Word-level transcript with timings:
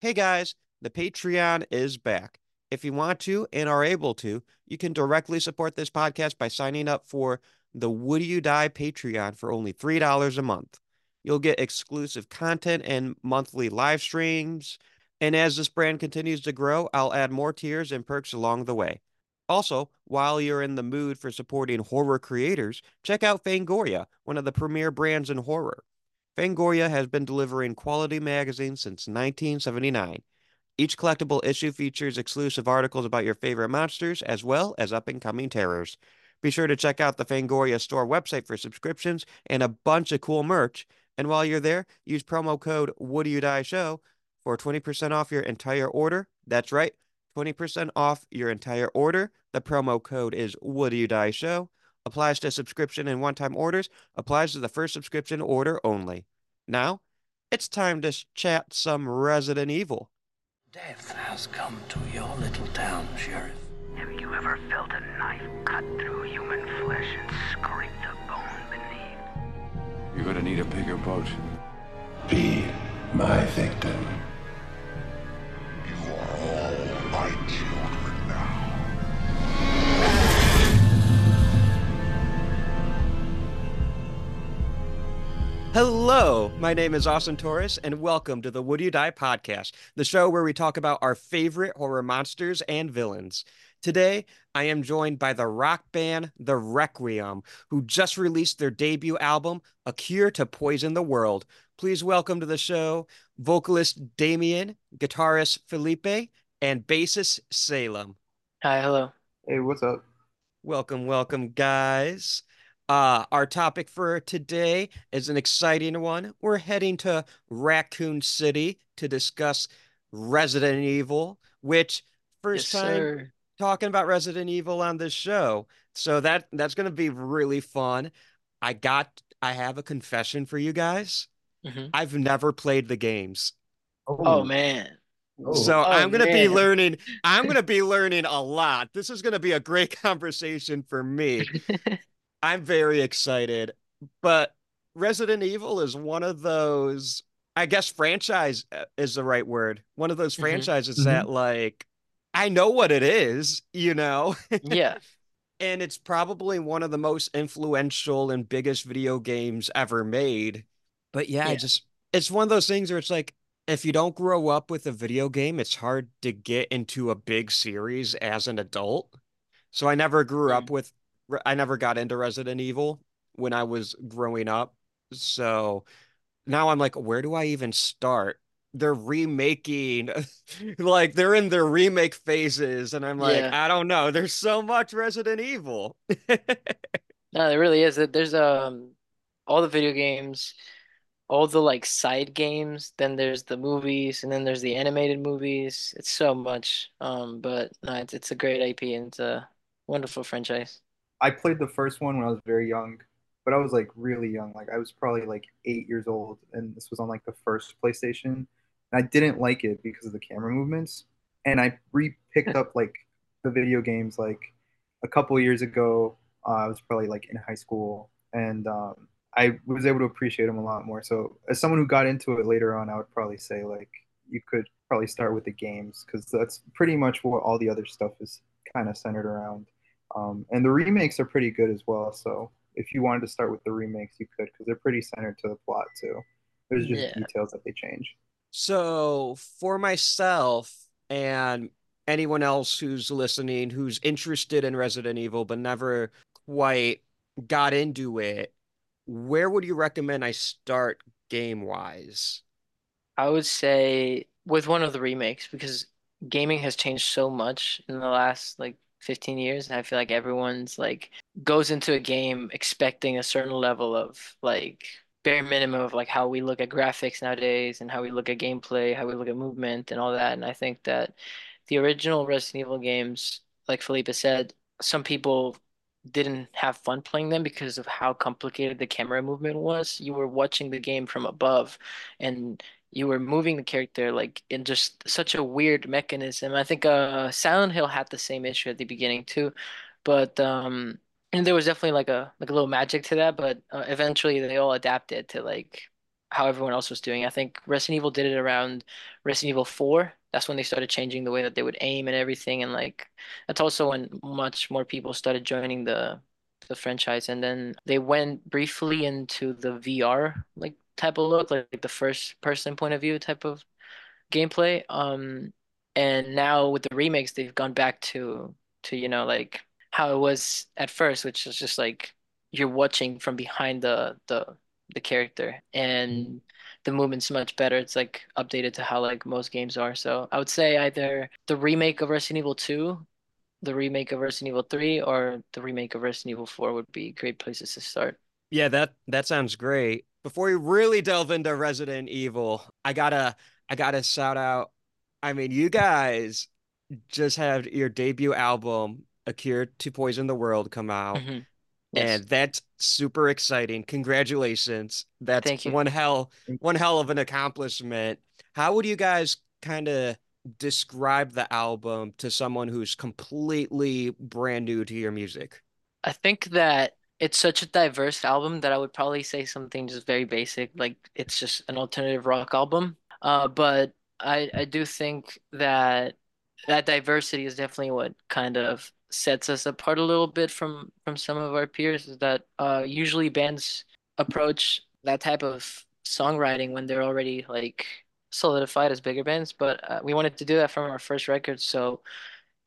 Hey 0.00 0.12
guys, 0.12 0.54
the 0.80 0.90
Patreon 0.90 1.64
is 1.72 1.98
back. 1.98 2.38
If 2.70 2.84
you 2.84 2.92
want 2.92 3.18
to 3.20 3.48
and 3.52 3.68
are 3.68 3.82
able 3.82 4.14
to, 4.14 4.44
you 4.64 4.78
can 4.78 4.92
directly 4.92 5.40
support 5.40 5.74
this 5.74 5.90
podcast 5.90 6.38
by 6.38 6.46
signing 6.46 6.86
up 6.86 7.08
for 7.08 7.40
the 7.74 7.90
Would 7.90 8.22
You 8.22 8.40
Die 8.40 8.68
Patreon 8.68 9.36
for 9.36 9.50
only 9.50 9.72
$3 9.72 10.38
a 10.38 10.42
month. 10.42 10.78
You'll 11.24 11.40
get 11.40 11.58
exclusive 11.58 12.28
content 12.28 12.84
and 12.86 13.16
monthly 13.24 13.68
live 13.68 14.00
streams. 14.00 14.78
And 15.20 15.34
as 15.34 15.56
this 15.56 15.68
brand 15.68 15.98
continues 15.98 16.42
to 16.42 16.52
grow, 16.52 16.88
I'll 16.94 17.12
add 17.12 17.32
more 17.32 17.52
tiers 17.52 17.90
and 17.90 18.06
perks 18.06 18.32
along 18.32 18.66
the 18.66 18.76
way. 18.76 19.00
Also, 19.48 19.90
while 20.04 20.40
you're 20.40 20.62
in 20.62 20.76
the 20.76 20.84
mood 20.84 21.18
for 21.18 21.32
supporting 21.32 21.80
horror 21.80 22.20
creators, 22.20 22.82
check 23.02 23.24
out 23.24 23.42
Fangoria, 23.42 24.06
one 24.22 24.38
of 24.38 24.44
the 24.44 24.52
premier 24.52 24.92
brands 24.92 25.28
in 25.28 25.38
horror. 25.38 25.82
Fangoria 26.38 26.88
has 26.88 27.08
been 27.08 27.24
delivering 27.24 27.74
quality 27.74 28.20
magazines 28.20 28.80
since 28.80 29.08
1979. 29.08 30.22
Each 30.80 30.96
collectible 30.96 31.44
issue 31.44 31.72
features 31.72 32.16
exclusive 32.16 32.68
articles 32.68 33.04
about 33.04 33.24
your 33.24 33.34
favorite 33.34 33.70
monsters 33.70 34.22
as 34.22 34.44
well 34.44 34.72
as 34.78 34.92
up 34.92 35.08
and 35.08 35.20
coming 35.20 35.48
terrors. 35.48 35.98
Be 36.40 36.52
sure 36.52 36.68
to 36.68 36.76
check 36.76 37.00
out 37.00 37.16
the 37.16 37.24
Fangoria 37.24 37.80
store 37.80 38.06
website 38.06 38.46
for 38.46 38.56
subscriptions 38.56 39.26
and 39.46 39.64
a 39.64 39.68
bunch 39.68 40.12
of 40.12 40.20
cool 40.20 40.44
merch. 40.44 40.86
And 41.16 41.26
while 41.26 41.44
you're 41.44 41.58
there, 41.58 41.86
use 42.06 42.22
promo 42.22 42.60
code 42.60 42.92
Would 42.98 43.26
You 43.26 43.40
Die 43.40 43.62
Show 43.62 44.00
for 44.44 44.56
20% 44.56 45.10
off 45.10 45.32
your 45.32 45.42
entire 45.42 45.88
order. 45.88 46.28
That's 46.46 46.70
right, 46.70 46.92
20% 47.36 47.90
off 47.96 48.26
your 48.30 48.48
entire 48.48 48.86
order. 48.94 49.32
The 49.52 49.60
promo 49.60 50.00
code 50.00 50.36
is 50.36 50.54
Would 50.62 50.92
You 50.92 51.08
Die 51.08 51.32
Show. 51.32 51.70
Applies 52.08 52.40
to 52.40 52.50
subscription 52.50 53.06
and 53.06 53.20
one 53.20 53.34
time 53.34 53.54
orders, 53.54 53.90
applies 54.16 54.52
to 54.52 54.58
the 54.58 54.70
first 54.70 54.94
subscription 54.94 55.42
order 55.42 55.78
only. 55.84 56.24
Now, 56.66 57.02
it's 57.50 57.68
time 57.68 58.00
to 58.00 58.24
chat 58.34 58.72
some 58.72 59.06
Resident 59.06 59.70
Evil. 59.70 60.08
Death 60.72 61.10
has 61.10 61.48
come 61.48 61.78
to 61.90 62.00
your 62.14 62.34
little 62.36 62.66
town, 62.68 63.06
Sheriff. 63.18 63.52
Have 63.96 64.10
you 64.12 64.32
ever 64.32 64.58
felt 64.70 64.90
a 64.90 65.00
knife 65.18 65.42
cut 65.66 65.84
through 66.00 66.22
human 66.22 66.66
flesh 66.82 67.04
and 67.20 67.30
scrape 67.52 67.90
the 68.00 68.16
bone 68.26 68.62
beneath? 68.70 70.16
You're 70.16 70.24
gonna 70.24 70.40
need 70.40 70.60
a 70.60 70.64
bigger 70.64 70.96
boat. 70.96 71.26
Be 72.30 72.64
my 73.12 73.44
victim. 73.48 74.06
You 75.86 76.14
are 76.14 76.38
all 76.38 77.10
my 77.10 77.28
children 77.48 77.67
Hello, 85.80 86.50
my 86.58 86.74
name 86.74 86.92
is 86.92 87.06
Austin 87.06 87.36
Torres, 87.36 87.78
and 87.78 88.00
welcome 88.00 88.42
to 88.42 88.50
the 88.50 88.60
Would 88.60 88.80
You 88.80 88.90
Die 88.90 89.12
podcast, 89.12 89.70
the 89.94 90.04
show 90.04 90.28
where 90.28 90.42
we 90.42 90.52
talk 90.52 90.76
about 90.76 90.98
our 91.02 91.14
favorite 91.14 91.76
horror 91.76 92.02
monsters 92.02 92.62
and 92.62 92.90
villains. 92.90 93.44
Today, 93.80 94.24
I 94.56 94.64
am 94.64 94.82
joined 94.82 95.20
by 95.20 95.34
the 95.34 95.46
rock 95.46 95.84
band 95.92 96.32
The 96.36 96.56
Requiem, 96.56 97.42
who 97.70 97.82
just 97.82 98.18
released 98.18 98.58
their 98.58 98.72
debut 98.72 99.16
album, 99.18 99.62
A 99.86 99.92
Cure 99.92 100.32
to 100.32 100.46
Poison 100.46 100.94
the 100.94 101.02
World. 101.02 101.46
Please 101.76 102.02
welcome 102.02 102.40
to 102.40 102.46
the 102.46 102.58
show 102.58 103.06
vocalist 103.38 104.16
Damien, 104.16 104.74
guitarist 104.96 105.60
Felipe, 105.68 106.28
and 106.60 106.88
bassist 106.88 107.38
Salem. 107.52 108.16
Hi, 108.64 108.80
hello. 108.80 109.12
Hey, 109.46 109.60
what's 109.60 109.84
up? 109.84 110.04
Welcome, 110.64 111.06
welcome, 111.06 111.50
guys. 111.50 112.42
Uh, 112.88 113.24
our 113.30 113.44
topic 113.46 113.88
for 113.90 114.18
today 114.20 114.88
is 115.12 115.28
an 115.28 115.36
exciting 115.36 116.00
one. 116.00 116.32
We're 116.40 116.56
heading 116.56 116.96
to 116.98 117.24
Raccoon 117.50 118.22
City 118.22 118.78
to 118.96 119.08
discuss 119.08 119.68
Resident 120.10 120.82
Evil, 120.82 121.38
which 121.60 122.02
first 122.42 122.72
Yes, 122.72 122.82
time 122.82 122.96
sir. 122.96 123.32
talking 123.58 123.88
about 123.88 124.06
Resident 124.06 124.48
Evil 124.48 124.80
on 124.80 124.96
this 124.96 125.12
show. 125.12 125.66
So 125.94 126.20
that 126.20 126.48
that's 126.52 126.74
going 126.74 126.86
to 126.86 126.90
be 126.90 127.10
really 127.10 127.60
fun. 127.60 128.10
I 128.62 128.72
got 128.72 129.22
I 129.42 129.52
have 129.52 129.76
a 129.76 129.82
confession 129.82 130.46
for 130.46 130.56
you 130.56 130.72
guys. 130.72 131.28
Mhm. 131.66 131.90
I've 131.92 132.14
never 132.16 132.52
played 132.52 132.88
the 132.88 132.96
games. 132.96 133.52
Oh 134.06 134.44
man. 134.44 134.96
Oh. 135.44 135.52
So 135.52 135.80
Oh, 135.80 135.84
I'm 135.84 136.10
going 136.10 136.26
to 136.26 136.32
be 136.32 136.48
learning 136.48 136.96
I'm 137.22 137.44
going 137.44 137.56
to 137.56 137.62
be 137.62 137.82
learning 137.82 138.24
a 138.24 138.42
lot. 138.42 138.94
This 138.94 139.10
is 139.10 139.20
going 139.20 139.34
to 139.34 139.38
be 139.38 139.52
a 139.52 139.60
great 139.60 139.94
conversation 140.02 140.82
for 140.82 141.04
me. 141.04 141.44
I'm 142.42 142.62
very 142.62 143.00
excited, 143.02 143.72
but 144.22 144.54
Resident 144.94 145.42
Evil 145.42 145.80
is 145.80 145.96
one 145.96 146.22
of 146.22 146.40
those, 146.40 147.22
I 147.56 147.66
guess 147.66 147.90
franchise 147.90 148.64
uh, 148.72 148.84
is 148.96 149.14
the 149.14 149.24
right 149.24 149.46
word. 149.46 149.82
One 149.96 150.10
of 150.10 150.16
those 150.16 150.34
Mhm. 150.34 150.40
franchises 150.40 151.02
that 151.04 151.28
like 151.28 151.86
I 152.34 152.48
know 152.48 152.70
what 152.70 152.92
it 152.92 153.02
is, 153.02 153.62
you 153.72 153.94
know, 153.94 154.36
yeah. 154.62 154.98
and 155.60 155.82
it's 155.82 155.98
probably 155.98 156.58
one 156.58 156.82
of 156.82 156.90
the 156.90 156.98
most 156.98 157.28
influential 157.34 158.30
and 158.30 158.48
biggest 158.48 158.84
video 158.84 159.18
games 159.18 159.70
ever 159.74 160.04
made. 160.04 160.64
But 161.12 161.28
yeah, 161.28 161.48
I 161.48 161.56
just 161.56 161.84
it's 162.12 162.30
one 162.30 162.44
of 162.44 162.48
those 162.48 162.66
things 162.68 162.90
where 162.90 162.98
it's 162.98 163.10
like 163.10 163.34
if 163.66 163.84
you 163.84 163.92
don't 163.92 164.14
grow 164.14 164.48
up 164.48 164.70
with 164.70 164.86
a 164.86 164.92
video 164.92 165.28
game, 165.28 165.60
it's 165.60 165.74
hard 165.76 166.08
to 166.22 166.32
get 166.32 166.68
into 166.68 167.10
a 167.10 167.14
big 167.14 167.50
series 167.50 168.14
as 168.16 168.48
an 168.48 168.58
adult. 168.58 169.14
So 169.70 169.88
I 169.88 169.94
never 169.94 170.24
grew 170.24 170.52
up 170.52 170.70
with 170.70 170.92
I 171.44 171.54
never 171.54 171.76
got 171.76 171.98
into 171.98 172.16
Resident 172.16 172.60
Evil 172.60 173.00
when 173.34 173.52
I 173.52 173.64
was 173.64 173.94
growing 174.08 174.48
up. 174.48 174.74
So 175.12 175.84
now 176.46 176.70
I'm 176.70 176.78
like, 176.78 176.96
where 176.96 177.22
do 177.22 177.34
I 177.34 177.46
even 177.46 177.72
start? 177.72 178.40
They're 178.74 178.94
remaking, 178.94 180.10
like 180.78 181.14
they're 181.14 181.34
in 181.34 181.48
their 181.48 181.66
remake 181.66 182.14
phases, 182.14 182.94
and 182.94 183.04
I'm 183.06 183.18
like, 183.18 183.36
Yeah. 183.36 183.50
I 183.52 183.68
don't 183.68 183.88
know. 183.88 184.10
There's 184.10 184.34
so 184.34 184.62
much 184.62 184.92
Resident 184.94 185.40
Evil. 185.40 185.96
No, 187.32 187.48
there 187.48 187.58
really 187.60 187.82
is. 187.82 187.96
There's 187.96 188.34
um 188.34 188.94
all 189.46 189.62
the 189.62 189.68
video 189.68 189.92
games, 189.92 190.54
all 191.28 191.46
the 191.46 191.62
like 191.62 191.86
side 191.86 192.34
games, 192.34 192.92
then 192.98 193.16
there's 193.16 193.44
the 193.44 193.56
movies, 193.56 194.22
and 194.24 194.32
then 194.32 194.44
there's 194.44 194.62
the 194.62 194.76
animated 194.76 195.20
movies. 195.20 195.94
It's 195.98 196.10
so 196.10 196.34
much. 196.34 196.92
Um, 197.00 197.40
but 197.40 197.72
no, 197.82 197.94
it's 197.96 198.14
it's 198.14 198.30
a 198.30 198.34
great 198.36 198.62
IP 198.62 198.94
and 198.94 199.08
it's 199.08 199.18
a 199.20 199.48
wonderful 199.86 200.24
franchise. 200.24 200.80
I 201.20 201.30
played 201.30 201.58
the 201.58 201.68
first 201.68 202.00
one 202.00 202.16
when 202.18 202.26
I 202.26 202.30
was 202.30 202.40
very 202.46 202.68
young, 202.68 202.98
but 203.44 203.54
I 203.54 203.58
was 203.58 203.72
like 203.72 203.88
really 203.96 204.28
young. 204.28 204.52
Like 204.54 204.68
I 204.72 204.78
was 204.78 204.92
probably 204.92 205.26
like 205.26 205.46
eight 205.64 205.88
years 205.88 206.06
old, 206.06 206.38
and 206.52 206.74
this 206.74 206.90
was 206.90 207.00
on 207.00 207.08
like 207.08 207.24
the 207.24 207.34
first 207.44 207.74
PlayStation. 207.82 208.46
And 208.92 208.94
I 208.94 209.02
didn't 209.02 209.40
like 209.40 209.64
it 209.64 209.82
because 209.82 210.06
of 210.06 210.12
the 210.12 210.20
camera 210.20 210.52
movements. 210.52 211.04
And 211.44 211.60
I 211.60 211.78
re-picked 211.92 212.56
up 212.56 212.74
like 212.74 212.94
the 213.44 213.50
video 213.50 213.80
games 213.80 214.18
like 214.18 214.40
a 215.04 215.08
couple 215.08 215.38
years 215.40 215.62
ago. 215.62 216.16
Uh, 216.46 216.52
I 216.52 216.68
was 216.68 216.80
probably 216.80 217.08
like 217.08 217.28
in 217.30 217.36
high 217.36 217.54
school, 217.54 218.10
and 218.32 218.66
um, 218.66 219.08
I 219.36 219.58
was 219.66 219.86
able 219.86 220.00
to 220.00 220.04
appreciate 220.04 220.46
them 220.46 220.58
a 220.58 220.64
lot 220.64 220.86
more. 220.86 221.02
So 221.02 221.38
as 221.48 221.60
someone 221.60 221.80
who 221.80 221.86
got 221.86 222.06
into 222.06 222.32
it 222.38 222.46
later 222.46 222.76
on, 222.76 222.88
I 222.90 222.96
would 222.96 223.10
probably 223.12 223.38
say 223.38 223.64
like 223.64 223.90
you 224.28 224.40
could 224.46 224.68
probably 224.88 225.06
start 225.06 225.34
with 225.34 225.44
the 225.44 225.52
games 225.52 226.04
because 226.06 226.26
that's 226.26 226.62
pretty 226.74 226.96
much 226.96 227.24
what 227.24 227.42
all 227.42 227.58
the 227.58 227.70
other 227.70 227.86
stuff 227.86 228.12
is 228.20 228.40
kind 228.72 228.88
of 228.88 228.96
centered 228.96 229.26
around. 229.26 229.66
Um, 230.16 230.46
and 230.50 230.64
the 230.64 230.70
remakes 230.70 231.20
are 231.20 231.24
pretty 231.24 231.50
good 231.50 231.70
as 231.70 231.82
well. 231.86 232.12
So 232.12 232.50
if 232.74 232.94
you 232.94 233.02
wanted 233.02 233.20
to 233.20 233.28
start 233.28 233.50
with 233.50 233.62
the 233.64 233.72
remakes, 233.72 234.16
you 234.18 234.26
could 234.36 234.46
because 234.46 234.66
they're 234.66 234.76
pretty 234.76 235.02
centered 235.02 235.38
to 235.40 235.48
the 235.48 235.56
plot 235.66 235.86
too. 236.00 236.20
There's 236.70 236.86
just 236.86 237.12
Yeah. 237.12 237.14
details 237.14 237.50
that 237.52 237.64
they 237.64 237.72
change. 237.72 238.06
So 238.50 239.36
for 239.60 239.78
myself 239.78 240.74
and 241.10 241.70
anyone 242.06 242.42
else 242.42 242.78
who's 242.78 243.10
listening 243.10 243.70
who's 243.70 244.00
interested 244.02 244.64
in 244.64 244.74
Resident 244.76 245.18
Evil 245.18 245.44
but 245.44 245.58
never 245.58 246.12
quite 246.46 247.02
got 247.46 247.74
into 247.74 248.18
it, 248.18 248.54
where 249.06 249.48
would 249.50 249.64
you 249.64 249.74
recommend 249.74 250.24
I 250.24 250.32
start 250.32 251.02
game 251.30 251.62
wise? 251.62 252.42
I 253.16 253.28
would 253.28 253.46
say 253.46 254.28
with 254.46 254.66
one 254.68 254.82
of 254.82 254.92
the 254.92 255.00
remakes 255.00 255.48
because 255.48 255.86
gaming 256.28 256.60
has 256.60 256.76
changed 256.76 257.04
so 257.04 257.30
much 257.30 257.82
in 257.88 257.98
the 258.00 258.08
last 258.08 258.58
like 258.58 258.76
15 259.00 259.38
years, 259.38 259.68
and 259.68 259.78
I 259.78 259.82
feel 259.82 259.98
like 259.98 260.10
everyone's 260.10 260.78
like 260.78 261.10
goes 261.44 261.70
into 261.70 261.92
a 261.92 262.00
game 262.00 262.50
expecting 262.52 263.18
a 263.18 263.22
certain 263.22 263.52
level 263.52 263.96
of 263.96 264.36
like 264.42 264.86
bare 265.24 265.42
minimum 265.42 265.80
of 265.80 265.92
like 265.92 266.08
how 266.08 266.28
we 266.28 266.40
look 266.40 266.60
at 266.60 266.68
graphics 266.68 267.22
nowadays 267.22 267.80
and 267.80 267.90
how 267.90 268.02
we 268.02 268.10
look 268.10 268.28
at 268.28 268.38
gameplay, 268.38 268.94
how 268.94 269.06
we 269.06 269.14
look 269.14 269.28
at 269.28 269.36
movement 269.36 269.90
and 269.90 270.00
all 270.00 270.12
that. 270.12 270.32
And 270.32 270.44
I 270.44 270.52
think 270.52 270.82
that 270.84 271.14
the 271.68 271.78
original 271.78 272.26
Resident 272.26 272.62
Evil 272.62 272.78
games, 272.78 273.40
like 273.68 273.82
Felipe 273.82 274.12
said, 274.14 274.54
some 274.80 275.04
people 275.04 275.56
didn't 276.10 276.48
have 276.52 276.78
fun 276.78 277.02
playing 277.02 277.28
them 277.28 277.42
because 277.42 277.78
of 277.78 277.86
how 277.86 278.12
complicated 278.14 278.78
the 278.78 278.86
camera 278.86 279.22
movement 279.22 279.56
was. 279.56 280.00
You 280.00 280.14
were 280.14 280.26
watching 280.28 280.70
the 280.70 280.78
game 280.78 281.06
from 281.06 281.26
above 281.26 281.78
and 282.20 282.62
you 282.90 283.06
were 283.06 283.18
moving 283.18 283.56
the 283.56 283.62
character 283.62 284.12
like 284.12 284.42
in 284.50 284.64
just 284.64 285.08
such 285.08 285.34
a 285.34 285.42
weird 285.44 285.88
mechanism. 285.88 286.54
I 286.54 286.64
think 286.64 286.84
uh 286.84 287.30
Silent 287.30 287.72
Hill 287.72 287.86
had 287.88 288.08
the 288.10 288.18
same 288.18 288.44
issue 288.46 288.70
at 288.70 288.78
the 288.78 288.84
beginning 288.84 289.24
too, 289.24 289.52
but 290.04 290.38
um 290.40 290.98
and 291.32 291.46
there 291.46 291.54
was 291.54 291.66
definitely 291.66 291.92
like 291.92 292.08
a 292.08 292.32
like 292.40 292.50
a 292.50 292.52
little 292.54 292.68
magic 292.68 293.04
to 293.04 293.16
that, 293.16 293.36
but 293.36 293.62
uh, 293.72 293.84
eventually 293.88 294.40
they 294.40 294.56
all 294.56 294.72
adapted 294.72 295.28
to 295.30 295.42
like 295.42 295.82
how 296.30 296.46
everyone 296.46 296.72
else 296.72 296.90
was 296.90 297.00
doing. 297.00 297.24
I 297.24 297.30
think 297.30 297.60
Resident 297.66 297.96
Evil 297.96 298.10
did 298.10 298.26
it 298.26 298.36
around 298.36 298.84
Resident 299.24 299.50
Evil 299.50 299.64
4. 299.64 300.12
That's 300.32 300.48
when 300.48 300.56
they 300.56 300.62
started 300.62 300.90
changing 300.90 301.24
the 301.24 301.30
way 301.30 301.42
that 301.42 301.54
they 301.54 301.62
would 301.62 301.78
aim 301.80 302.06
and 302.08 302.16
everything. 302.16 302.62
And 302.62 302.72
like 302.72 303.06
that's 303.46 303.60
also 303.60 303.90
when 303.90 304.08
much 304.22 304.70
more 304.70 304.84
people 304.84 305.12
started 305.14 305.44
joining 305.44 305.84
the 305.84 306.20
the 306.68 306.74
franchise. 306.76 307.28
And 307.28 307.42
then 307.42 307.74
they 307.86 307.98
went 307.98 308.48
briefly 308.48 309.06
into 309.06 309.52
the 309.54 309.78
VR 309.78 310.44
like 310.56 310.74
type 310.98 311.18
of 311.18 311.28
look, 311.30 311.50
like, 311.50 311.68
like 311.72 311.82
the 311.82 311.88
first 311.88 312.40
person 312.42 312.76
point 312.76 312.94
of 312.94 313.00
view 313.00 313.18
type 313.18 313.44
of 313.46 313.64
gameplay. 314.32 314.82
Um, 314.90 315.52
and 315.96 316.34
now 316.34 316.68
with 316.68 316.82
the 316.82 316.94
remakes, 316.94 317.32
they've 317.32 317.54
gone 317.54 317.72
back 317.72 318.00
to 318.02 318.54
to 318.84 318.96
you 318.96 319.08
know 319.08 319.24
like 319.26 319.62
how 319.90 320.14
it 320.14 320.18
was 320.18 320.66
at 320.76 320.90
first, 320.90 321.24
which 321.24 321.46
is 321.46 321.56
just 321.56 321.78
like 321.78 322.14
you're 322.52 322.68
watching 322.68 323.18
from 323.18 323.36
behind 323.36 323.82
the 323.82 324.16
the 324.28 324.56
the 324.94 325.00
character 325.00 325.62
and 325.74 326.40
the 326.84 326.92
movement's 326.92 327.30
much 327.30 327.56
better. 327.56 327.76
It's 327.76 327.96
like 327.96 328.22
updated 328.38 328.74
to 328.74 328.82
how 328.82 329.00
like 329.00 329.26
most 329.26 329.50
games 329.50 329.76
are. 329.76 329.94
So 329.94 330.28
I 330.32 330.38
would 330.38 330.48
say 330.48 330.78
either 330.78 331.28
the 331.46 331.56
remake 331.56 332.00
of 332.00 332.10
Resident 332.10 332.38
Evil 332.38 332.54
2, 332.54 332.98
the 333.62 333.74
remake 333.74 334.12
of 334.12 334.20
Resident 334.20 334.48
Evil 334.48 334.62
3, 334.62 335.02
or 335.02 335.42
the 335.52 335.62
remake 335.62 335.94
of 335.94 336.02
Resident 336.02 336.32
Evil 336.32 336.46
4 336.46 336.72
would 336.72 336.90
be 336.92 337.12
great 337.12 337.38
places 337.38 337.74
to 337.74 337.80
start. 337.80 338.18
Yeah, 338.50 338.68
that 338.68 338.94
that 339.08 339.26
sounds 339.26 339.56
great. 339.56 340.06
Before 340.22 340.46
we 340.46 340.54
really 340.54 341.00
delve 341.00 341.30
into 341.30 341.54
Resident 341.54 342.08
Evil, 342.08 342.62
I 342.84 342.92
gotta 342.92 343.36
I 343.68 343.74
gotta 343.74 344.02
shout 344.02 344.36
out. 344.36 344.70
I 345.22 345.32
mean, 345.32 345.50
you 345.50 345.70
guys 345.70 346.48
just 347.08 347.36
had 347.36 347.66
your 347.66 347.88
debut 347.88 348.34
album, 348.34 349.04
A 349.26 349.32
Cure 349.32 349.66
to 349.66 349.90
Poison 349.90 350.26
the 350.26 350.34
World, 350.34 350.70
come 350.70 350.90
out. 350.90 351.16
Mhm. 351.16 351.46
Yes. 351.92 352.20
And 352.20 352.28
that's 352.28 352.62
super 352.76 353.28
exciting. 353.30 353.82
Congratulations. 353.84 355.06
That's 355.20 355.46
Thank 355.46 355.64
you. 355.64 355.72
one 355.72 355.86
hell 355.86 356.30
one 356.60 356.74
hell 356.74 356.98
of 357.00 357.10
an 357.10 357.18
accomplishment. 357.18 358.18
How 358.52 358.74
would 358.74 358.84
you 358.84 358.96
guys 358.96 359.38
kind 359.62 359.88
of 359.88 360.16
describe 360.58 361.32
the 361.32 361.50
album 361.52 362.12
to 362.18 362.30
someone 362.30 362.68
who's 362.68 362.94
completely 362.94 364.10
brand 364.18 364.66
new 364.66 364.84
to 364.84 364.94
your 364.94 365.12
music? 365.12 365.62
I 366.04 366.12
think 366.12 366.46
that 366.46 366.97
it's 367.20 367.38
such 367.38 367.62
a 367.62 367.66
diverse 367.66 368.24
album 368.24 368.60
that 368.60 368.72
I 368.72 368.78
would 368.78 368.92
probably 368.92 369.22
say 369.22 369.44
something 369.44 369.88
just 369.88 370.06
very 370.06 370.24
basic, 370.24 370.70
like 370.76 370.96
it's 371.14 371.38
just 371.38 371.62
an 371.68 371.76
alternative 371.76 372.26
rock 372.26 372.54
album. 372.54 372.96
Uh, 373.22 373.48
but 373.48 373.92
I 374.20 374.50
I 374.54 374.64
do 374.64 374.84
think 374.84 375.38
that 375.52 376.14
that 376.66 376.86
diversity 376.86 377.46
is 377.46 377.56
definitely 377.56 377.92
what 377.92 378.14
kind 378.28 378.56
of 378.56 378.90
sets 379.10 379.48
us 379.48 379.66
apart 379.66 379.98
a 379.98 380.04
little 380.04 380.26
bit 380.26 380.50
from 380.50 380.92
from 381.04 381.16
some 381.16 381.36
of 381.36 381.54
our 381.54 381.66
peers. 381.66 382.08
Is 382.08 382.18
that 382.18 382.42
uh, 382.58 382.84
usually 382.86 383.28
bands 383.28 383.84
approach 384.18 384.82
that 385.04 385.20
type 385.20 385.42
of 385.42 385.84
songwriting 386.04 386.72
when 386.72 386.86
they're 386.86 387.02
already 387.02 387.44
like 387.48 387.86
solidified 388.30 388.92
as 388.92 389.00
bigger 389.00 389.24
bands, 389.24 389.52
but 389.52 389.80
uh, 389.90 390.00
we 390.02 390.14
wanted 390.14 390.36
to 390.36 390.44
do 390.44 390.56
that 390.56 390.70
from 390.70 390.90
our 390.90 390.98
first 390.98 391.28
record, 391.28 391.60
so 391.60 392.00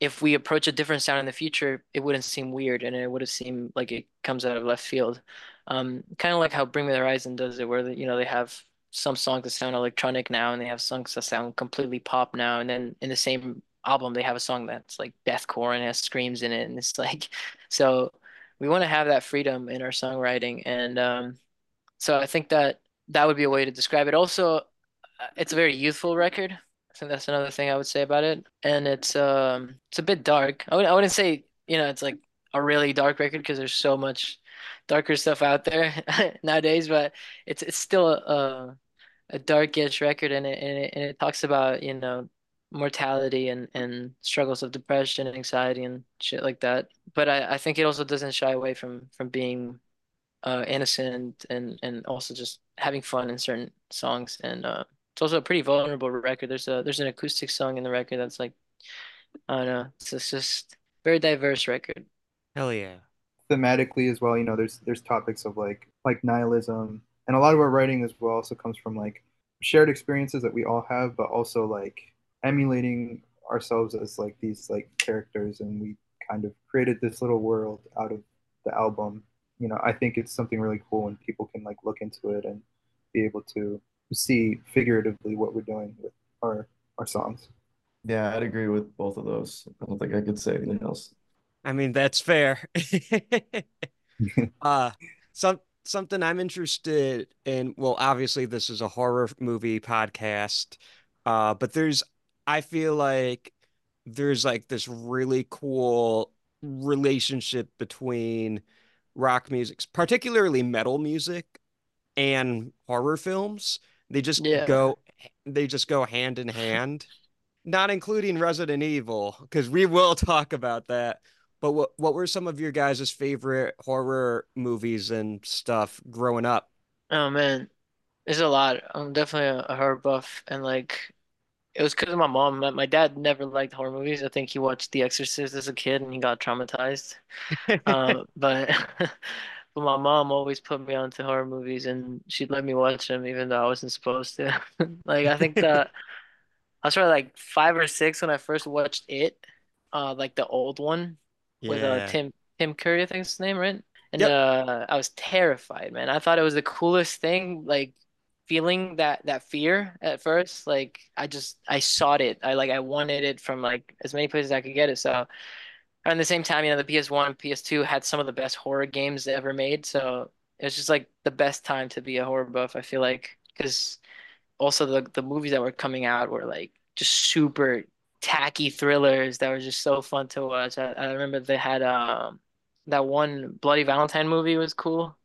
if 0.02 0.20
we 0.20 0.34
approach 0.34 0.66
a 0.66 0.72
different 0.72 1.02
sound 1.02 1.20
in 1.20 1.26
the 1.26 1.32
future, 1.32 1.84
it 1.94 2.00
wouldn't 2.00 2.24
seem 2.24 2.50
weird 2.50 2.82
and 2.82 2.96
it 2.96 3.10
would 3.10 3.22
have 3.22 3.30
seemed 3.30 3.72
like 3.76 3.92
it 3.92 4.06
comes 4.24 4.44
out 4.44 4.56
of 4.56 4.64
left 4.64 4.84
field. 4.84 5.22
Um, 5.68 6.02
kind 6.18 6.34
of 6.34 6.40
like 6.40 6.52
how 6.52 6.64
Bring 6.64 6.86
Me 6.86 6.92
the 6.92 6.98
Horizon 6.98 7.36
does 7.36 7.60
it, 7.60 7.68
where 7.68 7.88
you 7.88 8.06
know 8.06 8.16
they 8.16 8.24
have 8.24 8.60
some 8.90 9.14
songs 9.16 9.44
that 9.44 9.50
sound 9.50 9.76
electronic 9.76 10.28
now, 10.30 10.52
and 10.52 10.60
they 10.60 10.66
have 10.66 10.80
songs 10.80 11.14
that 11.14 11.22
sound 11.22 11.56
completely 11.56 12.00
pop 12.00 12.34
now, 12.34 12.58
and 12.60 12.68
then 12.68 12.96
in 13.00 13.08
the 13.10 13.16
same 13.16 13.62
album 13.86 14.12
they 14.14 14.22
have 14.22 14.36
a 14.36 14.40
song 14.40 14.66
that's 14.66 14.98
like 14.98 15.12
deathcore 15.26 15.74
and 15.74 15.84
has 15.84 15.98
screams 15.98 16.42
in 16.42 16.50
it, 16.52 16.68
and 16.68 16.78
it's 16.78 16.98
like 16.98 17.28
so 17.70 18.12
we 18.58 18.68
want 18.68 18.82
to 18.82 18.88
have 18.88 19.06
that 19.08 19.22
freedom 19.24 19.68
in 19.68 19.82
our 19.82 19.90
songwriting, 19.90 20.62
and 20.66 20.98
um, 20.98 21.38
so 21.98 22.18
I 22.18 22.26
think 22.26 22.48
that 22.50 22.80
that 23.08 23.26
would 23.26 23.36
be 23.36 23.44
a 23.44 23.50
way 23.50 23.64
to 23.64 23.70
describe 23.70 24.08
it. 24.08 24.14
Also, 24.14 24.58
uh, 24.58 24.62
it's 25.36 25.52
a 25.52 25.56
very 25.56 25.74
youthful 25.76 26.16
record. 26.16 26.58
I 26.94 26.98
think 26.98 27.10
that's 27.10 27.28
another 27.28 27.50
thing 27.50 27.70
I 27.70 27.76
would 27.76 27.86
say 27.86 28.02
about 28.02 28.24
it. 28.24 28.46
And 28.62 28.86
it's 28.86 29.16
um 29.16 29.76
it's 29.88 29.98
a 29.98 30.02
bit 30.02 30.24
dark. 30.24 30.64
I 30.68 30.76
would 30.76 30.86
I 30.86 30.94
wouldn't 30.94 31.12
say, 31.12 31.44
you 31.66 31.78
know, 31.78 31.88
it's 31.88 32.02
like 32.02 32.18
a 32.54 32.62
really 32.62 32.92
dark 32.92 33.18
record 33.18 33.38
because 33.38 33.58
there's 33.58 33.74
so 33.74 33.96
much 33.96 34.38
darker 34.88 35.16
stuff 35.16 35.42
out 35.42 35.64
there 35.64 35.94
nowadays, 36.42 36.88
but 36.88 37.12
it's 37.46 37.62
it's 37.62 37.78
still 37.78 38.08
a 38.08 38.78
a 39.30 39.38
darkish 39.38 40.00
record 40.02 40.32
and 40.32 40.46
it 40.46 40.58
and 40.62 40.78
it, 40.78 40.92
and 40.94 41.04
it 41.04 41.18
talks 41.18 41.44
about, 41.44 41.82
you 41.82 41.94
know, 41.94 42.28
mortality 42.70 43.48
and 43.48 43.68
and 43.74 44.14
struggles 44.22 44.62
of 44.62 44.72
depression 44.72 45.26
and 45.26 45.36
anxiety 45.36 45.84
and 45.84 46.04
shit 46.20 46.42
like 46.42 46.60
that. 46.60 46.88
But 47.14 47.28
I 47.28 47.54
I 47.54 47.58
think 47.58 47.78
it 47.78 47.84
also 47.84 48.04
doesn't 48.04 48.34
shy 48.34 48.52
away 48.52 48.74
from 48.74 49.08
from 49.16 49.28
being 49.30 49.80
uh 50.44 50.64
innocent 50.68 51.46
and 51.50 51.78
and 51.82 52.06
also 52.06 52.34
just 52.34 52.60
having 52.78 53.02
fun 53.02 53.30
in 53.30 53.38
certain 53.38 53.72
songs 53.90 54.38
and 54.44 54.66
uh 54.66 54.84
it's 55.14 55.22
also 55.22 55.38
a 55.38 55.42
pretty 55.42 55.62
vulnerable 55.62 56.10
record. 56.10 56.48
There's 56.50 56.68
a 56.68 56.82
there's 56.84 57.00
an 57.00 57.06
acoustic 57.08 57.50
song 57.50 57.76
in 57.78 57.84
the 57.84 57.90
record 57.90 58.18
that's 58.18 58.38
like 58.40 58.52
I 59.48 59.56
don't 59.58 59.66
know. 59.66 59.86
It's 60.00 60.10
just, 60.10 60.30
just 60.30 60.76
very 61.04 61.18
diverse 61.20 61.68
record. 61.68 62.06
Hell 62.56 62.72
yeah. 62.72 62.96
thematically 63.50 64.10
as 64.10 64.20
well 64.20 64.36
you 64.38 64.44
know 64.44 64.56
there's 64.56 64.78
there's 64.86 65.02
topics 65.02 65.44
of 65.44 65.56
like 65.56 65.88
like 66.04 66.22
nihilism 66.24 67.02
and 67.26 67.36
a 67.36 67.40
lot 67.40 67.54
of 67.54 67.60
our 67.60 67.70
writing 67.70 68.02
as 68.04 68.14
well 68.20 68.36
also 68.36 68.54
comes 68.54 68.78
from 68.78 68.96
like 68.96 69.22
shared 69.60 69.88
experiences 69.88 70.42
that 70.42 70.52
we 70.54 70.64
all 70.64 70.84
have 70.88 71.16
but 71.16 71.28
also 71.30 71.66
like 71.66 72.00
emulating 72.44 73.22
ourselves 73.50 73.94
as 73.94 74.18
like 74.18 74.36
these 74.40 74.70
like 74.70 74.90
characters 74.98 75.60
and 75.60 75.80
we 75.80 75.96
kind 76.30 76.44
of 76.44 76.52
created 76.68 76.98
this 77.02 77.20
little 77.20 77.40
world 77.40 77.80
out 78.00 78.12
of 78.12 78.22
the 78.64 78.74
album 78.74 79.22
you 79.58 79.68
know 79.68 79.78
i 79.84 79.92
think 79.92 80.16
it's 80.16 80.32
something 80.32 80.60
really 80.60 80.80
cool 80.88 81.04
when 81.04 81.16
people 81.16 81.46
can 81.54 81.62
like 81.64 81.76
look 81.84 81.98
into 82.00 82.30
it 82.30 82.44
and 82.44 82.62
be 83.12 83.24
able 83.24 83.42
to 83.42 83.80
see 84.14 84.60
figuratively 84.66 85.36
what 85.36 85.54
we're 85.54 85.62
doing 85.62 85.94
with 86.00 86.12
our 86.42 86.68
our 86.98 87.06
songs 87.06 87.48
Yeah, 88.04 88.34
I'd 88.36 88.42
agree 88.42 88.68
with 88.68 88.96
both 88.96 89.16
of 89.16 89.24
those. 89.26 89.66
I 89.82 89.86
don't 89.86 89.98
think 89.98 90.14
I 90.14 90.20
could 90.22 90.38
say 90.38 90.56
anything 90.56 90.82
else. 90.82 91.14
I 91.64 91.72
mean, 91.72 91.92
that's 91.92 92.20
fair. 92.20 92.68
uh 94.62 94.90
some 95.32 95.60
something 95.84 96.22
I'm 96.22 96.38
interested 96.38 97.26
in, 97.44 97.74
well, 97.76 97.96
obviously 97.98 98.46
this 98.46 98.70
is 98.70 98.80
a 98.82 98.88
horror 98.88 99.28
movie 99.40 99.80
podcast. 99.80 100.76
Uh, 101.26 101.54
but 101.54 101.72
there's 101.72 102.04
I 102.46 102.60
feel 102.60 102.94
like 102.94 103.52
there's 104.06 104.44
like 104.44 104.68
this 104.68 104.86
really 104.88 105.46
cool 105.50 106.32
relationship 106.62 107.68
between 107.78 108.62
rock 109.16 109.50
music, 109.50 109.80
particularly 109.92 110.62
metal 110.62 110.98
music 110.98 111.46
and 112.16 112.72
horror 112.88 113.16
films. 113.16 113.80
They 114.12 114.22
just 114.22 114.44
Yeah. 114.44 114.66
go 114.66 115.00
they 115.46 115.66
just 115.68 115.88
go 115.88 116.06
hand 116.06 116.38
in 116.40 116.48
hand. 116.48 117.08
Not 117.64 117.90
including 117.90 118.38
Resident 118.38 118.82
Evil, 118.82 119.36
because 119.42 119.70
we 119.70 119.86
will 119.86 120.14
talk 120.16 120.52
about 120.54 120.88
that. 120.88 121.20
But 121.60 121.72
what 121.72 121.90
what 121.98 122.14
were 122.14 122.28
some 122.28 122.48
of 122.48 122.60
your 122.60 122.72
guys' 122.72 123.10
favorite 123.10 123.74
horror 123.80 124.46
movies 124.56 125.10
and 125.10 125.44
stuff 125.46 126.00
growing 126.10 126.46
up? 126.46 126.70
Oh 127.10 127.30
man, 127.30 127.70
there's 128.26 128.40
a 128.40 128.48
lot. 128.48 128.82
I'm 128.94 129.12
definitely 129.12 129.64
a, 129.68 129.76
horror 129.76 129.96
buff, 129.96 130.44
and 130.48 130.62
like 130.64 131.14
it 131.74 131.82
was 131.82 131.94
because 131.94 132.12
of 132.12 132.18
my 132.18 132.26
mom. 132.28 132.60
My, 132.60 132.70
my 132.70 132.86
dad 132.86 133.18
never 133.18 133.46
liked 133.46 133.74
horror 133.74 133.92
movies. 133.92 134.22
I 134.24 134.28
think 134.28 134.50
he 134.50 134.58
watched 134.60 134.92
The 134.92 135.02
Exorcist 135.04 135.54
as 135.54 135.68
a 135.68 135.74
kid 135.74 136.02
and 136.02 136.12
he 136.14 136.20
got 136.20 136.40
traumatized. 136.40 137.16
Uh, 137.86 138.24
but 138.36 138.70
but 139.74 139.82
my 139.84 139.96
mom 139.96 140.32
always 140.32 140.60
put 140.60 140.80
me 140.86 140.94
onto 140.94 141.22
horror 141.22 141.46
movies, 141.46 141.86
and 141.86 142.22
she'd 142.28 142.50
let 142.50 142.64
me 142.64 142.74
watch 142.74 143.08
them 143.08 143.26
even 143.26 143.48
though 143.48 143.62
I 143.64 143.66
wasn't 143.66 143.92
supposed 143.92 144.36
to. 144.36 144.60
Like 145.04 145.26
I 145.26 145.36
think 145.36 145.58
that 145.60 145.90
I 146.82 146.88
was 146.88 146.94
probably 146.94 147.10
like 147.12 147.36
five 147.38 147.76
or 147.76 147.86
six 147.86 148.20
when 148.22 148.30
I 148.30 148.38
first 148.38 148.66
watched 148.66 149.04
it, 149.08 149.38
uh, 149.92 150.14
like 150.14 150.34
the 150.34 150.46
old 150.46 150.78
one 150.80 151.18
with 151.66 151.82
uh 151.84 152.00
Tim 152.00 152.32
Tim 152.58 152.74
Curry, 152.74 153.02
I 153.02 153.06
think 153.06 153.22
is 153.22 153.30
his 153.32 153.40
name, 153.40 153.58
right? 153.58 153.82
And 154.12 154.22
Yep. 154.22 154.30
uh, 154.30 154.86
I 154.88 154.96
was 154.96 155.10
terrified, 155.10 155.92
man. 155.92 156.10
I 156.10 156.18
thought 156.18 156.38
it 156.38 156.42
was 156.42 156.54
the 156.54 156.62
coolest 156.62 157.20
thing, 157.20 157.64
like 157.66 157.94
feeling 158.48 158.96
that 158.96 159.24
that 159.26 159.44
fear 159.44 159.96
at 160.02 160.22
first. 160.22 160.66
Like 160.66 161.00
I 161.16 161.26
just 161.28 161.58
I 161.68 161.78
sought 161.80 162.20
it. 162.20 162.38
I 162.42 162.54
like 162.54 162.70
I 162.70 162.80
wanted 162.80 163.24
it 163.24 163.40
from 163.40 163.62
like 163.62 163.94
as 164.04 164.14
many 164.14 164.28
places 164.28 164.52
I 164.52 164.60
could 164.60 164.74
get 164.74 164.90
it. 164.90 164.98
So 164.98 165.26
at 166.04 166.16
the 166.18 166.24
same 166.24 166.42
time, 166.42 166.64
you 166.64 166.70
know, 166.70 166.76
the 166.76 166.84
PS1, 166.84 167.34
PS2 167.34 167.82
had 167.82 168.04
some 168.04 168.20
of 168.20 168.26
the 168.26 168.32
best 168.32 168.56
horror 168.56 168.86
games 168.86 169.26
ever 169.28 169.52
made. 169.52 169.86
So 169.86 170.30
it 170.58 170.64
was 170.66 170.76
just 170.76 170.88
like 170.88 171.08
the 171.24 171.30
best 171.30 171.64
time 171.64 171.88
to 171.90 172.00
be 172.02 172.16
a 172.18 172.24
horror 172.24 172.44
buff, 172.44 172.76
I 172.76 172.82
feel 172.82 173.00
like, 173.00 173.38
because 173.56 173.98
also 174.58 174.86
the 174.86 175.02
the 175.14 175.22
movies 175.22 175.52
that 175.52 175.60
were 175.62 175.72
coming 175.72 176.04
out 176.04 176.30
were 176.30 176.46
like 176.46 176.72
just 176.96 177.12
super 177.12 177.84
tacky 178.20 178.70
thrillers 178.70 179.38
that 179.38 179.48
were 179.50 179.58
just 179.60 179.82
so 179.82 180.02
fun 180.02 180.28
to 180.28 180.46
watch. 180.46 180.78
I, 180.78 180.92
I 180.92 181.12
remember 181.12 181.40
they 181.40 181.56
had 181.56 181.82
um 181.82 182.40
that 182.88 183.04
one 183.06 183.52
Bloody 183.60 183.84
Valentine 183.84 184.28
movie 184.28 184.56
was 184.56 184.74
cool. 184.74 185.16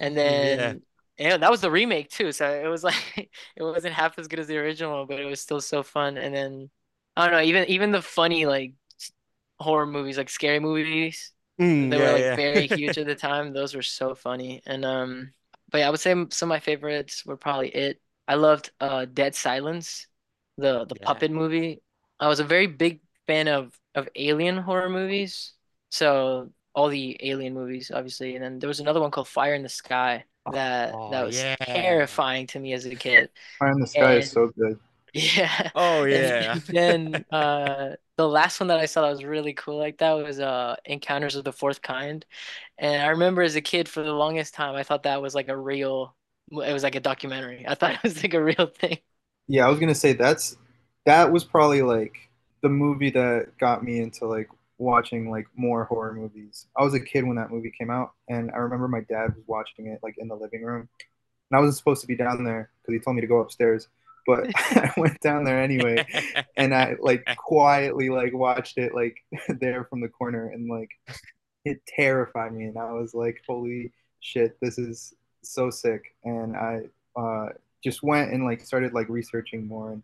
And 0.00 0.16
Yeah. 0.24 0.74
then 0.74 0.82
yeah, 1.18 1.36
that 1.38 1.50
was 1.50 1.60
the 1.62 1.70
remake 1.70 2.10
too. 2.10 2.32
So 2.32 2.48
it 2.50 2.68
was 2.68 2.84
like 2.84 3.30
it 3.56 3.62
wasn't 3.62 3.94
half 3.94 4.18
as 4.18 4.28
good 4.28 4.38
as 4.40 4.46
the 4.46 4.58
original, 4.58 5.06
but 5.06 5.20
it 5.20 5.24
was 5.26 5.40
still 5.40 5.60
so 5.60 5.82
fun. 5.82 6.18
And 6.18 6.34
then 6.34 6.70
I 7.16 7.24
don't 7.26 7.32
know, 7.34 7.42
even 7.42 7.64
even 7.68 7.90
the 7.92 8.02
funny 8.02 8.46
like 8.46 8.74
horror 9.58 9.86
movies, 9.86 10.18
like 10.18 10.30
scary 10.30 10.60
movies, 10.60 11.32
Mm, 11.58 11.92
they 11.92 11.98
yeah, 11.98 11.98
were 11.98 12.12
like 12.12 12.26
yeah. 12.28 12.36
very 12.36 12.66
huge 12.66 12.98
at 12.98 13.06
the 13.06 13.14
time. 13.14 13.52
Those 13.52 13.74
were 13.74 13.82
so 13.82 14.14
funny. 14.14 14.62
And 14.66 14.84
um 14.84 15.32
but 15.70 15.78
yeah, 15.78 15.88
I 15.88 15.90
would 15.90 16.00
say 16.00 16.12
some 16.30 16.48
of 16.48 16.54
my 16.56 16.60
favorites 16.60 17.24
were 17.26 17.36
probably 17.36 17.68
it. 17.70 18.00
I 18.28 18.34
loved 18.36 18.70
uh 18.80 19.04
Dead 19.06 19.34
Silence, 19.34 20.06
the 20.58 20.84
the 20.86 20.96
Yeah. 21.00 21.08
puppet 21.08 21.30
movie. 21.30 21.82
I 22.20 22.28
was 22.28 22.40
a 22.40 22.44
very 22.44 22.66
big 22.66 23.00
fan 23.26 23.48
of 23.48 23.78
of 23.94 24.08
alien 24.16 24.56
horror 24.58 24.88
movies. 24.90 25.52
So 25.90 26.52
all 26.74 26.88
the 26.88 27.16
alien 27.28 27.54
movies, 27.54 27.90
obviously, 27.94 28.34
and 28.36 28.44
then 28.44 28.58
there 28.58 28.68
was 28.68 28.80
another 28.80 29.00
one 29.00 29.10
called 29.10 29.28
Fire 29.28 29.54
in 29.54 29.62
the 29.62 29.68
Sky 29.68 30.24
that 30.46 30.98
Oh, 30.98 31.08
that 31.08 31.24
was 31.24 31.46
yeah. 31.56 31.56
terrifying 31.60 32.46
to 32.48 32.60
me 32.60 32.72
as 32.74 32.84
a 32.86 32.96
kid. 32.96 33.30
Fire 33.58 33.72
in 33.72 33.80
the 33.80 33.86
Sky 33.86 34.14
is 34.16 34.30
so 34.30 34.48
good. 34.48 34.78
Yeah. 35.14 35.70
Oh 35.74 36.04
And 36.10 36.34
yeah. 36.34 36.58
then 36.68 37.24
uh 37.30 37.96
the 38.16 38.28
last 38.28 38.60
one 38.60 38.68
that 38.68 38.78
I 38.80 38.86
saw 38.86 39.02
that 39.02 39.10
was 39.10 39.24
really 39.24 39.52
cool 39.54 39.78
like 39.78 39.98
that 39.98 40.12
was 40.12 40.40
uh 40.40 40.76
Encounters 40.84 41.36
of 41.36 41.44
the 41.44 41.52
Fourth 41.52 41.82
Kind. 41.82 42.24
And 42.78 43.02
I 43.02 43.08
remember 43.08 43.42
as 43.42 43.56
a 43.56 43.62
kid 43.62 43.88
for 43.88 44.02
the 44.02 44.12
longest 44.12 44.54
time 44.54 44.74
I 44.76 44.82
thought 44.84 45.04
that 45.04 45.22
was 45.22 45.34
like 45.34 45.48
a 45.48 45.56
real 45.58 46.16
it 46.52 46.72
was 46.74 46.82
like 46.84 46.94
a 46.96 47.00
documentary. 47.00 47.66
I 47.68 47.74
thought 47.76 47.94
it 47.94 48.02
was 48.04 48.22
like 48.22 48.34
a 48.34 48.42
real 48.44 48.66
thing. 48.68 48.98
Yeah, 49.48 49.66
I 49.66 49.70
was 49.70 49.78
gonna 49.78 49.94
say 49.94 50.12
that's 50.12 50.56
that 51.04 51.30
was 51.32 51.44
probably 51.44 51.82
like 51.82 52.14
the 52.62 52.68
movie 52.68 53.10
that 53.10 53.56
got 53.58 53.84
me 53.84 54.00
into 54.00 54.26
like 54.26 54.48
watching 54.78 55.30
like 55.30 55.46
more 55.56 55.84
horror 55.84 56.12
movies. 56.14 56.66
I 56.76 56.82
was 56.82 56.94
a 56.94 57.00
kid 57.00 57.24
when 57.24 57.36
that 57.36 57.50
movie 57.50 57.72
came 57.78 57.90
out, 57.90 58.12
and 58.28 58.50
I 58.50 58.56
remember 58.58 58.88
my 58.88 59.00
dad 59.00 59.34
was 59.36 59.44
watching 59.46 59.86
it 59.88 60.00
like 60.02 60.16
in 60.18 60.28
the 60.28 60.34
living 60.36 60.62
room, 60.62 60.88
and 61.50 61.58
I 61.58 61.60
wasn't 61.60 61.78
supposed 61.78 62.02
to 62.02 62.06
be 62.08 62.16
down 62.16 62.44
there 62.44 62.70
because 62.82 62.94
he 62.94 63.00
told 63.04 63.16
me 63.16 63.22
to 63.22 63.28
go 63.28 63.40
upstairs, 63.40 63.88
but 64.26 64.48
I 64.56 64.92
went 64.96 65.20
down 65.20 65.44
there 65.44 65.62
anyway, 65.62 66.06
and 66.56 66.74
I 66.74 66.96
like 67.00 67.26
quietly 67.36 68.10
like 68.10 68.34
watched 68.34 68.78
it 68.78 68.94
like 68.94 69.16
there 69.48 69.84
from 69.84 70.00
the 70.00 70.08
corner, 70.08 70.48
and 70.50 70.68
like 70.68 70.90
it 71.64 71.80
terrified 71.86 72.52
me, 72.52 72.64
and 72.64 72.78
I 72.78 72.92
was 72.92 73.14
like, 73.14 73.42
holy 73.46 73.92
shit, 74.20 74.56
this 74.60 74.78
is 74.78 75.14
so 75.42 75.70
sick, 75.70 76.14
and 76.24 76.56
I 76.56 76.82
uh 77.16 77.48
just 77.84 78.02
went 78.02 78.32
and 78.32 78.44
like 78.44 78.60
started 78.62 78.92
like 78.92 79.08
researching 79.08 79.66
more 79.66 79.92
and 79.92 80.02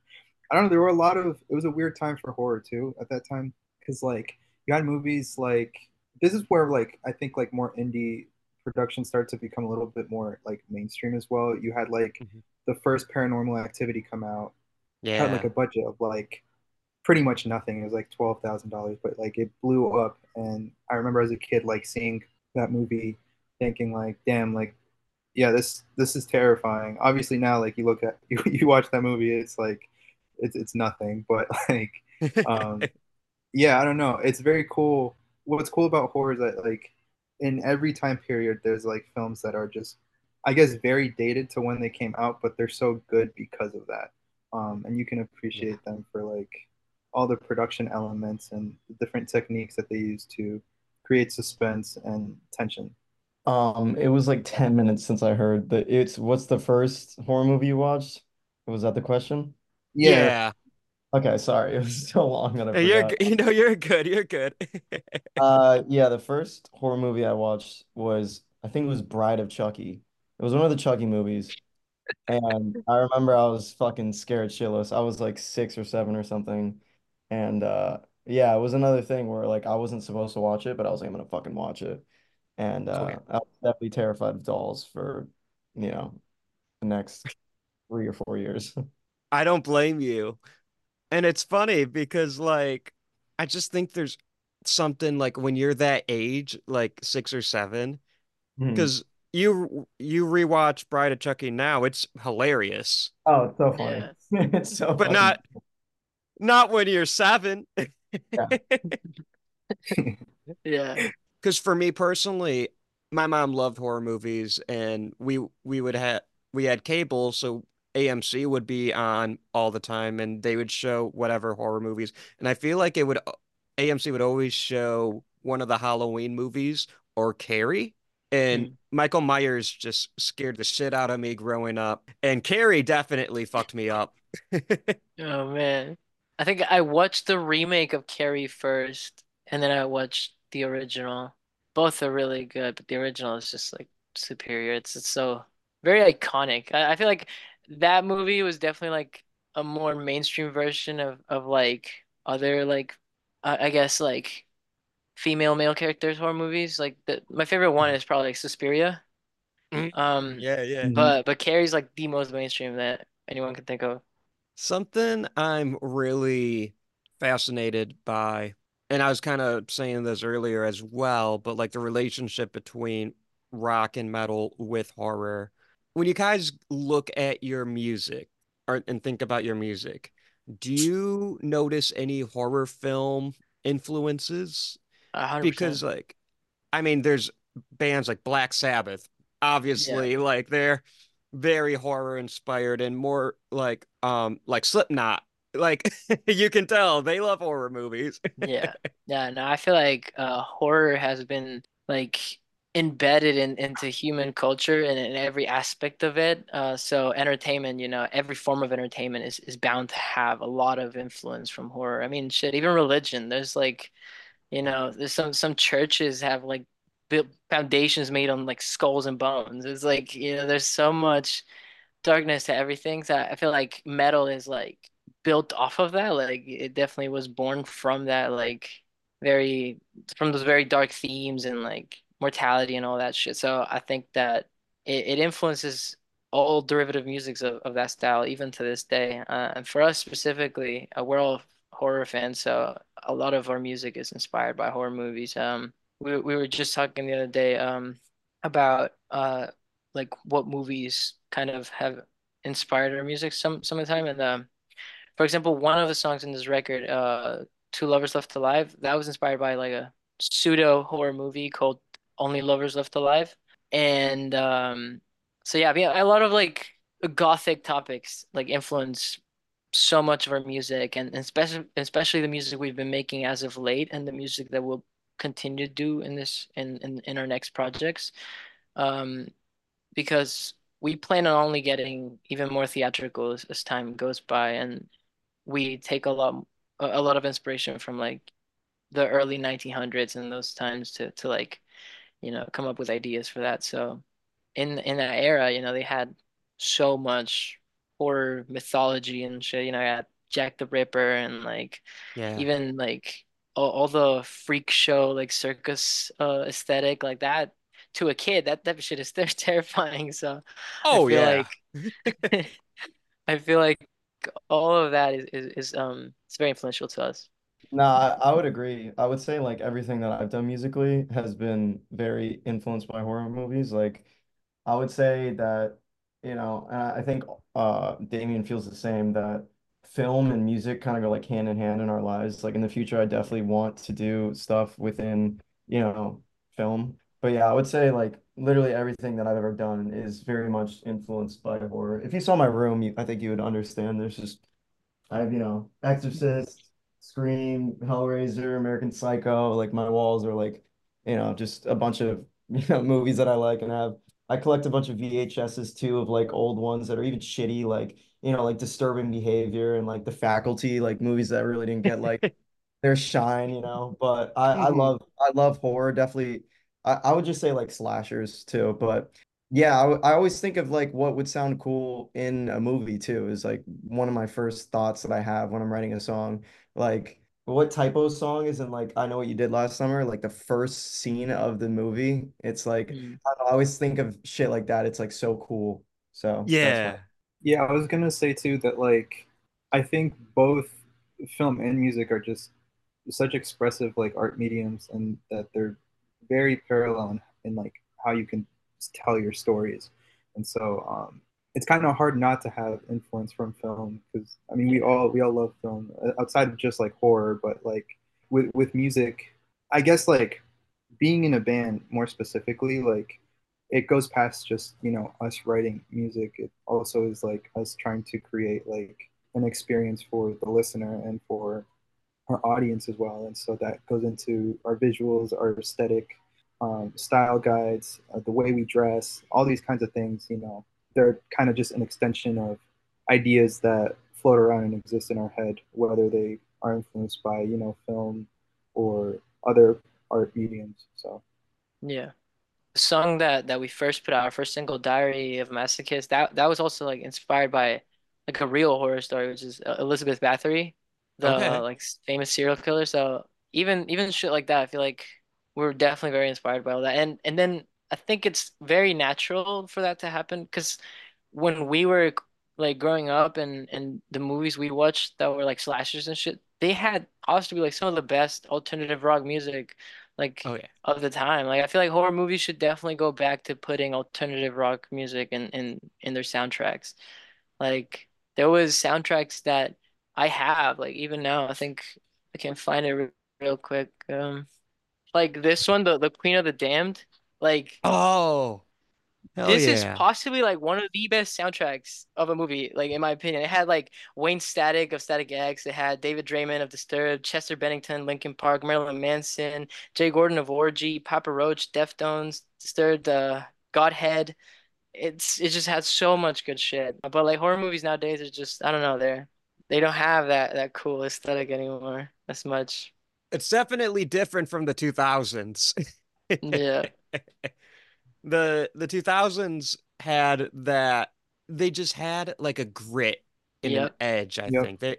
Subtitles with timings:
[0.51, 2.61] I don't know there were a lot of it was a weird time for horror
[2.61, 4.35] too at that time because like
[4.67, 5.75] you had movies like
[6.21, 8.27] this is where like I think like more indie
[8.65, 12.23] productions start to become a little bit more like mainstream as well you had like
[12.23, 12.43] Mhm.
[12.67, 14.53] The first paranormal activity come out
[15.03, 15.13] Yeah.
[15.19, 16.43] had like a budget of like
[17.05, 17.81] pretty much nothing.
[17.81, 20.19] It was like twelve thousand dollars but like it blew up.
[20.37, 22.23] And I remember as a kid like seeing
[22.55, 23.19] that movie
[23.61, 24.77] thinking like damn like
[25.35, 26.99] yeah this this is terrifying.
[27.01, 29.89] Obviously now like you look at you, you watch that movie it's like
[30.39, 31.27] it's it's nothing.
[31.31, 31.93] But like
[32.47, 32.89] um
[33.53, 34.17] yeah i don't know.
[34.23, 35.17] It's very cool.
[35.45, 36.91] What's cool about horror is that like
[37.41, 39.99] in every time period there's like films that are just
[40.47, 43.87] i guess very dated to when they came out but they're so good because of
[43.87, 44.11] that
[44.53, 46.51] um and you can appreciate them for like
[47.15, 50.61] all the production elements and the different techniques that they use to
[51.05, 52.91] create suspense and tension
[53.47, 57.45] Um, it was like 10 minutes since I heard that it's what's the first horror
[57.45, 58.23] movie you watched?
[58.67, 59.55] Was that the question?
[59.95, 60.53] yeah Yeah.
[61.15, 61.77] Okay, sorry.
[61.77, 63.21] It was so long that I You're forgot.
[63.21, 64.07] you know you're good.
[64.07, 64.55] You're good.
[65.41, 69.49] Uh, yeah, the first horror movie I watched was I think it was Bride of
[69.49, 70.03] Chucky.
[70.43, 71.57] It was one of the Chucky movies,
[72.29, 74.93] and I remember I was fucking scared shitless.
[74.97, 76.81] I was like six or seven or something,
[77.31, 80.77] and uh, yeah, it was another thing where like I wasn't supposed to watch it,
[80.77, 82.05] but I was like, I'm gonna fucking watch it,
[82.59, 85.29] and uh, I was definitely terrified of dolls for,
[85.77, 86.15] you know,
[86.81, 87.37] the next
[87.89, 88.75] three or four years.
[89.33, 90.39] I don't blame you.
[91.11, 92.93] And it's funny because like
[93.39, 94.19] I just think there's
[94.65, 98.01] something like when you're that age, like six or seven,
[98.59, 98.69] Hmm.
[98.69, 103.11] because you you rewatch Bride of Chucky now, it's hilarious.
[103.27, 104.07] Oh, it's so funny.
[104.31, 104.47] Yeah.
[104.53, 105.41] It's so But fucking not
[106.41, 107.67] not when you're seven.
[110.65, 110.97] Yeah.
[111.41, 112.69] Because for me personally,
[113.11, 116.23] my mom loved horror movies, and we we would have
[116.53, 121.09] we had cable, so AMC would be on all the time, and they would show
[121.11, 122.13] whatever horror movies.
[122.39, 123.19] And I feel like it would
[123.79, 126.87] AMC would always show one of the Halloween movies
[127.17, 127.95] or Carrie.
[128.33, 128.77] And Mm.
[128.93, 133.75] Michael Myers just scared the shit out of me growing up, and Carrie definitely fucked
[133.75, 134.15] me up.
[135.19, 135.99] Oh man.
[136.39, 141.37] I think I watched the remake of Carrie first, and then I watched the original.
[141.75, 144.73] Both are really good, but the original is just like superior.
[144.75, 145.45] It's it's so
[145.85, 146.75] very iconic.
[146.75, 147.29] I, I feel like
[147.69, 149.25] that movie was definitely like
[149.55, 151.91] a more mainstream version of of like
[152.27, 152.97] other like
[153.43, 154.47] I I guess like
[155.17, 156.79] female male characters horror movies.
[156.79, 159.03] Like the my favorite one is probably like Suspiria.
[159.73, 159.97] Mhm.
[159.99, 160.89] Um, Yeah, yeah.
[160.89, 160.95] Mhm.
[160.95, 164.03] but but Carrie's like the most mainstream that anyone can think of.
[164.55, 166.75] Something I'm really
[167.21, 168.55] fascinated by,
[168.91, 173.15] and I was kind of saying this earlier as well, but like the relationship between
[173.51, 175.51] rock and metal with horror.
[175.95, 178.29] When you guys look at your music
[178.69, 180.13] or, and think about your music,
[180.61, 184.79] do you notice any horror film influences?
[185.15, 186.17] A hundred Because like,
[186.73, 187.31] I mean, there's
[187.73, 189.09] bands like Black Sabbath,
[189.43, 190.83] obviously, like they're
[191.35, 195.23] very horror inspired and more like um like Slipknot.
[195.55, 195.93] Like
[196.27, 198.21] you can tell they love horror movies.
[198.37, 198.75] Yeah.
[199.07, 202.21] Yeah, no, I feel like uh horror has been like
[202.75, 206.49] embedded in into human culture and in every aspect of it.
[206.53, 210.47] Uh so entertainment, you know, every form of entertainment is is bound to have a
[210.47, 212.03] lot of influence from horror.
[212.03, 213.29] I mean, shit, even religion.
[213.29, 213.91] There's like,
[214.53, 216.65] you know, there's some some churches have like
[217.11, 219.65] built foundations made on like skulls and bones.
[219.65, 221.45] It's like, you know, there's so much
[222.05, 223.05] darkness to everything.
[223.05, 224.79] So I feel like metal is like
[225.25, 226.11] built off of that.
[226.15, 228.71] Like it definitely was born from that, like
[229.23, 229.81] very
[230.17, 233.37] from those very dark themes and like mortality and all that shit.
[233.37, 234.47] So I think that
[234.87, 235.97] it, it influences
[236.31, 239.23] all derivative musics of, of that style even to this day.
[239.29, 243.59] Uh, and for us specifically, uh, we're all horror fans, so a lot of our
[243.59, 245.37] music is inspired by horror movies.
[245.37, 247.97] Um, we we were just talking the other day um
[248.43, 249.47] about uh
[249.95, 252.01] like what movies kind of have
[252.45, 254.49] inspired our music some some of the time and um
[255.17, 257.39] for example one of the songs in this record uh
[257.73, 261.81] Two Lovers Left Alive that was inspired by like a pseudo horror movie called
[262.19, 263.35] Only Lovers Left Alive
[263.71, 265.01] and um
[265.45, 266.69] so yeah, mean, a lot of like
[267.15, 269.19] gothic topics like influence
[269.73, 273.57] so much of our music and, especially especially the music we've been making as of
[273.57, 274.85] late and the music that we'll
[275.19, 278.13] continue to do in this in in, in our next projects
[278.77, 279.29] um
[279.95, 284.89] because we plan on only getting even more theatrical as, as time goes by and
[285.47, 286.47] we take a lot
[286.81, 288.21] a lot of inspiration from like
[288.93, 291.61] the early 1900s and those times to to like
[292.23, 293.63] you know come up with ideas for that.
[293.65, 294.03] So
[294.57, 296.15] in in that era you know they had
[296.59, 297.61] so much
[298.03, 301.81] horror mythology and shit you know I had Jack the Ripper and like
[302.15, 302.45] Yeah.
[302.45, 303.15] even like
[303.55, 307.53] all, all the freak show like circus uh aesthetic like that
[307.95, 310.43] to a kid that that shit is terrifying so
[310.91, 311.25] I Oh feel yeah.
[311.25, 311.51] like
[313.29, 313.89] I feel like
[314.51, 317.29] all of that is, is, is um it's very influential to us.
[317.71, 318.93] No, I, I would agree.
[318.99, 323.29] I would say like everything that I've done musically has been very influenced by horror
[323.31, 323.73] movies.
[323.73, 324.05] Like
[324.67, 325.79] I would say that,
[326.23, 327.25] you know, and I think
[327.55, 329.47] uh Damien feels the same that
[329.85, 332.45] film and music kind of go like hand in hand in our lives.
[332.45, 336.23] Like in the future, I definitely want to do stuff within, you know,
[336.57, 336.99] film.
[337.21, 340.83] But yeah, I would say like literally everything that I've ever done is very much
[340.87, 342.01] influenced by horror.
[342.03, 344.01] If you saw my room, you, I think you would understand.
[344.01, 344.47] There's just
[345.11, 349.53] I have, you know, Exorcist, Scream, Hellraiser, American Psycho.
[349.55, 350.65] Like my walls are like,
[351.05, 353.97] you know, just a bunch of, you know, movies that I like and have.
[354.33, 357.65] I collect a bunch of VHSs too of like old ones that are even shitty,
[357.65, 361.83] like, you know, like Disturbing Behavior and like The Faculty, like movies that really didn't
[361.85, 362.23] get like
[362.83, 363.97] their shine, you know.
[364.01, 364.77] But I, I Mhm.
[364.77, 365.93] love I love horror.
[365.93, 366.45] Definitely,
[366.85, 368.77] I, I would just say like slashers too.
[368.81, 369.15] But
[369.51, 373.45] yeah, I always think of like what would sound cool in a movie too, is
[373.45, 376.45] like one of my first thoughts that I have when I'm writing a song.
[376.75, 380.23] Like what typo song is in like I Know What You Did Last Summer, like
[380.23, 382.29] the first scene of the movie.
[382.45, 383.19] It's like Mm.
[383.27, 384.87] I, don't know, I always think of shit like that.
[384.87, 385.83] It's like so cool.
[386.13, 386.95] So that's why.
[386.95, 386.99] Yeah.
[387.45, 389.27] Yeah, I was gonna say too that like
[389.73, 390.69] I think both
[391.37, 392.51] film and music are just
[393.11, 395.77] such expressive like art mediums and that they're
[396.29, 397.75] very parallel in, in like
[398.05, 398.47] how you can
[398.95, 399.91] tell your stories.
[400.37, 401.21] And so um
[401.55, 405.09] it's kind of hard not to have influence from film because I mean we all
[405.11, 407.87] we all love film uh, outside of just like horror, but like
[408.31, 409.35] with with music,
[409.71, 410.43] I guess like
[410.99, 413.21] being in a band more specifically, like
[413.71, 416.35] it goes past just you know us writing music.
[416.39, 418.97] It also is like us trying to create like
[419.35, 421.65] an experience for the listener and for
[422.29, 426.17] our audience as well and so that goes into our visuals our aesthetic
[426.61, 430.65] um, style guides uh, the way we dress all these kinds of things you know
[430.95, 432.59] they're kind of just an extension of
[433.11, 437.57] ideas that float around and exist in our head whether they are influenced by you
[437.57, 438.27] know film
[438.75, 441.23] or other art mediums so
[441.81, 442.13] Yeah.
[442.75, 446.09] The song that that we first put out, our first single, Diary of a Masochist,
[446.09, 447.83] that that was also like inspired by
[448.29, 450.75] like a real horror story, which is uh, Elizabeth Bathory,
[451.19, 451.63] the Okay.
[451.63, 452.87] like famous serial killer.
[452.87, 455.07] So even even shit like that, I feel like
[455.57, 456.97] we're definitely very inspired by all that.
[456.97, 460.79] And and then I think it's very natural for that to happen because
[461.33, 462.15] when we were
[462.59, 466.41] like growing up and and the movies we watched that were like slashers and shit,
[466.61, 469.77] they had possibly like some of the best alternative rock music
[470.19, 470.69] like Oh yeah.
[470.85, 471.47] of the time.
[471.47, 475.31] Like I feel like horror movies should definitely go back to putting alternative rock music
[475.33, 476.95] in in in their soundtracks.
[477.61, 479.77] Like there was soundtracks that
[480.17, 481.85] I have like even now I think
[482.35, 483.09] I can find it re
[483.41, 483.91] real quick.
[484.11, 484.47] Um
[485.15, 487.05] like this one the the Queen of the Damned
[487.43, 488.63] like Oh,
[489.37, 493.01] hell this is possibly like one of the best soundtracks of a movie, like in
[493.01, 493.43] my opinion.
[493.43, 497.57] It had like Wayne Static of Static X, it had David Draiman of Disturbed, Chester
[497.57, 504.37] Bennington, Linkin Park, Marilyn Manson, Jay Gordon of Orgy, Papa Roach, Deftones, Disturbed, uh, Godhead.
[504.95, 506.97] It's it just has so much good shit.
[507.03, 509.29] But like horror movies nowadays are just I don't know, they're
[509.69, 512.93] they don't have that that cool aesthetic anymore as much.
[513.31, 515.75] It's definitely different from the 2000s.
[516.43, 516.83] Yeah.
[518.25, 521.13] The the 2000s had that
[521.49, 523.25] they just had like a grit
[523.63, 524.61] and an edge, I Yep.
[524.61, 524.81] think.
[524.81, 524.99] They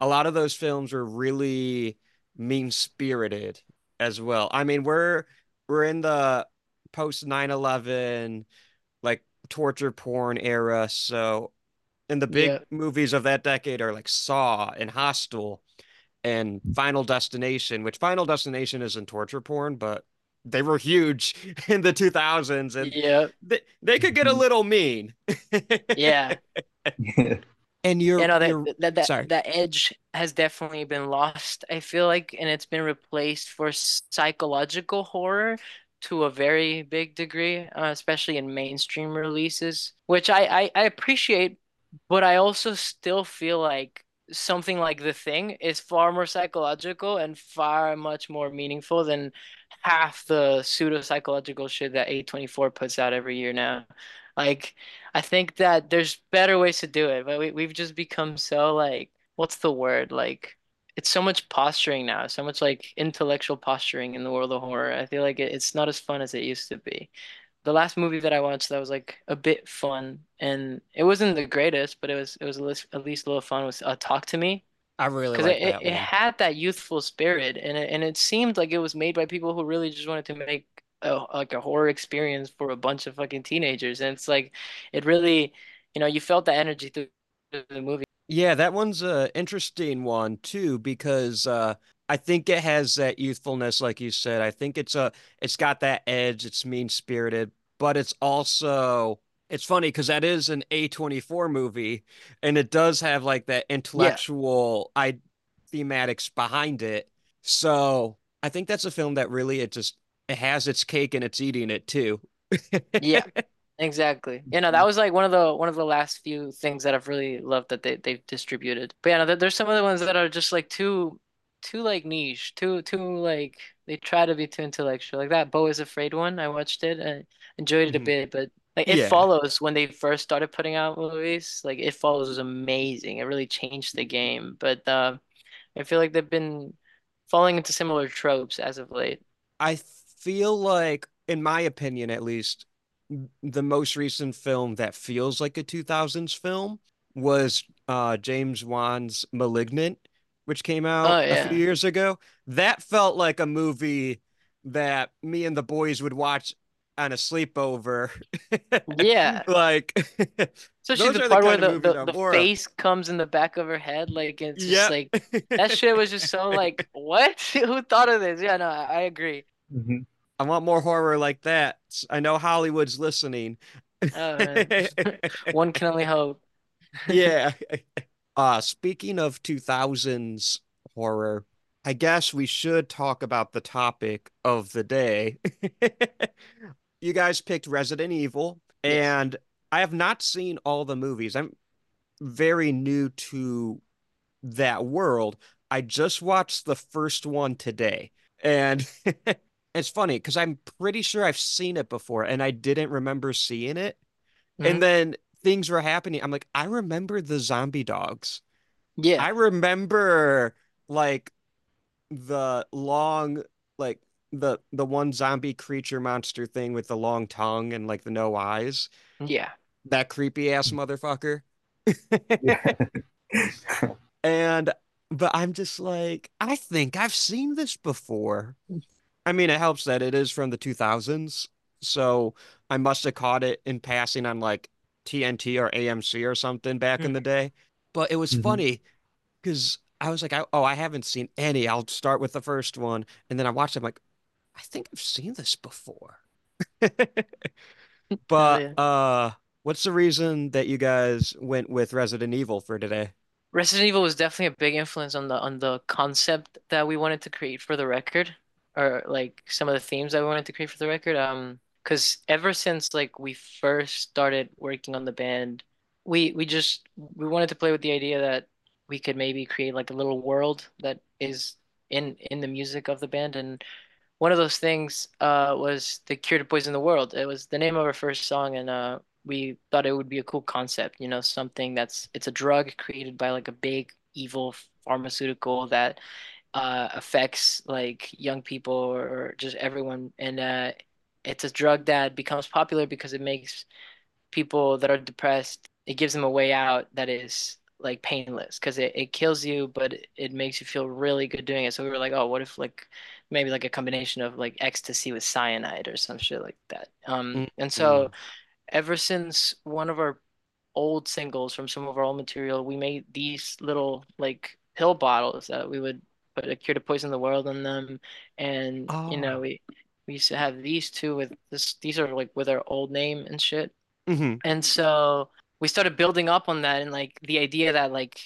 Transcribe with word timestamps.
a 0.00 0.08
lot 0.08 0.26
of 0.26 0.34
those 0.34 0.54
films 0.54 0.92
were 0.92 1.04
really 1.04 1.98
mean-spirited 2.36 3.60
as 4.00 4.20
well. 4.20 4.50
I 4.52 4.64
mean, 4.64 4.82
we're 4.82 5.24
we're 5.68 5.84
in 5.84 6.00
the 6.00 6.46
post 6.92 7.26
9/11 7.26 8.46
like 9.02 9.24
torture 9.48 9.92
porn 9.92 10.38
era. 10.38 10.88
So, 10.88 11.52
and 12.08 12.22
the 12.22 12.26
big 12.28 12.54
Yeah. 12.54 12.64
movies 12.70 13.12
of 13.12 13.24
that 13.24 13.44
decade 13.44 13.82
are 13.82 13.92
like 13.92 14.08
Saw 14.08 14.70
and 14.70 14.90
Hostel 14.90 15.62
and 16.24 16.62
Final 16.74 17.04
Destination, 17.04 17.82
which 17.84 17.98
Final 17.98 18.26
Destination 18.26 18.82
isn't 18.82 19.06
torture 19.08 19.40
porn, 19.40 19.76
but 19.76 20.04
they 20.44 20.62
were 20.62 20.78
huge 20.78 21.34
in 21.68 21.80
the 21.82 21.92
2000s 21.92 22.76
and 22.76 22.92
Yeah. 22.92 23.28
they, 23.42 23.60
they 23.82 23.98
could 23.98 24.14
get 24.14 24.26
a 24.26 24.32
little 24.32 24.64
mean. 24.64 25.14
Yeah. 25.94 26.38
And 27.84 28.02
you're, 28.02 28.16
You 28.16 28.28
know 28.28 28.38
that 28.38 28.56
you're 28.56 28.68
that 28.78 28.94
that, 28.94 29.10
sorry. 29.10 29.28
that 29.28 29.46
edge 29.46 29.92
has 30.12 30.32
definitely 30.32 30.84
been 30.84 31.06
lost, 31.10 31.64
I 31.68 31.80
feel 31.80 32.06
like, 32.06 32.34
and 32.38 32.48
it's 32.48 32.66
been 32.66 32.82
replaced 32.82 33.48
for 33.50 33.72
psychological 33.72 35.02
horror 35.02 35.58
to 36.02 36.24
a 36.24 36.30
very 36.30 36.82
big 36.82 37.16
degree, 37.16 37.58
uh, 37.66 37.86
especially 37.86 38.36
in 38.36 38.54
mainstream 38.54 39.08
releases, 39.10 39.92
which 40.06 40.30
I, 40.30 40.44
I 40.62 40.70
I 40.76 40.82
appreciate, 40.84 41.58
but 42.08 42.22
I 42.22 42.36
also 42.36 42.74
still 42.74 43.24
feel 43.24 43.58
like 43.60 44.04
something 44.30 44.78
like 44.78 45.00
The 45.02 45.12
Thing 45.12 45.50
is 45.60 45.80
far 45.80 46.12
more 46.12 46.26
psychological 46.26 47.16
and 47.16 47.36
far 47.38 47.96
much 47.96 48.30
more 48.30 48.48
meaningful 48.50 49.02
than 49.04 49.32
half 49.82 50.24
the 50.26 50.62
pseudo 50.62 51.00
psychological 51.00 51.68
shit 51.68 51.92
that 51.92 52.08
A24 52.08 52.70
puts 52.74 52.98
out 52.98 53.12
every 53.12 53.36
year 53.38 53.52
now. 53.52 53.86
Like 54.36 54.74
I 55.14 55.20
think 55.20 55.56
that 55.56 55.90
there's 55.90 56.16
better 56.30 56.58
ways 56.58 56.78
to 56.80 56.86
do 56.86 57.08
it, 57.08 57.24
but 57.26 57.38
we, 57.38 57.50
we've 57.52 57.72
just 57.72 57.94
become 57.94 58.36
so 58.36 58.74
like, 58.74 59.10
what's 59.36 59.56
the 59.56 59.72
word? 59.72 60.12
Like, 60.12 60.56
it's 60.96 61.08
so 61.08 61.22
much 61.22 61.48
posturing 61.48 62.06
now, 62.06 62.26
so 62.26 62.42
much 62.44 62.60
like 62.62 62.92
intellectual 62.96 63.56
posturing 63.56 64.14
in 64.14 64.24
the 64.24 64.30
world 64.30 64.52
of 64.52 64.62
horror. 64.62 64.92
I 64.92 65.06
feel 65.06 65.22
like 65.22 65.40
it, 65.40 65.52
it's 65.52 65.74
not 65.74 65.88
as 65.88 65.98
fun 66.00 66.20
as 66.22 66.34
it 66.34 66.42
used 66.44 66.68
to 66.68 66.78
be. 66.78 67.10
The 67.64 67.72
last 67.72 67.96
movie 67.96 68.20
that 68.20 68.32
I 68.32 68.40
watched 68.40 68.68
that 68.70 68.80
was 68.80 68.90
like 68.90 69.18
a 69.28 69.36
bit 69.36 69.68
fun, 69.68 70.20
and 70.40 70.80
it 70.94 71.04
wasn't 71.04 71.36
the 71.36 71.46
greatest, 71.46 72.00
but 72.00 72.10
it 72.10 72.14
was 72.16 72.36
it 72.40 72.44
was 72.44 72.58
at 72.58 73.04
least, 73.04 73.26
a 73.26 73.30
little 73.30 73.40
fun. 73.40 73.64
Was 73.66 73.82
uh, 73.82 73.96
Talk 73.98 74.26
to 74.26 74.38
Me 74.38 74.64
I 74.98 75.06
really 75.06 75.38
because 75.38 75.46
like 75.46 75.56
it, 75.56 75.62
it, 75.62 75.68
that 75.68 75.82
it 75.82 75.92
one. 75.92 75.94
had 75.94 76.38
that 76.38 76.56
youthful 76.56 77.00
spirit, 77.00 77.56
and 77.56 77.76
it, 77.76 77.90
and 77.90 78.04
it 78.04 78.16
seemed 78.16 78.56
like 78.56 78.70
it 78.70 78.78
was 78.78 78.94
made 78.94 79.14
by 79.14 79.26
people 79.26 79.54
who 79.54 79.64
really 79.64 79.90
just 79.90 80.08
wanted 80.08 80.26
to 80.26 80.34
make 80.34 80.66
a, 81.02 81.24
like 81.34 81.52
a 81.52 81.60
horror 81.60 81.88
experience 81.88 82.50
for 82.50 82.70
a 82.70 82.76
bunch 82.76 83.06
of 83.06 83.16
fucking 83.16 83.42
teenagers. 83.42 84.00
And 84.00 84.12
it's 84.14 84.28
like, 84.28 84.52
it 84.92 85.04
really, 85.04 85.52
you 85.94 86.00
know, 86.00 86.06
you 86.06 86.20
felt 86.20 86.44
that 86.46 86.56
energy 86.56 86.88
through 86.88 87.08
the 87.50 87.82
movie. 87.82 88.04
Yeah, 88.28 88.54
that 88.54 88.72
one's 88.72 89.02
a 89.02 89.30
interesting 89.36 90.04
one 90.04 90.38
too 90.38 90.78
because 90.78 91.46
uh 91.46 91.74
I 92.08 92.16
think 92.16 92.48
it 92.48 92.62
has 92.62 92.94
that 92.96 93.18
youthfulness 93.18 93.80
like 93.80 94.00
you 94.00 94.10
said. 94.10 94.42
I 94.42 94.50
think 94.50 94.78
it's 94.78 94.94
a 94.94 95.12
it's 95.42 95.56
got 95.56 95.80
that 95.80 96.02
edge, 96.06 96.46
it's 96.46 96.64
mean-spirited, 96.64 97.50
but 97.78 97.96
it's 97.96 98.14
also 98.20 99.20
it's 99.54 99.64
funny 99.64 99.88
because 99.88 100.08
that 100.08 100.24
is 100.24 100.48
an 100.48 100.64
A24 100.70 101.48
movie 101.48 102.04
and 102.42 102.58
it 102.58 102.70
does 102.70 103.00
have 103.00 103.24
like 103.24 103.46
that 103.46 103.66
intellectual 103.68 104.92
I 104.96 105.18
thematics 105.72 106.34
behind 106.34 106.82
it. 106.82 107.10
So, 107.42 108.18
I 108.42 108.48
think 108.50 108.68
that's 108.68 108.84
a 108.86 108.90
film 108.90 109.14
that 109.14 109.30
really 109.30 109.60
it 109.60 109.72
just 109.72 109.96
it 110.28 110.38
has 110.38 110.68
its 110.68 110.84
cake 110.84 111.14
and 111.14 111.24
it's 111.24 111.40
eating 111.40 111.70
it 111.70 111.86
too. 111.86 112.20
Yeah, 113.00 113.24
exactly. 113.78 114.44
You 114.52 114.60
know, 114.60 114.70
that 114.70 114.84
was 114.86 114.96
like 114.96 115.12
one 115.12 115.24
of 115.24 115.30
the 115.32 115.54
one 115.54 115.68
of 115.68 115.74
the 115.74 115.84
last 115.84 116.18
few 116.18 116.52
things 116.52 116.84
that 116.84 116.94
I've 116.94 117.08
really 117.08 117.40
loved 117.40 117.70
that 117.70 117.82
they 117.82 117.96
they've 117.96 118.26
distributed. 118.26 118.94
But 119.02 119.10
yeah, 119.10 119.24
no, 119.24 119.34
there's 119.36 119.54
some 119.54 119.68
of 119.68 119.76
the 119.76 119.82
ones 119.82 120.00
that 120.00 120.16
are 120.16 120.28
just 120.28 120.52
like 120.52 120.68
too 120.68 121.20
too 121.62 121.82
like 121.82 122.04
niche, 122.04 122.54
too 122.54 122.82
too 122.82 123.18
like 123.18 123.58
they 123.86 123.96
try 123.96 124.26
to 124.26 124.34
be 124.34 124.46
too 124.46 124.62
intellectual. 124.62 125.20
Like 125.20 125.30
that 125.30 125.50
Beau 125.50 125.66
is 125.66 125.80
Afraid 125.80 126.14
one, 126.14 126.38
I 126.38 126.48
watched 126.48 126.84
it 126.84 127.00
and 127.00 127.26
enjoyed 127.58 127.88
it 127.88 127.96
a 127.96 128.00
Mhm. 128.00 128.00
bit, 128.00 128.30
but 128.30 128.50
like 128.76 128.88
It 128.88 128.96
Yeah. 128.98 129.08
Follows 129.08 129.60
when 129.60 129.74
they 129.74 129.86
first 129.86 130.24
started 130.24 130.52
putting 130.52 130.74
out 130.74 130.98
movies, 130.98 131.60
like 131.64 131.78
It 131.78 131.94
Follows 131.94 132.28
was 132.28 132.38
amazing. 132.38 133.18
It 133.18 133.24
really 133.24 133.46
changed 133.46 133.94
the 133.94 134.04
game. 134.04 134.56
But 134.58 134.86
uh, 134.88 135.18
I 135.78 135.84
feel 135.84 135.98
like 135.98 136.12
they've 136.12 136.28
been 136.28 136.74
falling 137.28 137.56
into 137.56 137.72
similar 137.72 138.08
tropes 138.08 138.58
as 138.58 138.78
of 138.78 138.90
late. 138.90 139.22
I 139.60 139.78
feel 140.18 140.56
like, 140.56 141.06
in 141.28 141.42
my 141.42 141.60
opinion 141.60 142.10
at 142.10 142.22
least, 142.22 142.66
the 143.42 143.62
most 143.62 143.96
recent 143.96 144.34
film 144.34 144.76
that 144.76 144.94
feels 144.94 145.40
like 145.40 145.58
a 145.58 145.62
2000s 145.62 146.34
film 146.34 146.80
was 147.14 147.62
uh, 147.86 148.16
James 148.16 148.64
Wan's 148.64 149.24
Malignant, 149.32 149.98
which 150.46 150.64
came 150.64 150.86
out 150.86 151.10
Oh 151.10 151.18
a 151.30 151.48
few 151.48 151.58
years 151.58 151.84
ago. 151.84 152.18
That 152.46 152.82
felt 152.82 153.16
like 153.16 153.40
a 153.40 153.46
movie 153.46 154.20
that 154.64 155.10
me 155.22 155.44
and 155.44 155.56
the 155.56 155.62
boys 155.62 156.02
would 156.02 156.14
watch 156.14 156.54
on 156.98 157.12
a 157.12 157.16
sleepover. 157.16 158.10
Yeah. 158.86 159.42
Like, 159.46 159.92
Especially 160.82 161.12
those 161.12 161.12
the 161.12 161.22
are 161.22 161.28
the 161.28 161.36
part 161.36 161.44
where 161.44 161.56
the, 161.56 161.72
movies 161.72 161.80
the, 161.80 162.00
the 162.04 162.12
more 162.12 162.34
of. 162.34 162.34
face 162.36 162.66
comes 162.66 163.08
in 163.08 163.16
the 163.16 163.26
back 163.26 163.56
of 163.56 163.66
her 163.66 163.78
head. 163.78 164.10
Like 164.10 164.40
it's 164.42 164.66
just 164.66 164.88
Yep. 164.88 164.90
like 164.90 165.10
that 165.56 165.70
shit 165.72 165.96
was 165.96 166.10
just 166.10 166.28
so 166.28 166.50
like 166.50 166.88
what? 166.92 167.40
Who 167.54 167.82
thought 167.82 168.08
of 168.08 168.20
this? 168.20 168.40
Yeah, 168.40 168.56
no, 168.58 168.66
I 168.68 168.84
I 168.84 169.00
agree. 169.02 169.46
Mhm. 169.72 170.06
I 170.38 170.44
want 170.44 170.64
more 170.64 170.80
horror 170.80 171.16
like 171.18 171.42
that. 171.42 171.78
I 172.10 172.20
know 172.20 172.38
Hollywood's 172.38 172.98
listening. 172.98 173.58
Oh 174.14 174.40
man. 174.40 174.68
One 175.50 175.72
can 175.72 175.88
only 175.88 176.04
hope. 176.04 176.42
yeah. 177.06 177.52
Uh, 178.36 178.60
speaking 178.60 179.18
of 179.18 179.42
2000s 179.42 180.60
horror, 180.94 181.44
I 181.84 181.92
guess 181.92 182.34
we 182.34 182.46
should 182.46 182.88
talk 182.88 183.22
about 183.22 183.52
the 183.52 183.60
topic 183.60 184.30
of 184.44 184.72
the 184.72 184.84
day. 184.84 185.38
You 187.04 187.12
guys 187.12 187.42
picked 187.42 187.66
Resident 187.66 188.14
Evil, 188.14 188.62
Yes. 188.82 188.94
and 188.94 189.36
I 189.70 189.80
have 189.80 189.92
not 189.92 190.22
seen 190.22 190.56
all 190.64 190.86
the 190.86 190.96
movies. 190.96 191.36
I'm 191.36 191.54
very 192.18 192.72
new 192.72 193.10
to 193.10 193.82
that 194.42 194.86
world. 194.86 195.36
I 195.70 195.82
just 195.82 196.22
watched 196.22 196.64
the 196.64 196.74
first 196.76 197.26
one 197.26 197.56
today, 197.56 198.10
and 198.42 198.90
it's 199.74 199.90
funny 199.90 200.16
because 200.16 200.38
I'm 200.38 200.58
pretty 200.78 201.02
sure 201.02 201.26
I've 201.26 201.36
seen 201.36 201.76
it 201.76 201.90
before, 201.90 202.22
and 202.22 202.42
I 202.42 202.52
didn't 202.52 202.88
remember 202.88 203.34
seeing 203.34 203.76
it. 203.76 203.98
Mhm. 204.58 204.70
And 204.70 204.82
then 204.82 205.16
things 205.42 205.68
were 205.68 205.82
happening. 205.82 206.22
I'm 206.22 206.30
like, 206.30 206.46
I 206.54 206.64
remember 206.64 207.20
the 207.20 207.38
zombie 207.38 207.84
dogs. 207.84 208.40
Yeah. 208.96 209.22
I 209.22 209.28
remember 209.28 210.54
like 210.88 211.30
the 212.10 212.66
long, 212.72 213.42
like 213.76 214.00
the 214.40 214.60
the 214.72 214.84
one 214.86 215.12
zombie 215.12 215.54
creature 215.54 216.00
monster 216.00 216.46
thing 216.46 216.72
with 216.72 216.88
the 216.88 216.96
long 216.96 217.26
tongue 217.26 217.72
and 217.72 217.86
like 217.86 218.04
the 218.04 218.10
no 218.10 218.36
eyes. 218.36 218.88
Yeah. 219.20 219.50
That 219.86 220.08
creepy 220.10 220.52
ass 220.52 220.70
motherfucker. 220.72 221.42
And 224.22 224.72
but 225.10 225.30
I'm 225.34 225.52
just 225.52 225.78
like, 225.78 226.30
I 226.40 226.56
think 226.56 226.96
I've 226.96 227.14
seen 227.14 227.54
this 227.54 227.76
before. 227.76 228.56
I 229.26 229.32
mean, 229.32 229.50
it 229.50 229.58
helps 229.58 229.84
that 229.84 230.02
it 230.02 230.14
is 230.14 230.30
from 230.30 230.50
the 230.50 230.58
2000s, 230.58 231.48
so 231.82 232.34
I 232.70 232.78
must 232.78 233.04
have 233.04 233.14
caught 233.14 233.44
it 233.44 233.62
in 233.66 233.80
passing 233.80 234.26
on 234.26 234.40
like 234.40 234.70
TNT 235.04 235.58
or 235.58 235.70
AMC 235.74 236.24
or 236.24 236.34
something 236.34 236.78
back 236.78 237.04
in 237.04 237.12
the 237.12 237.20
day. 237.20 237.52
But 237.94 238.12
it 238.12 238.16
was 238.16 238.34
Mhm. 238.34 238.34
funny 238.34 238.82
because 239.42 239.78
I 240.00 240.10
was 240.10 240.22
like, 240.22 240.32
I, 240.34 240.44
oh, 240.52 240.64
I 240.64 240.74
haven't 240.74 241.06
seen 241.06 241.30
any. 241.38 241.68
I'll 241.68 241.88
start 241.88 242.20
with 242.20 242.32
the 242.34 242.42
first 242.42 242.78
one, 242.78 243.06
and 243.30 243.38
then 243.38 243.46
I 243.46 243.50
watched 243.50 243.76
it. 243.76 243.80
I'm 243.80 243.84
like, 243.84 244.00
I 244.56 244.60
think 244.62 244.88
I've 244.92 245.00
seen 245.00 245.34
this 245.34 245.56
before. 245.56 246.18
But 248.28 248.62
yeah. 248.62 248.72
uh, 248.76 249.30
what's 249.62 249.84
the 249.84 249.92
reason 249.92 250.50
that 250.50 250.66
you 250.68 250.78
guys 250.78 251.34
went 251.40 251.70
with 251.70 251.92
Resident 251.92 252.34
Evil 252.34 252.60
for 252.60 252.78
today? 252.78 253.12
Resident 253.52 253.86
Evil 253.88 254.02
was 254.02 254.16
definitely 254.16 254.46
a 254.46 254.58
big 254.58 254.74
influence 254.74 255.14
on 255.14 255.28
the 255.28 255.38
on 255.38 255.58
the 255.58 255.80
concept 255.86 256.58
that 256.70 256.86
we 256.86 256.96
wanted 256.96 257.22
to 257.22 257.30
create 257.30 257.62
for 257.62 257.76
the 257.76 257.86
record, 257.86 258.34
or 258.76 259.02
like 259.06 259.42
some 259.46 259.68
of 259.68 259.74
the 259.74 259.80
themes 259.80 260.12
that 260.12 260.20
we 260.20 260.26
wanted 260.26 260.46
to 260.46 260.52
create 260.52 260.70
for 260.70 260.78
the 260.78 260.88
record. 260.88 261.16
Um, 261.16 261.60
because 261.82 262.18
ever 262.28 262.52
since 262.54 262.94
like 262.94 263.18
we 263.18 263.34
first 263.34 264.00
started 264.00 264.48
working 264.56 264.96
on 264.96 265.04
the 265.04 265.12
band, 265.12 265.62
we 266.04 266.32
we 266.32 266.46
just 266.46 266.86
we 266.96 267.26
wanted 267.28 267.48
to 267.50 267.54
play 267.54 267.72
with 267.72 267.82
the 267.82 267.92
idea 267.92 268.20
that 268.20 268.48
we 268.88 268.98
could 268.98 269.16
maybe 269.16 269.46
create 269.46 269.74
like 269.74 269.90
a 269.90 269.94
little 269.94 270.20
world 270.20 270.68
that 270.80 271.00
is 271.20 271.56
in 271.90 272.16
in 272.30 272.40
the 272.40 272.48
music 272.48 272.88
of 272.88 273.00
the 273.00 273.08
band, 273.08 273.36
and 273.36 273.62
one 274.18 274.32
of 274.32 274.38
those 274.38 274.58
things 274.58 275.08
uh 275.20 275.54
was 275.58 276.00
the 276.06 276.16
Cure 276.16 276.38
to 276.38 276.44
Poison 276.44 276.72
the 276.72 276.80
World. 276.80 277.14
It 277.14 277.26
was 277.26 277.46
the 277.46 277.58
name 277.58 277.76
of 277.76 277.84
our 277.86 277.92
first 277.92 278.26
song, 278.26 278.56
and 278.56 278.70
uh 278.70 278.98
we 279.26 279.56
thought 279.70 279.86
it 279.86 279.92
would 279.92 280.08
be 280.08 280.18
a 280.18 280.22
cool 280.24 280.42
concept, 280.42 280.96
you 281.00 281.08
know, 281.08 281.20
something 281.20 281.74
that's 281.74 282.08
it's 282.14 282.28
a 282.28 282.32
drug 282.32 282.76
created 282.76 283.18
by 283.18 283.30
like 283.30 283.48
a 283.48 283.52
big 283.52 283.90
evil 284.14 284.54
pharmaceutical 284.84 285.68
that 285.68 286.00
uh 286.54 286.88
affects 286.94 287.62
like 287.66 288.10
young 288.18 288.42
people 288.42 288.74
or 288.74 289.34
just 289.38 289.56
everyone, 289.56 290.12
and 290.18 290.40
uh 290.40 290.72
it's 291.24 291.44
a 291.44 291.50
drug 291.50 291.86
that 291.86 292.14
becomes 292.16 292.46
popular 292.46 292.86
because 292.86 293.14
it 293.14 293.20
makes 293.20 293.64
people 294.32 294.78
that 294.78 294.90
are 294.90 294.98
depressed, 294.98 295.68
it 295.86 295.94
gives 295.94 296.12
them 296.14 296.24
a 296.24 296.30
way 296.30 296.52
out 296.52 296.88
that 296.94 297.08
is 297.08 297.56
like 297.84 298.02
painless 298.02 298.58
because 298.58 298.78
it, 298.78 298.92
it 298.96 299.12
kills 299.12 299.44
you, 299.44 299.68
but 299.68 299.94
it, 299.94 300.08
it 300.16 300.32
makes 300.32 300.60
you 300.60 300.66
feel 300.66 300.88
really 300.88 301.28
good 301.28 301.44
doing 301.44 301.66
it. 301.66 301.74
So 301.74 301.84
we 301.84 301.90
were 301.90 301.98
like, 301.98 302.12
oh, 302.14 302.26
what 302.28 302.42
if 302.42 302.58
like 302.58 302.88
maybe 303.30 303.50
like 303.50 303.64
a 303.64 303.70
combination 303.70 304.22
of 304.22 304.38
like 304.38 304.56
ecstasy 304.60 305.12
with 305.12 305.22
cyanide 305.24 305.88
or 305.88 305.96
some 305.96 306.18
shit 306.18 306.42
like 306.42 306.58
that. 306.70 306.88
Um, 307.06 307.44
and 307.58 307.72
so 307.72 308.10
ever 308.70 308.96
since 308.96 309.54
one 309.64 309.90
of 309.90 309.98
our 309.98 310.20
old 310.74 311.08
singles 311.08 311.54
from 311.54 311.68
some 311.68 311.86
of 311.88 311.96
our 311.98 312.04
old 312.04 312.16
material, 312.16 312.64
we 312.64 312.76
made 312.76 313.04
these 313.12 313.56
little 313.60 314.04
like 314.18 314.58
pill 314.76 314.94
bottles 314.94 315.46
that 315.48 315.68
we 315.70 315.80
would 315.80 316.02
put 316.34 316.48
a 316.48 316.56
cure 316.56 316.74
to 316.74 316.80
poison 316.80 317.10
the 317.10 317.18
world 317.18 317.46
in 317.48 317.62
them, 317.62 318.00
and 318.38 318.92
you 319.06 319.18
know 319.18 319.40
Oh. 319.40 319.40
we 319.40 319.60
we 320.06 320.14
used 320.14 320.28
to 320.28 320.36
have 320.36 320.62
these 320.62 320.90
two 320.90 321.16
with 321.16 321.32
this. 321.50 321.74
These 321.82 321.98
are 321.98 322.14
like 322.14 322.30
with 322.34 322.48
our 322.48 322.62
old 322.66 322.90
name 322.90 323.26
and 323.26 323.40
shit. 323.40 323.72
hmm 324.08 324.34
And 324.44 324.64
so 324.64 325.30
we 325.64 325.68
started 325.68 325.96
building 325.96 326.28
up 326.28 326.50
on 326.50 326.60
that 326.60 326.82
and 326.82 326.92
like 326.92 327.18
the 327.22 327.38
idea 327.38 327.72
that 327.72 327.90
like 327.90 328.20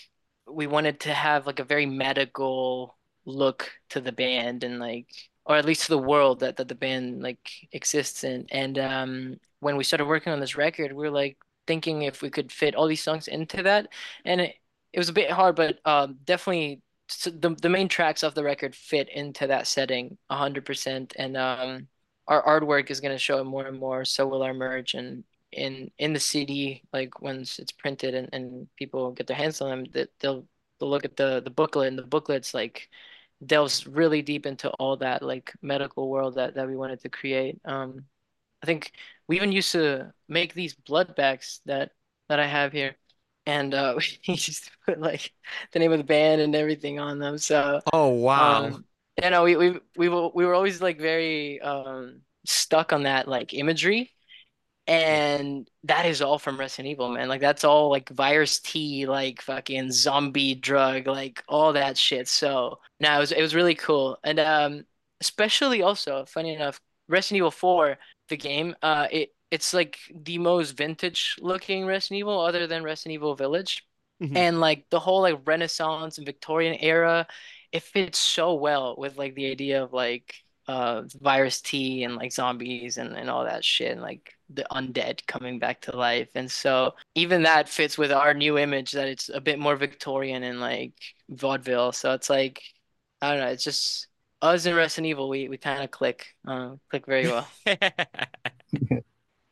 we 0.51 0.67
wanted 0.67 0.99
to 0.99 1.15
have 1.15 1.47
like 1.47 1.61
a 1.61 1.65
very 1.65 1.87
medical 1.87 2.99
look 3.27 3.71
to 3.91 4.01
the 4.01 4.11
band 4.11 4.65
and 4.65 4.81
like 4.81 5.07
or 5.47 5.55
at 5.55 5.65
least 5.65 5.83
to 5.83 5.91
the 5.91 5.99
world 5.99 6.41
that, 6.41 6.57
that 6.57 6.67
the 6.67 6.75
band 6.75 7.23
like 7.23 7.49
exists 7.71 8.25
in. 8.25 8.45
And 8.51 8.77
um 8.81 9.37
when 9.61 9.77
we 9.77 9.85
started 9.85 10.07
working 10.07 10.33
on 10.33 10.41
this 10.41 10.57
record, 10.57 10.91
we 10.93 11.05
were 11.05 11.13
like 11.13 11.39
thinking 11.69 12.03
if 12.03 12.23
we 12.23 12.29
could 12.29 12.51
fit 12.51 12.75
all 12.75 12.89
these 12.89 13.05
songs 13.05 13.29
into 13.29 13.63
that. 13.63 13.87
And 14.25 14.41
it, 14.41 14.57
it 14.93 14.99
was 14.99 15.09
a 15.09 15.13
bit 15.13 15.31
hard, 15.31 15.55
but 15.55 15.79
um 15.85 16.19
definitely 16.25 16.83
the 17.25 17.55
the 17.63 17.69
main 17.69 17.89
tracks 17.89 18.25
of 18.25 18.35
the 18.35 18.43
record 18.43 18.75
fit 18.75 19.09
into 19.11 19.47
that 19.47 19.69
setting 19.69 20.19
100%. 20.29 21.13
And 21.17 21.37
um 21.37 21.87
our 22.27 22.43
artwork 22.45 22.91
is 22.91 22.99
going 22.99 23.15
to 23.15 23.19
show 23.27 23.39
it 23.39 23.45
more 23.45 23.67
and 23.69 23.79
more. 23.79 24.05
So 24.05 24.27
will 24.27 24.43
our 24.43 24.55
merch 24.55 24.95
and 24.95 25.23
in 25.53 25.91
in 25.99 26.13
the 26.13 26.21
CD, 26.21 26.83
like 26.93 27.21
once 27.23 27.59
it's 27.59 27.73
printed 27.73 28.15
and, 28.15 28.29
and 28.33 28.69
people 28.77 29.13
get 29.13 29.27
their 29.27 29.37
hands 29.37 29.61
on 29.61 29.71
them, 29.71 29.85
that 29.93 30.11
they'll 30.21 30.47
they'll 30.81 30.91
look 30.91 31.05
at 31.05 31.17
the 31.17 31.41
the 31.43 31.51
booklet 31.51 31.89
and 31.89 31.99
the 31.99 32.03
booklet's 32.05 32.55
like 32.55 32.89
delves 33.47 33.87
really 33.87 34.23
deep 34.23 34.47
into 34.47 34.71
all 34.73 34.97
that 34.99 35.23
like 35.23 35.53
medical 35.63 36.09
world 36.11 36.35
that 36.37 36.55
that 36.55 36.67
we 36.69 36.77
wanted 36.77 37.01
to 37.03 37.09
create. 37.09 37.61
Um, 37.65 38.07
I 38.63 38.67
think 38.67 38.93
we 39.29 39.37
even 39.37 39.53
used 39.53 39.73
to 39.73 40.13
make 40.29 40.55
these 40.55 40.75
blood 40.75 41.15
bags 41.17 41.61
that 41.67 41.93
that 42.29 42.41
I 42.41 42.47
have 42.47 42.73
here, 42.73 42.97
and 43.47 43.75
uh, 43.75 43.95
we 43.99 44.05
used 44.35 44.65
to 44.67 44.71
put 44.87 45.01
like 45.01 45.33
the 45.73 45.79
name 45.79 45.93
of 45.93 45.99
the 45.99 46.05
band 46.05 46.41
and 46.41 46.55
everything 46.55 46.99
on 47.01 47.19
them. 47.19 47.39
So 47.39 47.83
Oh 47.93 48.09
wow. 48.11 48.73
um, 48.73 48.87
you 49.23 49.31
know, 49.31 49.45
we 49.45 49.57
we 49.57 49.81
we 49.97 50.09
were 50.09 50.29
we 50.35 50.45
were 50.47 50.55
always 50.55 50.81
like 50.83 50.99
very 51.01 51.61
um 51.61 52.23
stuck 52.47 52.93
on 52.93 53.05
that 53.05 53.29
like 53.29 53.55
imagery. 53.55 54.13
And 54.89 55.69
that 55.85 56.07
is 56.07 56.23
all 56.23 56.39
from 56.39 56.59
Resident 56.59 56.89
Evil, 56.89 57.11
man. 57.11 57.29
Like 57.29 57.43
that's 57.43 57.63
all 57.65 57.91
like 57.91 58.09
virus 58.09 58.59
T, 58.61 59.07
like 59.07 59.43
fucking 59.43 59.93
zombie 59.93 60.55
drug, 60.55 61.07
like 61.07 61.45
all 61.49 61.75
that 61.75 61.99
shit. 61.99 62.27
So 62.29 62.81
no, 62.99 63.17
it 63.17 63.21
was 63.21 63.33
it 63.33 63.43
was 63.43 63.55
really 63.55 63.75
cool. 63.75 64.19
And 64.25 64.41
um 64.41 64.87
especially 65.21 65.83
also, 65.83 66.25
funny 66.27 66.55
enough, 66.55 66.81
Resident 67.09 67.39
Evil 67.39 67.51
4, 67.51 67.99
the 68.31 68.37
game, 68.39 68.75
uh 68.83 69.09
it 69.13 69.35
it's 69.51 69.75
like 69.75 69.99
the 70.15 70.39
most 70.39 70.73
vintage 70.73 71.37
looking 71.41 71.85
Resident 71.87 72.21
Evil 72.21 72.41
other 72.41 72.67
than 72.67 72.83
Resident 72.83 73.15
Evil 73.15 73.35
Village. 73.35 73.87
Mhm. 74.23 74.37
And 74.37 74.61
like 74.61 74.87
the 74.91 75.01
whole 75.01 75.21
like 75.23 75.47
Renaissance 75.47 76.17
and 76.19 76.27
Victorian 76.27 76.75
era, 76.81 77.27
it 77.73 77.83
fits 77.83 78.19
so 78.19 78.55
well 78.55 78.97
with 78.97 79.19
like 79.19 79.35
the 79.35 79.51
idea 79.51 79.83
of 79.85 79.93
like 79.93 80.35
uh 80.67 81.03
virus 81.21 81.61
T 81.61 82.05
and 82.05 82.17
like 82.17 82.33
zombies 82.33 82.97
and, 82.99 83.15
and 83.17 83.29
all 83.31 83.45
that 83.45 83.65
shit 83.65 83.93
and 83.93 84.01
like 84.03 84.35
the 84.51 84.67
undead 84.73 85.27
coming 85.27 85.59
back 85.59 85.81
to 85.83 85.97
life. 85.97 86.31
And 86.35 86.51
so 86.51 86.95
even 87.15 87.43
that 87.43 87.69
fits 87.69 87.99
with 87.99 88.13
our 88.13 88.35
new 88.35 88.59
image 88.59 88.93
that 88.93 89.09
it's 89.09 89.29
a 89.29 89.41
bit 89.41 89.59
more 89.59 89.77
Victorian 89.77 90.43
and 90.43 90.61
like 90.61 90.95
vaudeville. 91.29 91.93
So 91.93 92.13
it's 92.15 92.31
like 92.31 92.63
I 93.21 93.31
don't 93.31 93.41
know, 93.41 93.49
it's 93.49 93.65
just 93.65 94.09
us 94.43 94.67
and 94.67 94.77
Resident 94.77 95.07
Evil, 95.09 95.29
we 95.29 95.49
we 95.49 95.59
kind 95.59 95.83
of 95.83 95.91
click, 95.91 96.27
uh, 96.47 96.77
click 96.91 97.07
very 97.07 97.27
well. 97.29 97.49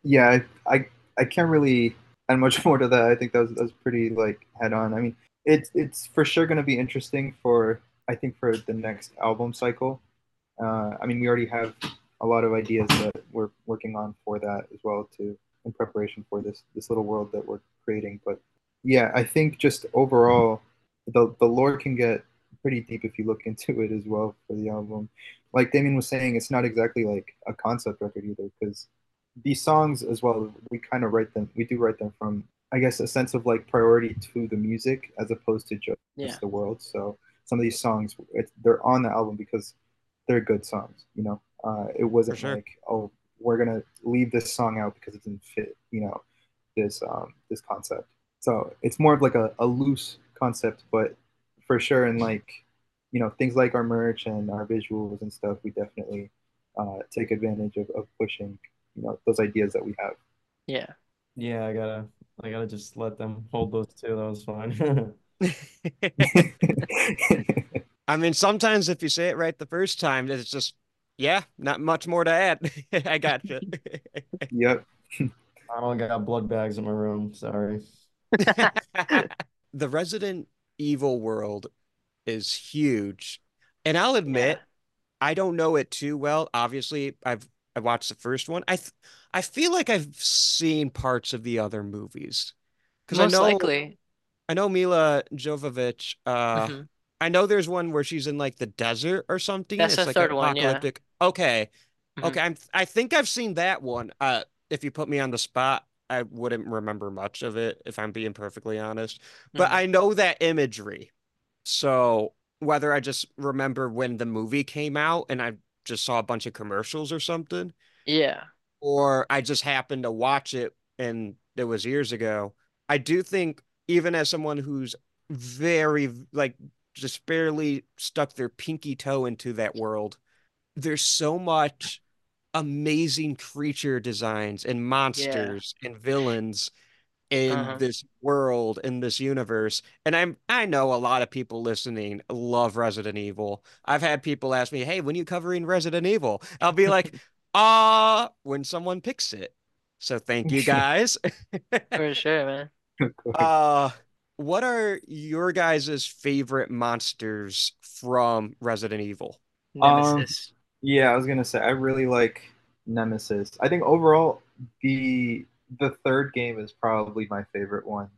Yeah, 0.02 0.38
I, 0.66 0.74
I 0.74 0.86
I 1.18 1.24
can't 1.24 1.50
really 1.50 1.96
add 2.28 2.38
much 2.38 2.64
more 2.64 2.78
to 2.78 2.88
that. 2.88 3.02
I 3.02 3.14
think 3.14 3.32
that 3.32 3.40
was 3.40 3.54
that 3.54 3.62
was 3.62 3.72
pretty 3.72 4.10
like 4.10 4.46
head 4.60 4.72
on. 4.72 4.94
I 4.94 5.00
mean, 5.00 5.16
it's 5.44 5.70
it's 5.74 6.06
for 6.06 6.24
sure 6.24 6.46
going 6.46 6.58
to 6.58 6.62
be 6.62 6.78
interesting 6.78 7.34
for 7.42 7.80
I 8.08 8.14
think 8.14 8.38
for 8.38 8.56
the 8.56 8.72
next 8.74 9.12
album 9.22 9.52
cycle. 9.52 10.00
Uh, 10.62 10.92
I 11.00 11.06
mean, 11.06 11.20
we 11.20 11.26
already 11.26 11.46
have 11.46 11.74
a 12.20 12.26
lot 12.26 12.44
of 12.44 12.52
ideas 12.52 12.86
that 12.88 13.12
we're 13.32 13.50
working 13.66 13.94
on 13.96 14.14
for 14.24 14.38
that 14.38 14.66
as 14.72 14.80
well 14.82 15.08
too 15.16 15.36
in 15.64 15.72
preparation 15.72 16.24
for 16.30 16.40
this 16.40 16.62
this 16.74 16.88
little 16.90 17.04
world 17.04 17.30
that 17.32 17.46
we're 17.46 17.60
creating. 17.84 18.20
But 18.24 18.40
yeah, 18.84 19.10
I 19.14 19.24
think 19.24 19.58
just 19.58 19.86
overall, 19.94 20.62
the 21.06 21.34
the 21.40 21.46
lore 21.46 21.76
can 21.76 21.96
get 21.96 22.24
pretty 22.62 22.80
deep 22.80 23.04
if 23.04 23.18
you 23.18 23.24
look 23.26 23.42
into 23.46 23.80
it 23.82 23.92
as 23.92 24.04
well 24.06 24.34
for 24.46 24.54
the 24.56 24.68
album. 24.68 25.08
Like 25.52 25.72
Damien 25.72 25.96
was 25.96 26.06
saying, 26.08 26.36
it's 26.36 26.50
not 26.50 26.64
exactly 26.64 27.04
like 27.04 27.34
a 27.46 27.54
concept 27.54 28.00
record 28.00 28.24
either 28.24 28.50
because 28.60 28.86
these 29.44 29.62
songs 29.62 30.02
as 30.02 30.22
well 30.22 30.50
we 30.70 30.78
kind 30.78 31.04
of 31.04 31.12
write 31.12 31.32
them 31.34 31.46
we 31.56 31.64
do 31.64 31.76
write 31.76 31.98
them 31.98 32.10
from 32.18 32.42
i 32.72 32.78
guess 32.78 33.00
a 33.00 33.06
sense 33.06 33.34
of 33.34 33.44
like 33.44 33.66
priority 33.68 34.14
to 34.14 34.48
the 34.48 34.56
music 34.56 35.12
as 35.18 35.30
opposed 35.30 35.68
to 35.68 35.74
just 35.76 35.98
Yeah. 36.16 36.34
the 36.40 36.46
world 36.46 36.80
so 36.80 37.18
some 37.44 37.58
of 37.58 37.62
these 37.62 37.78
songs 37.78 38.16
they're 38.64 38.82
on 38.82 39.02
the 39.02 39.10
album 39.10 39.36
because 39.36 39.74
they're 40.26 40.40
good 40.40 40.64
songs 40.64 41.04
you 41.14 41.22
know 41.22 41.38
uh, 41.64 41.86
it 41.96 42.04
wasn't 42.04 42.38
sure. 42.38 42.56
like 42.56 42.78
oh 42.88 43.10
we're 43.40 43.56
gonna 43.56 43.82
leave 44.02 44.30
this 44.32 44.52
song 44.52 44.78
out 44.78 44.94
because 44.94 45.14
it 45.14 45.22
didn't 45.22 45.44
fit 45.44 45.76
you 45.90 46.00
know 46.00 46.20
this 46.76 47.02
um 47.08 47.34
this 47.50 47.60
concept 47.60 48.08
so 48.40 48.72
it's 48.82 48.98
more 48.98 49.14
of 49.14 49.22
like 49.22 49.34
a, 49.34 49.52
a 49.58 49.66
loose 49.66 50.18
concept 50.38 50.84
but 50.90 51.16
for 51.66 51.80
sure 51.80 52.04
and 52.04 52.20
like 52.20 52.64
you 53.12 53.20
know 53.20 53.30
things 53.38 53.56
like 53.56 53.74
our 53.74 53.84
merch 53.84 54.26
and 54.26 54.50
our 54.50 54.66
visuals 54.66 55.20
and 55.22 55.32
stuff 55.32 55.58
we 55.62 55.70
definitely 55.70 56.30
uh, 56.78 56.98
take 57.10 57.30
advantage 57.30 57.76
of, 57.76 57.88
of 57.90 58.06
pushing 58.20 58.58
you 58.94 59.02
know 59.02 59.18
those 59.26 59.40
ideas 59.40 59.72
that 59.72 59.84
we 59.84 59.94
have 59.98 60.12
Yeah. 60.66 60.86
Yeah, 61.36 61.66
I 61.66 61.72
gotta 61.74 62.06
I 62.42 62.50
gotta 62.50 62.66
just 62.66 62.96
let 62.96 63.18
them 63.18 63.46
hold 63.52 63.72
those 63.72 63.92
two. 63.94 64.08
That 64.08 64.16
was 64.16 64.44
fine. 64.44 65.14
I 68.08 68.16
mean, 68.16 68.34
sometimes 68.34 68.88
if 68.88 69.02
you 69.02 69.08
say 69.08 69.28
it 69.28 69.36
right 69.36 69.56
the 69.58 69.66
first 69.66 70.00
time, 70.00 70.30
it's 70.30 70.50
just, 70.50 70.74
yeah, 71.18 71.42
not 71.58 71.80
much 71.80 72.06
more 72.06 72.24
to 72.24 72.30
add. 72.30 72.70
I 73.06 73.18
got 73.18 73.48
you. 73.48 73.60
yep 74.50 74.84
I 75.20 75.80
don't 75.80 75.98
got 75.98 76.24
blood 76.24 76.48
bags 76.48 76.78
in 76.78 76.84
my 76.84 76.90
room. 76.90 77.34
Sorry. 77.34 77.80
The 79.72 79.88
Resident 79.88 80.48
Evil 80.78 81.20
world 81.20 81.66
is 82.26 82.52
huge. 82.54 83.40
And 83.84 83.98
I'll 83.98 84.16
admit, 84.16 84.60
I 85.20 85.34
don't 85.34 85.56
know 85.56 85.76
it 85.76 85.90
too 85.90 86.16
well. 86.16 86.48
Obviously, 86.54 87.16
I've 87.24 87.48
I 87.76 87.80
watched 87.80 88.08
the 88.10 88.16
first 88.16 88.48
one. 88.48 88.64
I 88.68 88.76
th 88.76 88.90
I 89.34 89.42
feel 89.42 89.72
like 89.72 89.90
I've 89.90 90.14
seen 90.16 90.90
parts 90.90 91.32
of 91.34 91.42
the 91.44 91.58
other 91.60 91.82
movies. 91.82 92.54
Because 93.06 93.20
I 93.20 93.26
know 93.26 93.42
likely. 93.42 93.98
I 94.48 94.54
know 94.54 94.68
Milla 94.68 95.24
Jovovich, 95.34 96.16
uh 96.26 96.68
Mhm. 96.68 96.88
I 97.20 97.28
know 97.30 97.46
there's 97.46 97.68
one 97.68 97.92
where 97.92 98.04
she's 98.04 98.26
in 98.26 98.38
like 98.38 98.56
the 98.56 98.66
desert 98.66 99.26
or 99.28 99.38
something. 99.38 99.78
That's 99.78 99.94
It's 99.94 100.04
the 100.04 100.06
like 100.08 100.14
third 100.14 100.32
one, 100.32 100.56
yeah. 100.56 100.82
Okay. 101.20 101.70
Mhm. 102.18 102.26
Okay, 102.28 102.40
I'm 102.40 102.56
I 102.72 102.84
think 102.84 103.12
I've 103.14 103.28
seen 103.28 103.54
that 103.54 103.82
one. 103.82 104.12
Uh 104.20 104.44
if 104.70 104.82
you 104.84 104.90
put 104.90 105.08
me 105.08 105.20
on 105.20 105.30
the 105.30 105.38
spot, 105.38 105.86
I 106.10 106.22
wouldn't 106.22 106.66
remember 106.66 107.10
much 107.10 107.42
of 107.42 107.56
it 107.56 107.80
if 107.86 107.98
I'm 107.98 108.12
being 108.12 108.32
perfectly 108.34 108.78
honest. 108.78 109.20
But 109.56 109.70
Mhm. 109.70 109.74
I 109.74 109.86
know 109.86 110.14
that 110.14 110.38
imagery. 110.40 111.12
So 111.64 112.34
whether 112.60 112.92
I 112.92 113.00
just 113.00 113.26
remember 113.36 113.88
when 113.88 114.16
the 114.16 114.26
movie 114.26 114.64
came 114.64 114.96
out 114.96 115.26
and 115.30 115.42
I 115.42 115.54
just 115.84 116.04
saw 116.04 116.18
a 116.18 116.22
bunch 116.24 116.46
of 116.46 116.52
commercials 116.54 117.12
or 117.12 117.20
something, 117.20 117.72
Yeah. 118.06 118.44
or 118.80 119.26
I 119.30 119.40
just 119.40 119.62
happened 119.62 120.02
to 120.04 120.10
watch 120.10 120.54
it 120.54 120.74
and 120.98 121.34
it 121.56 121.64
was 121.64 121.84
years 121.84 122.12
ago. 122.12 122.54
I 122.88 122.98
do 122.98 123.22
think 123.22 123.62
even 123.88 124.14
as 124.14 124.28
someone 124.28 124.58
who's 124.58 124.94
very 125.30 126.10
like 126.32 126.54
just 126.94 127.24
barely 127.26 127.84
stuck 127.98 128.34
their 128.34 128.48
pinky 128.48 128.94
toe 128.96 129.26
into 129.26 129.52
that 129.54 129.74
world, 129.74 130.18
there's 130.76 131.02
so 131.02 131.38
much 131.38 132.02
amazing 132.54 133.36
creature 133.36 134.00
designs 134.00 134.64
and 134.64 134.86
monsters 134.86 135.74
and 135.82 135.96
villains 135.98 136.70
in 137.30 137.68
Uh-huh. 137.68 137.78
this 137.78 138.04
world, 138.22 138.78
in 138.84 139.00
this 139.00 139.20
universe. 139.20 139.82
And 140.06 140.16
I'm 140.16 140.36
I 140.48 140.66
know 140.66 140.94
a 140.94 140.96
lot 140.96 141.22
of 141.22 141.30
people 141.30 141.62
listening 141.62 142.22
love 142.30 142.76
Resident 142.76 143.18
Evil. 143.18 143.64
I've 143.84 144.02
had 144.02 144.22
people 144.22 144.54
ask 144.54 144.72
me, 144.72 144.84
"Hey, 144.84 145.00
when 145.00 145.16
you 145.16 145.24
covering 145.24 145.66
Resident 145.66 146.06
Evil?" 146.06 146.42
I'll 146.60 146.72
be 146.72 146.88
like, 146.88 147.14
"Ah, 147.54 148.30
when 148.44 148.64
someone 148.64 149.00
picks 149.00 149.32
it." 149.32 149.54
So 149.98 150.18
thank 150.18 150.52
you 150.52 150.62
guys. 150.62 151.18
For 151.94 152.14
sure, 152.14 152.46
man. 152.46 152.70
Uh, 153.38 153.90
what 154.36 154.64
are 154.64 155.00
your 155.06 155.52
guys' 155.52 156.06
favorite 156.06 156.70
monsters 156.70 157.72
from 157.80 158.54
Resident 158.60 159.00
Evil? 159.00 159.40
Um, 159.80 160.26
Nemesis. 160.26 160.52
Yeah 160.82 161.10
i 161.12 161.16
was 161.16 161.26
gonna 161.26 161.44
say 161.44 161.58
i 161.58 161.70
really 161.70 162.06
like 162.06 162.42
nemesis 162.86 163.52
i 163.60 163.68
think 163.68 163.82
overall 163.82 164.42
the 164.82 165.44
the 165.80 165.90
third 166.04 166.32
game 166.32 166.58
is 166.58 166.72
probably 166.72 167.26
my 167.30 167.44
favorite 167.52 167.86
one 167.86 168.08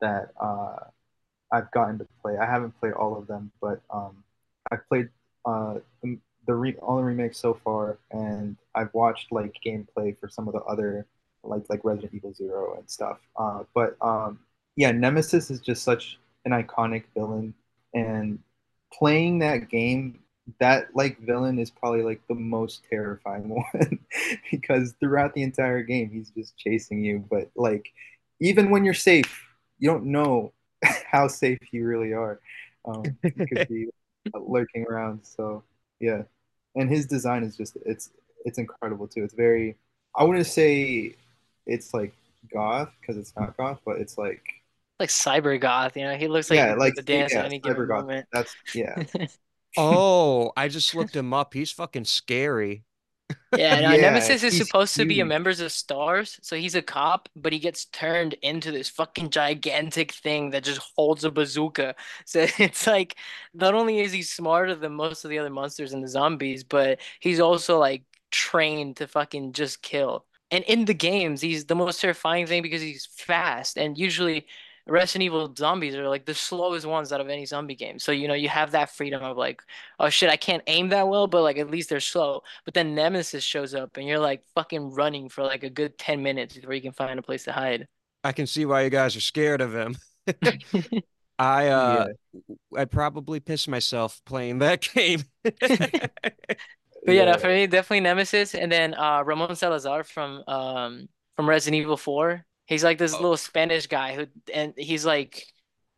that 0.00 0.30
uh 0.40 0.76
i've 1.52 1.70
gotten 1.70 1.98
to 1.98 2.06
play 2.22 2.36
i 2.38 2.46
haven't 2.46 2.78
played 2.80 2.92
all 2.94 3.16
of 3.16 3.26
them 3.26 3.50
but 3.60 3.80
um 3.90 4.22
i've 4.72 4.86
played 4.88 5.08
uh 5.44 5.74
the, 6.46 6.54
re- 6.54 6.76
all 6.82 6.96
the 6.96 7.02
remakes 7.02 7.38
so 7.38 7.54
far 7.62 7.98
and 8.10 8.56
i've 8.74 8.92
watched 8.92 9.30
like 9.30 9.54
gameplay 9.64 10.18
for 10.18 10.28
some 10.28 10.48
of 10.48 10.54
the 10.54 10.60
other 10.62 11.06
like 11.42 11.62
like 11.68 11.84
Resident 11.84 12.14
Evil 12.14 12.34
Zero 12.34 12.76
and 12.78 12.88
stuff. 12.88 13.18
Uh, 13.36 13.64
but 13.74 13.96
um, 14.00 14.40
yeah, 14.76 14.92
Nemesis 14.92 15.50
is 15.50 15.60
just 15.60 15.82
such 15.82 16.18
an 16.44 16.52
iconic 16.52 17.04
villain, 17.14 17.54
and 17.94 18.38
playing 18.92 19.38
that 19.40 19.68
game, 19.68 20.20
that 20.58 20.88
like 20.94 21.20
villain 21.20 21.58
is 21.58 21.70
probably 21.70 22.02
like 22.02 22.20
the 22.28 22.34
most 22.34 22.82
terrifying 22.88 23.48
one 23.72 23.98
because 24.50 24.94
throughout 25.00 25.34
the 25.34 25.42
entire 25.42 25.82
game 25.82 26.10
he's 26.10 26.30
just 26.30 26.56
chasing 26.56 27.04
you. 27.04 27.24
But 27.30 27.50
like 27.54 27.92
even 28.40 28.70
when 28.70 28.84
you're 28.84 28.94
safe, 28.94 29.46
you 29.78 29.90
don't 29.90 30.06
know 30.06 30.52
how 31.10 31.28
safe 31.28 31.58
you 31.72 31.86
really 31.86 32.12
are. 32.12 32.40
Um, 32.84 33.04
he 33.22 33.30
could 33.30 33.68
be 33.68 33.88
lurking 34.34 34.86
around. 34.88 35.20
So 35.24 35.62
yeah, 36.00 36.22
and 36.74 36.88
his 36.88 37.06
design 37.06 37.44
is 37.44 37.56
just 37.56 37.76
it's 37.84 38.10
it's 38.44 38.58
incredible 38.58 39.06
too. 39.06 39.24
It's 39.24 39.34
very 39.34 39.76
I 40.14 40.24
wouldn't 40.24 40.46
say 40.46 41.14
it's 41.66 41.94
like 41.94 42.14
goth 42.52 42.90
because 43.00 43.16
it's 43.16 43.34
not 43.36 43.56
goth, 43.56 43.80
but 43.84 43.98
it's 43.98 44.16
like 44.16 44.42
like 44.98 45.10
cyber 45.10 45.58
goth. 45.60 45.96
You 45.96 46.04
know, 46.04 46.16
he 46.16 46.28
looks 46.28 46.50
like 46.50 46.58
yeah, 46.58 46.74
like 46.74 46.94
the 46.94 47.02
dance 47.02 47.32
yeah, 47.32 47.40
at 47.40 47.44
any 47.46 47.58
given 47.58 47.86
goth. 47.86 48.02
moment. 48.02 48.26
That's 48.32 48.54
yeah. 48.74 49.02
Oh, 49.76 50.52
I 50.56 50.68
just 50.68 50.94
looked 50.94 51.16
him 51.16 51.32
up. 51.32 51.54
He's 51.54 51.70
fucking 51.70 52.04
scary. 52.04 52.84
Yeah, 53.52 53.80
no, 53.80 53.96
Yeah, 53.96 53.96
Nemesis 53.96 54.44
is 54.44 54.56
he's 54.56 54.56
supposed 54.56 54.96
to 54.96 55.04
be 55.04 55.18
a 55.20 55.24
member 55.24 55.50
of 55.50 55.72
Stars, 55.72 56.38
so 56.40 56.54
he's 56.56 56.76
a 56.76 56.82
cop, 56.82 57.28
but 57.34 57.52
he 57.52 57.58
gets 57.58 57.86
turned 57.86 58.34
into 58.42 58.70
this 58.70 58.88
fucking 58.88 59.30
gigantic 59.30 60.12
thing 60.12 60.50
that 60.50 60.62
just 60.62 60.80
holds 60.96 61.24
a 61.24 61.32
bazooka. 61.32 61.96
So 62.26 62.46
it's 62.58 62.86
like 62.86 63.16
not 63.52 63.74
only 63.74 64.00
is 64.00 64.12
he 64.12 64.22
smarter 64.22 64.76
than 64.76 64.92
most 64.94 65.24
of 65.24 65.30
the 65.30 65.38
other 65.40 65.50
monsters 65.50 65.92
and 65.92 66.02
the 66.02 66.08
zombies, 66.08 66.62
but 66.62 67.00
he's 67.18 67.40
also 67.40 67.78
like 67.78 68.04
trained 68.30 68.98
to 68.98 69.08
fucking 69.08 69.52
just 69.52 69.82
kill. 69.82 70.26
And 70.52 70.62
in 70.64 70.84
the 70.84 70.94
games, 70.94 71.40
he's 71.40 71.64
the 71.66 71.74
most 71.76 72.00
terrifying 72.00 72.46
thing 72.46 72.62
because 72.62 72.82
he's 72.82 73.06
fast, 73.06 73.76
and 73.78 73.98
usually 73.98 74.46
Resident 74.90 75.22
Evil 75.22 75.54
zombies 75.56 75.94
are 75.94 76.08
like 76.08 76.26
the 76.26 76.34
slowest 76.34 76.84
ones 76.84 77.12
out 77.12 77.20
of 77.20 77.28
any 77.28 77.46
zombie 77.46 77.76
game. 77.76 77.98
So 77.98 78.12
you 78.12 78.28
know 78.28 78.34
you 78.34 78.48
have 78.48 78.72
that 78.72 78.90
freedom 78.90 79.22
of 79.22 79.36
like, 79.36 79.62
oh 79.98 80.08
shit, 80.08 80.28
I 80.30 80.36
can't 80.36 80.62
aim 80.66 80.88
that 80.88 81.08
well, 81.08 81.26
but 81.26 81.42
like 81.42 81.58
at 81.58 81.70
least 81.70 81.88
they're 81.88 82.00
slow. 82.00 82.42
But 82.64 82.74
then 82.74 82.94
Nemesis 82.94 83.44
shows 83.44 83.74
up 83.74 83.96
and 83.96 84.06
you're 84.06 84.18
like 84.18 84.42
fucking 84.54 84.90
running 84.90 85.28
for 85.28 85.42
like 85.42 85.62
a 85.62 85.70
good 85.70 85.96
10 85.98 86.22
minutes 86.22 86.56
before 86.56 86.74
you 86.74 86.82
can 86.82 86.92
find 86.92 87.18
a 87.18 87.22
place 87.22 87.44
to 87.44 87.52
hide. 87.52 87.86
I 88.24 88.32
can 88.32 88.46
see 88.46 88.66
why 88.66 88.82
you 88.82 88.90
guys 88.90 89.16
are 89.16 89.20
scared 89.20 89.60
of 89.60 89.74
him. 89.74 89.96
I 91.38 91.68
uh 91.68 92.08
I'd 92.76 92.90
probably 92.90 93.40
piss 93.40 93.66
myself 93.66 94.20
playing 94.26 94.58
that 94.58 94.82
game. 94.94 95.22
But 97.06 97.14
yeah, 97.14 97.24
no, 97.24 97.38
for 97.38 97.48
me, 97.48 97.66
definitely 97.66 98.00
Nemesis, 98.00 98.54
and 98.54 98.70
then 98.70 98.92
uh 98.94 99.22
Ramon 99.24 99.56
Salazar 99.56 100.04
from 100.04 100.44
um 100.46 101.08
from 101.34 101.48
Resident 101.48 101.80
Evil 101.80 101.96
4. 101.96 102.44
He's 102.70 102.82
like 102.84 102.96
this 102.96 103.12
Oh. 103.12 103.20
little 103.20 103.36
Spanish 103.36 103.86
guy 103.86 104.14
who, 104.14 104.26
and 104.54 104.72
he's 104.78 105.04
like 105.04 105.46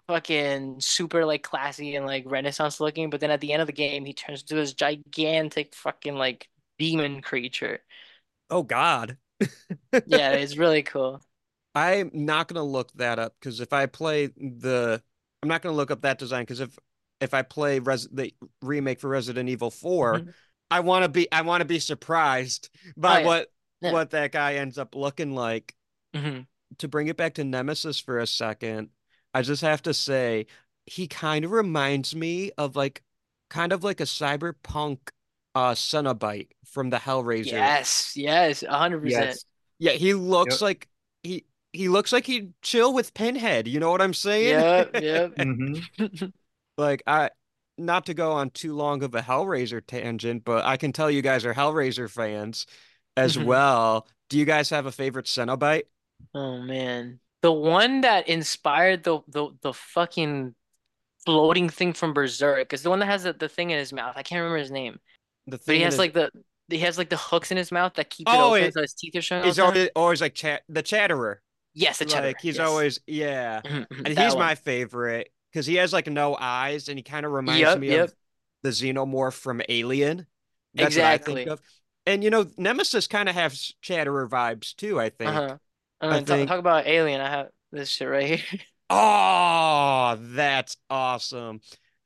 fucking 0.09 0.81
super 0.81 1.25
like 1.25 1.45
classy 1.45 1.95
and 1.95 2.05
like 2.07 2.25
Renaissance 2.27 2.81
looking. 2.81 3.11
But 3.11 3.21
then 3.21 3.31
at 3.31 3.41
the 3.41 3.53
end 3.53 3.63
of 3.63 3.67
the 3.69 3.73
game, 3.73 4.05
he 4.05 4.13
turns 4.13 4.43
into 4.43 4.57
this 4.57 4.73
gigantic 4.75 5.75
fucking 5.77 6.17
like 6.17 6.49
demon 6.79 7.23
creature. 7.23 7.79
oh 8.51 8.65
God. 8.65 9.17
Yeah, 10.07 10.33
it's 10.33 10.57
really 10.57 10.83
cool. 10.83 11.23
I'm 11.75 12.11
not 12.13 12.49
gonna 12.49 12.65
look 12.65 12.93
that 12.95 13.19
up 13.19 13.35
because 13.39 13.61
if 13.61 13.73
I 13.73 13.87
play 13.87 14.27
the, 14.27 15.03
I'm 15.43 15.49
not 15.49 15.63
gonna 15.63 15.77
look 15.77 15.91
up 15.91 16.03
that 16.03 16.19
design 16.19 16.43
because 16.43 16.61
if 16.61 16.77
if 17.21 17.35
I 17.35 17.43
play 17.43 17.79
Res 17.79 18.09
the 18.13 18.35
remake 18.63 19.01
for 19.01 19.09
Resident 19.09 19.49
Evil 19.49 19.71
4, 19.71 20.21
Mhm. 20.21 20.35
I 20.71 20.81
want 20.81 21.05
to 21.05 21.09
be 21.09 21.31
I 21.31 21.43
want 21.43 21.61
to 21.61 21.67
be 21.67 21.79
surprised 21.79 22.69
by 22.97 23.17
Oh, 23.17 23.19
yeah. 23.21 23.27
what 23.27 23.49
Yeah. 23.81 23.93
what 23.93 24.11
that 24.11 24.33
guy 24.33 24.55
ends 24.57 24.79
up 24.79 24.95
looking 24.95 25.35
like. 25.35 25.75
hmm 26.15 26.41
To 26.79 26.89
bring 26.89 27.09
it 27.09 27.17
back 27.17 27.35
to 27.35 27.45
Nemesis 27.45 27.99
for 28.01 28.19
a 28.19 28.27
second, 28.27 28.91
I 29.35 29.43
just 29.43 29.63
have 29.63 29.83
to 29.83 29.95
say 29.95 30.47
he 30.87 31.07
kind 31.09 31.45
of 31.45 31.51
reminds 31.53 32.15
me 32.15 32.51
of 32.59 32.77
like 32.77 33.03
kind 33.51 33.73
of 33.73 33.85
like 33.85 34.01
a 34.01 34.05
cyberpunk 34.05 34.99
uh 35.55 35.73
Cenobite 35.75 36.51
from 36.65 36.91
the 36.91 36.99
Hellraiser. 36.99 37.75
Yes, 37.75 38.17
yes, 38.17 38.63
a 38.63 38.77
hundred 38.79 39.01
percent. 39.01 39.41
Yes. 39.41 39.45
Yeah, 39.79 39.93
he 39.93 40.15
looks 40.15 40.61
Yep. 40.61 40.63
like 40.63 40.89
he 41.23 41.45
he 41.73 41.89
looks 41.89 42.13
like 42.13 42.27
he'd 42.27 42.53
chill 42.63 42.93
with 42.95 43.15
Pinhead. 43.15 43.67
You 43.69 43.81
know 43.81 43.91
what 43.91 44.03
I'm 44.03 44.15
saying? 44.15 44.65
Yep, 44.69 44.95
yep. 44.95 45.33
hmm 45.37 45.81
Like 46.79 47.03
I 47.07 47.31
not 47.79 48.07
to 48.07 48.15
go 48.15 48.33
on 48.33 48.51
too 48.51 48.75
long 48.75 49.03
of 49.03 49.15
a 49.15 49.23
Hellraiser 49.23 49.85
tangent, 49.87 50.45
but 50.45 50.65
I 50.65 50.77
can 50.77 50.93
tell 50.93 51.11
you 51.11 51.23
guys 51.23 51.45
are 51.45 51.55
Hellraiser 51.55 52.11
fans 52.11 52.67
as 53.17 53.37
Mhm. 53.37 53.39
well. 53.39 54.09
Do 54.29 54.39
you 54.39 54.45
guys 54.45 54.71
have 54.71 54.87
a 54.87 54.93
favorite 54.93 55.27
Cenobite? 55.27 55.85
Oh 56.35 56.59
man. 56.59 57.21
The 57.43 57.53
one 57.53 58.03
that 58.03 58.29
inspired 58.29 59.03
the 59.05 59.21
the 59.29 59.51
the 59.63 59.73
fucking 59.73 60.55
floating 61.25 61.69
thing 61.69 61.93
from 61.93 62.13
Berserk 62.15 62.73
is 62.73 62.83
the 62.83 62.91
one 62.91 62.99
that 63.01 63.07
has 63.07 63.23
the, 63.25 63.33
the 63.33 63.49
thing 63.49 63.71
in 63.71 63.79
his 63.79 63.93
mouth. 63.93 64.15
I 64.17 64.23
can't 64.23 64.41
remember 64.41 64.59
his 64.59 64.71
name. 64.71 64.99
The 65.47 65.53
But 65.53 65.63
thing 65.63 65.77
he 65.77 65.83
in 65.83 65.85
has 65.87 65.95
his- 65.95 65.99
like 65.99 66.13
the 66.15 66.31
he 66.69 66.79
has 66.79 66.97
like 66.97 67.11
the 67.11 67.17
hooks 67.17 67.51
in 67.51 67.57
his 67.57 67.71
mouth 67.71 67.95
that 67.95 68.09
keep 68.11 68.29
it 68.29 68.35
Oh, 68.35 68.55
open 68.55 68.65
it- 68.65 68.75
so 68.75 68.81
his 68.83 68.95
teeth 68.95 69.15
are 69.17 69.23
showing 69.23 69.45
he's 69.45 69.59
always 69.59 69.89
always 69.97 70.21
like 70.21 70.35
chat 70.35 70.63
the 70.69 70.83
Chatterer. 70.83 71.43
Yes, 71.75 71.99
the 71.99 72.05
Chatterer. 72.07 72.29
Like 72.29 72.41
he's 72.41 72.57
yes. 72.59 72.67
always 72.69 73.01
yeah. 73.07 73.61
Mhm, 73.65 73.87
mhm, 73.89 73.99
And 74.07 74.09
he's 74.19 74.35
one. 74.35 74.39
my 74.39 74.55
favorite 74.55 75.31
because 75.53 75.67
he 75.67 75.75
has 75.77 75.93
like 75.93 76.07
no 76.07 76.37
eyes 76.39 76.89
and 76.89 76.99
he 76.99 77.03
kind 77.03 77.27
of 77.27 77.33
reminds 77.33 77.61
Yep, 77.61 77.79
me 77.79 77.89
yep. 77.89 78.05
of 78.09 78.15
the 78.63 78.71
xenomorph 78.71 79.35
from 79.35 79.61
Alien. 79.69 80.27
That's 80.75 80.97
what 80.97 81.05
I 81.05 81.19
think 81.19 81.41
Exactly. 81.41 81.47
of. 81.49 81.61
And 82.07 82.25
you 82.25 82.31
know, 82.31 82.47
Nemesis 82.57 83.07
kind 83.07 83.29
of 83.29 83.35
has 83.35 83.73
Chatterer 83.83 84.29
vibes 84.29 84.75
too, 84.75 84.99
I 85.01 85.11
think. 85.11 85.31
Uh-huh. 85.31 85.57
Uh, 86.03 86.09
I 86.09 86.19
talk, 86.19 86.27
think- 86.27 86.49
talk 86.49 86.59
about 86.59 86.87
Alien. 86.87 87.21
I 87.21 87.31
have 87.31 87.49
this 87.71 87.89
shit 87.89 88.09
right 88.09 88.39
here. 88.41 88.61
Oh, 88.95 90.19
that's 90.21 90.77
awesome. 90.91 91.61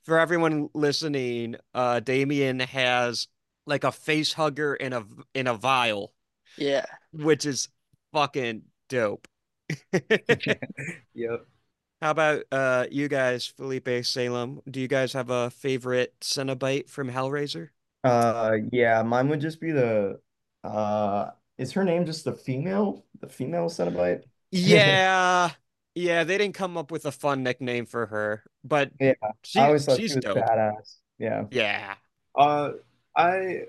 For 0.05 0.21
everyone 0.21 0.69
listening, 0.73 1.57
uh 1.75 1.99
Damien 1.99 2.61
has 2.61 3.27
like 3.67 3.83
a 3.83 3.91
face 3.91 4.33
hugger 4.33 4.73
in 4.77 4.93
a 4.93 5.03
in 5.35 5.49
a 5.49 5.55
vial, 5.55 6.13
Yeah. 6.57 6.85
which 7.13 7.45
is 7.45 7.69
fucking 8.13 8.63
dope. 8.89 9.27
Yep. 11.15 11.47
How 12.03 12.11
about 12.13 12.45
uh 12.53 12.87
you 12.91 13.09
guys, 13.09 13.47
Felipe 13.47 14.05
Salem? 14.05 14.61
Do 14.71 14.81
you 14.81 14.87
guys 14.89 15.13
have 15.15 15.31
a 15.31 15.51
favorite 15.51 16.15
Cenobite 16.21 16.89
from 16.89 17.11
Hellraiser? 17.11 17.71
Uh, 18.05 18.59
yeah, 18.71 19.03
mine 19.03 19.29
would 19.31 19.41
just 19.41 19.61
be 19.61 19.73
the 19.73 20.21
uh, 20.63 21.31
is 21.59 21.73
her 21.73 21.85
name 21.85 22.07
just 22.07 22.25
the 22.25 22.33
female, 22.33 23.05
the 23.21 23.29
female 23.29 23.69
Cenobite? 23.69 24.25
Yeah. 24.51 25.53
Yeah, 25.99 26.25
they 26.25 26.37
didn't 26.37 26.55
come 26.55 26.77
up 26.77 26.91
with 26.91 27.07
a 27.07 27.13
fun 27.13 27.43
nickname 27.43 27.87
for 27.87 28.07
her, 28.07 28.45
but 28.63 28.93
Yeah, 29.01 29.13
she, 29.43 29.63
I 29.63 29.67
always 29.67 29.85
thought 29.85 30.03
she 30.03 30.09
she's 30.09 30.15
was 30.15 30.27
dope. 30.27 30.51
badass. 30.51 30.97
Yeah. 31.19 31.47
Yeah. 31.51 31.97
Uh, 32.37 32.73
I 33.17 33.65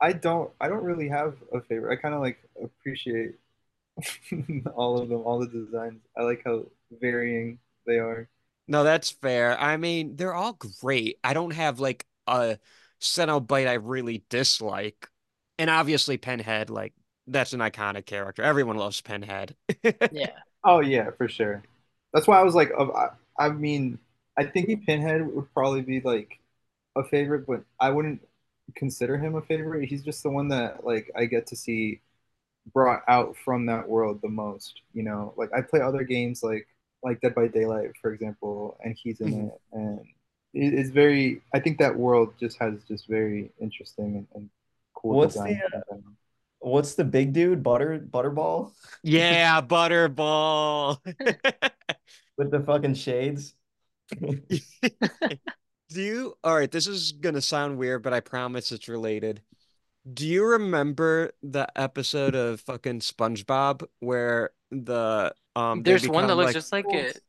I 0.00 0.12
don't 0.14 0.52
I 0.60 0.68
don't 0.68 0.84
really 0.84 1.08
have 1.08 1.36
a 1.54 1.60
favorite. 1.62 1.92
I 1.98 2.02
kind 2.02 2.14
of 2.14 2.22
like 2.22 2.38
appreciate 2.62 3.36
all 4.76 5.00
of 5.00 5.08
them, 5.08 5.20
all 5.22 5.40
the 5.40 5.48
designs. 5.48 6.02
I 6.16 6.22
like 6.22 6.42
how 6.44 6.66
varying 7.00 7.58
they 7.86 7.98
are. 7.98 8.28
No, 8.68 8.82
that's 8.84 9.10
fair. 9.10 9.58
I 9.58 9.76
mean, 9.76 10.16
they're 10.16 10.34
all 10.34 10.54
great. 10.54 11.18
I 11.22 11.34
don't 11.34 11.52
have 11.52 11.78
like 11.80 12.06
a 12.26 12.58
Cenobite 13.00 13.68
I 13.68 13.74
really 13.74 14.24
dislike. 14.28 15.08
And 15.58 15.70
obviously 15.70 16.16
Pinhead, 16.18 16.68
like 16.70 16.92
that's 17.26 17.52
an 17.52 17.60
iconic 17.60 18.06
character. 18.06 18.42
Everyone 18.42 18.76
loves 18.76 19.00
Pinhead. 19.00 19.56
Yeah. 20.10 20.26
Oh 20.64 20.80
yeah, 20.80 21.10
for 21.12 21.28
sure. 21.28 21.62
That's 22.12 22.26
why 22.26 22.38
I 22.40 22.42
was 22.44 22.54
like, 22.54 22.70
of 22.76 22.90
I, 22.90 23.08
I 23.38 23.48
mean, 23.50 23.98
I 24.36 24.44
think 24.44 24.86
Pinhead 24.86 25.26
would 25.26 25.52
probably 25.52 25.82
be 25.82 26.00
like 26.00 26.38
a 26.96 27.04
favorite, 27.04 27.46
but 27.46 27.64
I 27.80 27.90
wouldn't 27.90 28.22
consider 28.76 29.18
him 29.18 29.34
a 29.36 29.42
favorite. 29.42 29.88
He's 29.88 30.04
just 30.04 30.22
the 30.22 30.30
one 30.30 30.48
that 30.48 30.84
like 30.84 31.10
I 31.16 31.26
get 31.26 31.46
to 31.48 31.56
see 31.56 32.00
brought 32.74 33.02
out 33.08 33.36
from 33.44 33.66
that 33.66 33.88
world 33.88 34.20
the 34.22 34.28
most. 34.28 34.82
You 34.94 35.04
know, 35.04 35.34
like 35.36 35.52
I 35.54 35.62
play 35.62 35.80
other 35.80 36.04
games 36.04 36.42
like 36.44 36.68
like 37.02 37.20
Dead 37.22 37.34
by 37.34 37.48
Daylight, 37.48 37.92
for 38.02 38.12
example, 38.12 38.78
and 38.84 38.96
he's 38.96 39.20
in 39.20 39.32
Mhm. 39.32 39.48
it, 39.48 39.60
and 39.72 40.00
it, 40.54 40.74
it's 40.74 40.90
very. 40.90 41.42
I 41.54 41.60
think 41.60 41.78
that 41.80 41.96
world 41.96 42.34
just 42.40 42.58
has 42.60 42.74
just 42.88 43.08
very 43.08 43.52
interesting 43.60 44.16
and, 44.16 44.28
and 44.34 44.50
cool 44.94 45.16
What's 45.16 45.40
the, 45.42 45.56
uh, 45.74 45.96
What's 46.66 46.96
the 46.96 47.04
big 47.04 47.32
dude? 47.32 47.62
Butter 47.62 48.00
Butterball 48.10 48.72
Yeah, 49.04 49.60
Butterball. 49.62 50.98
with 52.36 52.50
the 52.50 52.60
fucking 52.60 52.94
shades? 52.94 53.54
Do 54.20 56.02
you, 56.02 56.34
all 56.42 56.56
right, 56.56 56.70
this 56.70 56.88
is 56.88 57.12
gonna 57.12 57.40
sound 57.40 57.78
weird, 57.78 58.02
but 58.02 58.12
I 58.12 58.18
promise 58.18 58.72
it's 58.72 58.88
related. 58.88 59.42
Do 60.12 60.26
you 60.26 60.44
remember 60.44 61.30
the 61.42 61.68
episode 61.78 62.34
of 62.34 62.60
fucking 62.62 62.98
SpongeBob 63.00 63.84
where 64.00 64.50
the 64.72 65.32
um 65.54 65.84
they 65.84 65.92
There's 65.92 66.08
one 66.08 66.26
that 66.26 66.34
looks 66.34 66.46
like- 66.46 66.54
just 66.54 66.72
like 66.72 66.86
it. 66.88 67.20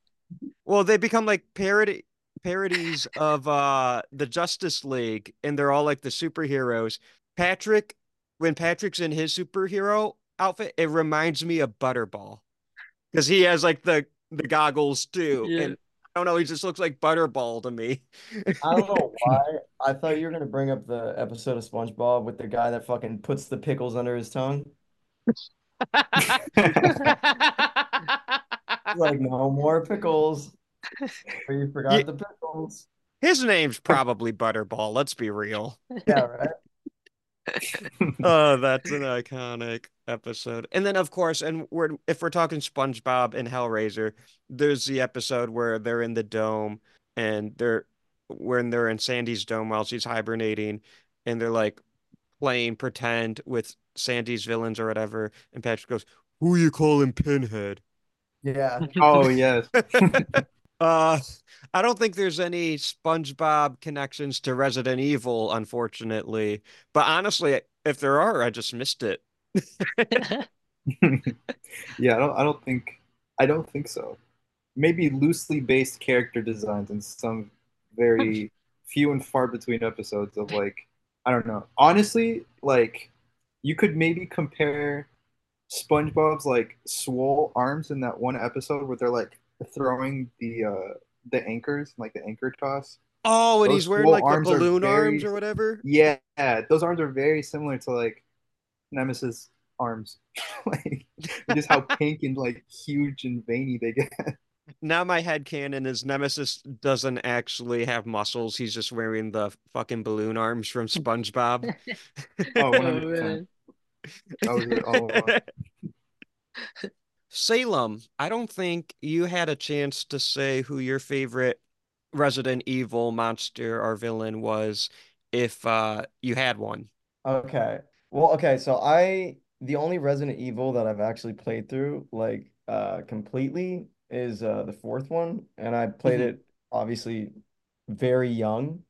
Well, 0.65 0.83
they 0.83 0.97
become 0.97 1.25
like 1.27 1.43
parody 1.53 2.05
parodies 2.43 3.05
of 3.17 3.47
uh 3.47 4.01
the 4.11 4.25
Justice 4.25 4.83
League, 4.83 5.33
and 5.43 5.57
they're 5.57 5.71
all 5.71 5.83
like 5.83 6.01
the 6.01 6.09
superheroes. 6.09 6.97
Patrick, 7.35 7.95
when 8.37 8.55
Patrick's 8.55 8.99
in 8.99 9.11
his 9.11 9.33
superhero 9.33 10.13
outfit, 10.39 10.73
it 10.77 10.89
reminds 10.89 11.43
me 11.45 11.59
of 11.59 11.77
Butterball 11.79 12.39
because 13.11 13.27
he 13.27 13.41
has 13.41 13.63
like 13.63 13.83
the 13.83 14.05
the 14.31 14.43
goggles 14.47 15.05
too, 15.05 15.45
Yeah. 15.47 15.61
and 15.63 15.77
I 16.15 16.19
don't 16.19 16.25
know, 16.25 16.35
he 16.37 16.45
just 16.45 16.63
looks 16.63 16.79
like 16.79 16.99
Butterball 16.99 17.61
to 17.63 17.71
me. 17.71 18.01
I 18.63 18.75
don't 18.75 18.87
know 18.87 19.13
why. 19.23 19.39
I 19.85 19.93
thought 19.93 20.17
you 20.19 20.25
were 20.25 20.31
gonna 20.31 20.45
bring 20.45 20.69
up 20.71 20.85
the 20.87 21.13
episode 21.17 21.57
of 21.57 21.63
SpongeBob 21.63 22.23
with 22.23 22.37
the 22.37 22.47
guy 22.47 22.71
that 22.71 22.85
fucking 22.85 23.19
puts 23.19 23.45
the 23.45 23.57
pickles 23.57 23.95
under 23.95 24.15
his 24.15 24.29
tongue. 24.29 24.65
Like, 28.95 29.19
no 29.19 29.49
more 29.51 29.85
pickles. 29.85 30.51
Or 31.47 31.53
you 31.55 31.71
forgot 31.71 31.93
Yeah. 31.99 32.03
the 32.03 32.13
pickles. 32.13 32.87
His 33.21 33.43
name's 33.43 33.79
probably 33.79 34.31
Butterball. 34.31 34.93
Let's 34.93 35.13
be 35.13 35.29
real. 35.29 35.77
Yeah, 36.07 36.21
right. 36.21 36.49
Oh, 38.23 38.57
that's 38.57 38.91
an 38.91 39.01
iconic 39.01 39.85
episode. 40.07 40.67
And 40.71 40.85
then, 40.85 40.95
of 40.95 41.11
course, 41.11 41.41
and 41.41 41.67
we're 41.71 41.89
if 42.07 42.21
we're 42.21 42.29
talking 42.29 42.59
SpongeBob 42.59 43.33
and 43.33 43.47
Hellraiser, 43.47 44.13
there's 44.49 44.85
the 44.85 45.01
episode 45.01 45.49
where 45.49 45.79
they're 45.79 46.01
in 46.01 46.13
the 46.13 46.23
dome 46.23 46.79
and 47.15 47.53
they're 47.57 47.85
when 48.27 48.69
they're 48.69 48.89
in 48.89 48.99
Sandy's 48.99 49.45
dome 49.45 49.69
while 49.69 49.85
she's 49.85 50.03
hibernating, 50.03 50.81
and 51.25 51.41
they're 51.41 51.49
like 51.49 51.81
playing 52.39 52.75
pretend 52.75 53.41
with 53.45 53.75
Sandy's 53.95 54.45
villains 54.45 54.79
or 54.79 54.87
whatever. 54.87 55.31
And 55.53 55.63
Patrick 55.63 55.89
goes, 55.89 56.05
"Who 56.39 56.55
you 56.55 56.71
calling 56.71 57.13
Pinhead?" 57.13 57.81
Yeah. 58.43 58.79
Oh 59.01 59.27
yes. 59.29 59.67
Uh, 60.79 61.19
I 61.73 61.81
don't 61.81 61.97
think 61.97 62.15
there's 62.15 62.39
any 62.39 62.77
SpongeBob 62.77 63.81
connections 63.81 64.39
to 64.41 64.53
Resident 64.53 64.99
Evil, 64.99 65.51
unfortunately. 65.51 66.61
But 66.93 67.07
honestly, 67.07 67.61
if 67.85 67.99
there 67.99 68.19
are, 68.21 68.43
I 68.43 68.49
just 68.49 68.73
missed 68.73 69.03
it. 69.03 69.21
Yeah, 71.99 72.15
I 72.15 72.19
don't 72.19 72.37
I 72.37 72.43
don't 72.43 72.63
think 72.63 73.01
I 73.39 73.45
don't 73.45 73.69
think 73.69 73.87
so. 73.87 74.17
Maybe 74.75 75.09
loosely 75.09 75.59
based 75.59 75.99
character 75.99 76.41
designs 76.41 76.89
in 76.91 77.01
some 77.01 77.51
very 77.97 78.51
few 78.87 79.11
and 79.11 79.25
far 79.25 79.47
between 79.47 79.83
episodes 79.83 80.37
of 80.37 80.51
like 80.51 80.87
I 81.25 81.31
don't 81.31 81.47
know. 81.47 81.65
Honestly, 81.77 82.45
like 82.61 83.11
you 83.63 83.75
could 83.75 83.97
maybe 83.97 84.25
compare 84.25 85.07
SpongeBob's 85.71 86.45
like 86.45 86.77
swole 86.85 87.51
arms 87.55 87.91
in 87.91 88.01
that 88.01 88.19
one 88.19 88.35
episode 88.37 88.87
where 88.87 88.97
they're 88.97 89.09
like 89.09 89.37
throwing 89.65 90.29
the 90.39 90.65
uh 90.65 90.93
the 91.31 91.45
anchors, 91.45 91.93
like 91.97 92.13
the 92.13 92.23
anchor 92.25 92.53
toss. 92.59 92.99
Oh, 93.25 93.63
and 93.63 93.71
Those 93.71 93.83
he's 93.83 93.89
wearing 93.89 94.07
like 94.09 94.23
the 94.23 94.27
arms 94.29 94.49
are 94.49 94.57
balloon 94.57 94.81
very- 94.81 95.07
arms 95.09 95.23
or 95.23 95.33
whatever. 95.33 95.81
Yeah, 95.83 96.17
those 96.69 96.83
arms 96.83 96.99
are 97.01 97.09
very 97.09 97.41
similar 97.43 97.77
to 97.79 97.91
like 97.91 98.23
Nemesis 98.91 99.49
arms. 99.79 100.19
like 100.65 101.05
just 101.53 101.67
how 101.67 101.81
pink 101.99 102.23
and 102.23 102.37
like 102.37 102.63
huge 102.69 103.25
and 103.25 103.45
veiny 103.45 103.77
they 103.81 103.91
get. 103.91 104.11
Now 104.81 105.03
my 105.03 105.21
head 105.21 105.45
canon 105.45 105.85
is 105.85 106.05
Nemesis 106.05 106.57
doesn't 106.57 107.19
actually 107.19 107.85
have 107.85 108.05
muscles. 108.05 108.55
He's 108.57 108.73
just 108.73 108.91
wearing 108.91 109.31
the 109.31 109.51
fucking 109.73 110.03
balloon 110.03 110.37
arms 110.37 110.67
from 110.67 110.87
SpongeBob. 110.87 111.73
Oh, 112.55 112.61
Oh, 112.61 112.71
100%. 112.71 113.19
man. 113.21 113.47
That 114.41 114.53
was 114.53 114.63
it 114.65 114.83
all 114.83 115.11
along. 115.11 115.39
Salem, 117.29 118.01
I 118.19 118.27
don't 118.29 118.49
think 118.51 118.93
you 119.01 119.25
had 119.25 119.47
a 119.49 119.55
chance 119.55 120.03
to 120.05 120.19
say 120.19 120.61
who 120.63 120.77
your 120.79 120.99
favorite 120.99 121.61
Resident 122.13 122.63
Evil 122.65 123.11
monster 123.13 123.81
or 123.81 123.95
villain 123.95 124.41
was 124.41 124.89
if 125.31 125.65
uh 125.65 126.05
you 126.21 126.35
had 126.35 126.57
one. 126.57 126.89
Okay. 127.25 127.79
Well, 128.11 128.31
okay, 128.33 128.57
so 128.57 128.77
I 128.77 129.37
the 129.61 129.75
only 129.75 129.97
Resident 129.97 130.39
Evil 130.39 130.71
that 130.73 130.87
I've 130.87 130.99
actually 130.99 131.33
played 131.33 131.67
through 131.69 132.07
like 132.11 132.51
uh 132.67 133.01
completely 133.07 133.87
is 134.09 134.43
uh 134.43 134.63
the 134.63 134.73
fourth 134.73 135.09
one 135.09 135.45
and 135.57 135.75
I 135.75 135.87
played 135.87 136.19
Mhm. 136.19 136.21
it 136.21 136.41
obviously 136.71 137.31
very 137.89 138.29
young. 138.29 138.83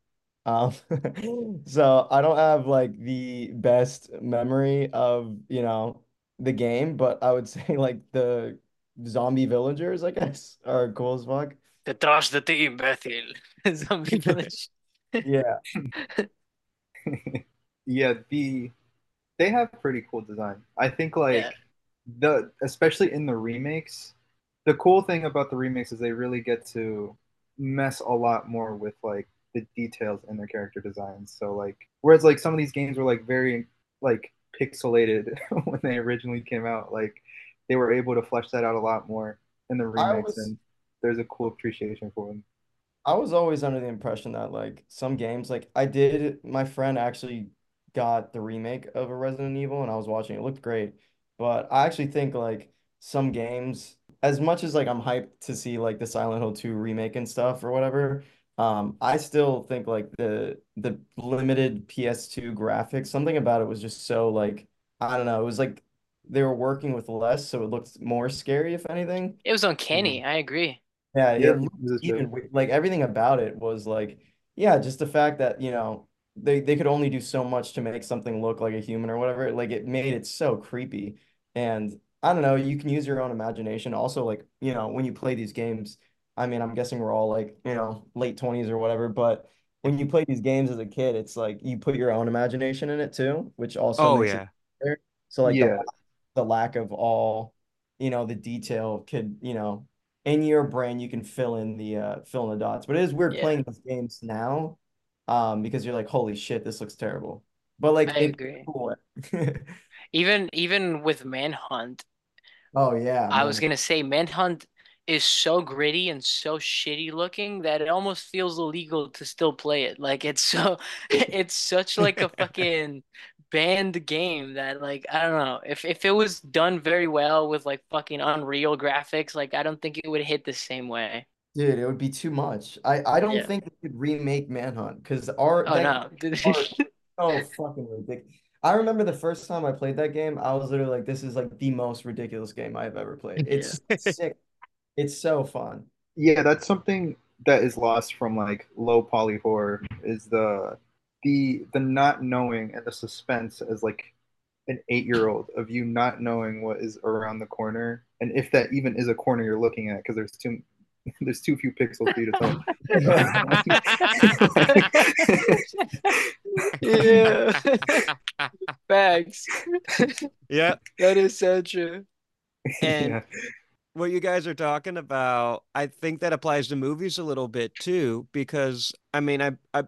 Um 0.46 0.74
so 1.66 2.08
I 2.12 2.22
don't 2.22 2.38
have 2.38 2.68
like 2.68 2.98
the 3.00 3.52
best 3.54 4.12
memory 4.22 4.92
of, 4.94 5.36
you 5.50 5.62
know, 5.64 6.02
the 6.40 6.52
game, 6.54 6.98
but 6.98 7.24
I 7.24 7.32
would 7.32 7.48
say 7.50 7.78
like 7.78 8.00
the 8.12 8.60
zombie 9.06 9.46
villagers, 9.46 10.04
I 10.04 10.12
guess, 10.12 10.58
are 10.66 10.92
cool 10.92 11.16
as 11.16 11.26
fuck. 11.26 11.56
Detrás 11.86 12.30
de 12.32 12.42
ti, 12.42 12.66
imbécil. 12.66 13.34
Zombie 13.74 14.20
village. 14.20 14.70
Yeah. 15.24 15.60
yeah, 17.86 18.14
the 18.30 18.72
they 19.40 19.50
have 19.52 19.72
pretty 19.82 20.04
cool 20.10 20.22
design. 20.22 20.64
I 20.80 20.90
think 20.90 21.18
like 21.18 21.48
Yeah. 21.48 21.52
the 22.20 22.52
especially 22.64 23.12
in 23.14 23.26
the 23.26 23.36
remakes, 23.36 24.16
the 24.66 24.74
cool 24.76 25.02
thing 25.04 25.26
about 25.26 25.50
the 25.52 25.58
remakes 25.58 25.92
is 25.92 26.00
they 26.00 26.12
really 26.12 26.42
get 26.42 26.66
to 26.68 27.18
mess 27.58 28.00
a 28.02 28.12
lot 28.12 28.50
more 28.50 28.76
with 28.76 28.96
like 29.04 29.28
the 29.54 29.66
details 29.76 30.22
in 30.30 30.38
their 30.38 30.48
character 30.48 30.82
designs. 30.82 31.36
So 31.40 31.56
like 31.56 31.78
whereas 32.02 32.24
like 32.24 32.40
some 32.40 32.54
of 32.54 32.58
these 32.60 32.72
games 32.72 32.98
were 32.98 33.06
like 33.06 33.26
very 33.26 33.68
like 34.02 34.32
pixelated 34.60 35.38
when 35.66 35.80
they 35.84 35.98
originally 35.98 36.42
came 36.42 36.66
out, 36.66 36.92
like 36.92 37.22
they 37.70 37.76
were 37.76 37.94
able 37.94 38.16
to 38.16 38.22
flesh 38.22 38.50
that 38.52 38.64
out 38.64 38.76
a 38.76 38.80
lot 38.80 39.08
more 39.08 39.40
in 39.70 39.78
the 39.78 39.88
remakes 39.88 40.38
was- 40.38 40.38
and 40.38 40.58
there's 41.02 41.20
a 41.20 41.24
cool 41.26 41.48
appreciation 41.48 42.12
for 42.16 42.28
them. 42.28 42.44
I 43.06 43.14
was 43.14 43.32
always 43.32 43.64
under 43.64 43.80
the 43.80 43.88
impression 43.88 44.34
that 44.34 44.52
like 44.52 44.84
some 44.90 45.16
games, 45.16 45.50
like 45.50 45.70
I 45.76 45.86
did, 45.86 46.44
my 46.44 46.66
friend 46.66 46.98
actually 46.98 47.48
got 47.94 48.34
the 48.34 48.42
remake 48.42 48.88
of 48.96 49.10
a 49.10 49.16
Resident 49.16 49.58
Evil 49.58 49.82
and 49.82 49.90
I 49.90 49.96
was 49.96 50.08
watching 50.08 50.36
it. 50.36 50.40
It 50.40 50.44
looked 50.44 50.62
great. 50.62 50.94
But 51.38 51.72
I 51.72 51.86
actually 51.86 52.08
think 52.08 52.34
like 52.34 52.70
some 53.00 53.32
games, 53.32 53.96
as 54.24 54.42
much 54.42 54.64
as 54.64 54.76
like 54.76 54.88
I'm 54.88 55.02
hyped 55.02 55.40
to 55.42 55.56
see 55.56 55.78
like 55.78 56.00
the 56.00 56.08
Silent 56.08 56.42
Hill 56.42 56.54
2 56.54 56.74
remake 56.74 57.16
and 57.16 57.30
stuff 57.30 57.64
or 57.64 57.72
whatever, 57.72 58.24
um, 58.58 58.98
I 59.02 59.18
still 59.18 59.64
think 59.64 59.88
like 59.88 60.12
the 60.18 60.60
the 60.78 61.00
limited 61.18 61.88
PS2 61.88 62.54
graphics, 62.54 63.08
something 63.08 63.38
about 63.38 63.62
it 63.62 63.66
was 63.66 63.82
just 63.82 64.06
so 64.06 64.30
like 64.30 64.68
I 65.00 65.18
don't 65.18 65.26
know, 65.26 65.42
it 65.42 65.46
was 65.46 65.60
like 65.60 65.84
they 66.30 66.44
were 66.44 66.56
working 66.56 66.94
with 66.94 67.10
less, 67.10 67.48
so 67.50 67.64
it 67.64 67.70
looked 67.70 68.00
more 68.02 68.30
scary, 68.30 68.74
if 68.74 68.90
anything. 68.90 69.40
It 69.44 69.52
was 69.52 69.64
uncanny. 69.64 70.24
I 70.24 70.36
agree. 70.36 70.84
Yeah, 71.16 71.34
Yeah, 71.38 71.54
it 71.54 71.60
looked 71.60 71.76
even 72.02 72.30
true. 72.30 72.50
like 72.52 72.70
everything 72.70 73.02
about 73.04 73.40
it 73.40 73.56
was 73.56 73.88
like, 73.88 74.20
yeah, 74.56 74.78
just 74.80 75.00
the 75.00 75.08
fact 75.08 75.40
that, 75.40 75.62
you 75.62 75.72
know, 75.72 76.08
they 76.36 76.60
they 76.60 76.76
could 76.76 76.86
only 76.88 77.10
do 77.10 77.20
so 77.20 77.44
much 77.44 77.74
to 77.74 77.82
make 77.82 78.04
something 78.04 78.42
look 78.42 78.62
like 78.62 78.74
a 78.76 78.80
human 78.80 79.10
or 79.10 79.18
whatever. 79.18 79.52
Like 79.52 79.72
it 79.72 79.88
made 79.88 80.14
it 80.14 80.28
so 80.28 80.58
creepy. 80.58 81.18
And 81.56 82.00
I 82.22 82.34
don't 82.34 82.42
know, 82.44 82.56
you 82.56 82.78
can 82.78 82.90
use 82.90 83.08
your 83.08 83.22
own 83.22 83.32
imagination. 83.32 83.94
Also, 83.94 84.24
like, 84.26 84.46
you 84.62 84.74
know, 84.74 84.90
when 84.90 85.06
you 85.06 85.14
play 85.14 85.34
these 85.36 85.54
games, 85.54 85.98
I 86.38 86.48
mean, 86.48 86.62
I'm 86.62 86.74
guessing 86.76 87.00
we're 87.00 87.14
all 87.14 87.30
like, 87.30 87.58
you 87.66 87.76
know, 87.76 88.08
late 88.16 88.38
20s 88.38 88.70
or 88.70 88.78
whatever, 88.78 89.10
but 89.10 89.50
when 89.82 89.98
you 89.98 90.06
play 90.06 90.26
these 90.26 90.42
games 90.42 90.70
as 90.72 90.80
a 90.80 90.86
kid, 90.86 91.16
it's 91.16 91.36
like 91.38 91.60
you 91.64 91.78
put 91.80 91.96
your 91.96 92.12
own 92.12 92.28
imagination 92.28 92.90
in 92.90 93.00
it 93.00 93.14
too, 93.14 93.52
which 93.56 93.78
also 93.78 94.10
Oh 94.10 94.22
makes 94.22 94.34
it 94.34 94.42
yeah. 94.42 94.48
better. 94.82 95.02
So 95.30 95.44
like 95.44 95.60
the 95.60 95.70
Yeah. 95.70 95.84
the 96.36 96.44
lack 96.46 96.76
of 96.76 96.92
all, 96.94 97.56
you 98.00 98.10
know, 98.10 98.26
the 98.26 98.36
detail 98.36 99.00
could, 99.08 99.38
you 99.42 99.54
know, 99.54 99.88
in 100.26 100.44
your 100.44 100.64
brain 100.64 101.00
you 101.00 101.10
can 101.10 101.24
fill 101.24 101.56
in 101.58 101.78
the 101.78 101.98
uh 101.98 102.22
fill 102.26 102.52
in 102.52 102.60
the 102.60 102.64
dots. 102.66 102.86
But 102.86 102.98
it 102.98 103.04
is 103.04 103.14
weird 103.14 103.38
Yeah. 103.38 103.40
playing 103.40 103.64
these 103.68 103.80
games 103.80 104.20
now, 104.24 104.78
um, 105.28 105.62
because 105.64 105.86
you're 105.86 105.96
like, 105.96 106.08
holy 106.10 106.36
shit, 106.36 106.64
this 106.64 106.82
looks 106.82 106.96
terrible. 106.96 107.44
But 107.80 107.94
like 107.94 108.16
I 108.16 108.22
agree. 108.22 108.68
cool. 108.68 108.96
Even 110.12 110.50
even 110.52 111.02
with 111.02 111.24
Manhunt, 111.24 112.04
Oh 112.74 112.96
yeah, 112.96 113.30
I 113.30 113.44
was 113.46 113.60
gonna 113.60 113.78
say 113.78 114.04
Manhunt 114.04 114.66
is 115.08 115.24
so 115.24 115.62
gritty 115.62 116.10
and 116.10 116.24
so 116.24 116.58
shitty 116.60 117.12
looking 117.14 117.62
that 117.62 117.82
it 117.82 117.90
almost 117.90 118.28
feels 118.28 118.60
illegal 118.60 119.10
to 119.12 119.26
still 119.26 119.54
play 119.54 119.84
it. 119.86 120.00
Like 120.00 120.26
it's 120.26 120.42
so 120.42 120.78
it's 121.10 121.54
such 121.56 121.98
like 121.98 122.22
a 122.22 122.30
fucking 122.30 123.04
banned 123.52 124.06
game 124.06 124.54
that 124.56 124.82
like 124.82 125.06
I 125.12 125.24
don't 125.24 125.40
know. 125.46 125.62
If 125.66 125.86
if 125.86 126.06
it 126.06 126.12
was 126.12 126.42
done 126.42 126.80
very 126.80 127.08
well 127.08 127.50
with 127.50 127.66
like 127.66 127.82
fucking 127.90 128.22
Unreal 128.22 128.78
graphics, 128.78 129.34
like 129.36 129.54
I 129.54 129.64
don't 129.64 129.82
think 129.82 129.98
it 129.98 130.08
would 130.10 130.24
hit 130.24 130.44
the 130.46 130.54
same 130.54 130.88
way. 130.90 131.26
Dude, 131.56 131.80
it 131.80 131.88
would 131.88 131.98
be 131.98 132.10
too 132.10 132.30
much. 132.30 132.78
I 132.86 133.04
I 133.04 133.20
don't 133.20 133.36
Yeah. 133.36 133.48
think 133.48 133.64
they 133.64 133.72
could 133.82 134.00
remake 134.00 134.50
Manhunt 134.50 135.02
because 135.02 135.30
our 135.30 135.66
Oh 135.68 135.82
no. 135.82 136.10
Oh, 137.18 137.42
fucking 137.58 137.88
ridiculous. 137.90 138.36
I 138.64 138.74
remember 138.74 139.04
the 139.04 139.14
first 139.14 139.48
time 139.48 139.66
I 139.66 139.72
played 139.72 139.98
that 139.98 140.14
game, 140.14 140.38
I 140.38 140.54
was 140.54 140.70
literally 140.72 140.98
like, 140.98 141.06
this 141.06 141.24
is 141.24 141.36
like 141.36 141.58
the 141.58 141.72
most 141.72 142.06
ridiculous 142.06 142.54
game 142.54 142.76
I've 142.76 142.98
ever 142.98 143.16
played. 143.16 143.46
It's 143.48 143.80
sick. 143.96 144.36
It's 144.98 145.18
so 145.18 145.44
fun. 145.44 145.86
Yeah, 146.16 146.44
that's 146.44 146.66
something 146.66 147.16
that 147.46 147.64
is 147.64 147.78
lost 147.78 148.16
from 148.16 148.36
like 148.36 148.68
low 148.76 149.04
poly 149.04 149.38
horror 149.38 149.84
is 150.04 150.26
the 150.26 150.78
the 151.24 151.66
the 151.74 151.80
not 151.80 152.24
knowing 152.24 152.74
and 152.74 152.86
the 152.86 152.92
suspense 152.92 153.62
as 153.62 153.84
like 153.84 154.14
an 154.68 154.80
eight 154.90 155.06
year 155.06 155.28
old 155.28 155.50
of 155.56 155.70
you 155.70 155.86
not 155.86 156.20
knowing 156.20 156.62
what 156.62 156.78
is 156.78 156.98
around 157.04 157.40
the 157.40 157.46
corner 157.46 158.04
and 158.22 158.32
if 158.36 158.52
that 158.52 158.74
even 158.74 158.96
is 158.98 159.08
a 159.08 159.16
corner 159.16 159.44
you're 159.44 159.60
looking 159.60 159.90
at 159.90 159.98
because 159.98 160.16
there's 160.16 160.32
too 160.32 160.62
there's 161.22 161.42
too 161.42 161.56
few 161.58 161.72
pixels 161.72 162.14
for 162.14 162.20
you 162.20 162.32
to 162.32 162.34
tell. 162.34 162.64
yeah. 166.82 167.62
Bags. 168.90 169.46
Yeah, 170.00 170.08
Yeah. 170.50 170.76
That 171.00 171.18
is 171.18 171.40
so 171.40 171.62
true. 171.62 172.06
And 172.82 173.12
Yeah. 173.12 173.22
What 173.98 174.12
you 174.12 174.20
guys 174.20 174.48
are 174.48 174.54
talking 174.54 174.98
about, 174.98 175.64
I 175.76 175.88
think 175.88 176.22
that 176.22 176.34
applies 176.34 176.68
to 176.70 176.76
movies 176.76 177.18
a 177.18 177.24
little 177.24 177.48
bit 177.48 177.74
too, 177.76 178.28
because 178.32 178.94
I 179.14 179.20
mean, 179.20 179.42
I 179.42 179.52
I 179.74 179.84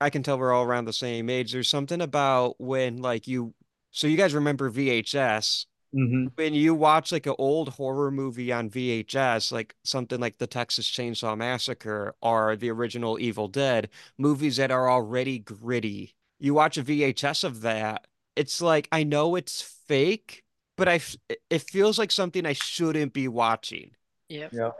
I 0.00 0.10
can 0.10 0.22
tell 0.22 0.38
we're 0.38 0.52
all 0.52 0.64
around 0.64 0.84
the 0.84 0.92
same 0.92 1.28
age. 1.28 1.52
There's 1.52 1.68
something 1.68 2.00
about 2.00 2.60
when 2.60 2.98
like 2.98 3.26
you, 3.26 3.54
so 3.90 4.06
you 4.06 4.16
guys 4.16 4.34
remember 4.34 4.70
VHS 4.70 5.66
Mhm. 5.94 6.32
when 6.36 6.52
you 6.54 6.74
watch 6.74 7.10
like 7.12 7.26
an 7.26 7.34
old 7.38 7.70
horror 7.70 8.10
movie 8.10 8.52
on 8.52 8.68
VHS, 8.70 9.50
like 9.50 9.74
something 9.84 10.20
like 10.20 10.36
the 10.38 10.46
Texas 10.46 10.86
Chainsaw 10.88 11.36
Massacre 11.36 12.14
or 12.22 12.56
the 12.56 12.70
original 12.70 13.18
Evil 13.18 13.48
Dead, 13.48 13.88
movies 14.18 14.56
that 14.58 14.70
are 14.70 14.90
already 14.90 15.38
gritty. 15.38 16.14
You 16.38 16.54
watch 16.54 16.76
a 16.78 16.82
VHS 16.84 17.42
of 17.42 17.62
that, 17.62 18.06
it's 18.36 18.60
like 18.62 18.86
I 18.92 19.02
know 19.04 19.34
it's 19.34 19.62
fake, 19.62 20.44
but 20.78 20.88
I 20.88 20.96
f- 20.96 21.16
it 21.50 21.62
feels 21.62 21.98
like 21.98 22.12
something 22.12 22.46
I 22.46 22.54
shouldn't 22.54 23.12
be 23.14 23.28
watching. 23.28 23.92
Yep. 24.30 24.52
Yeah. 24.52 24.70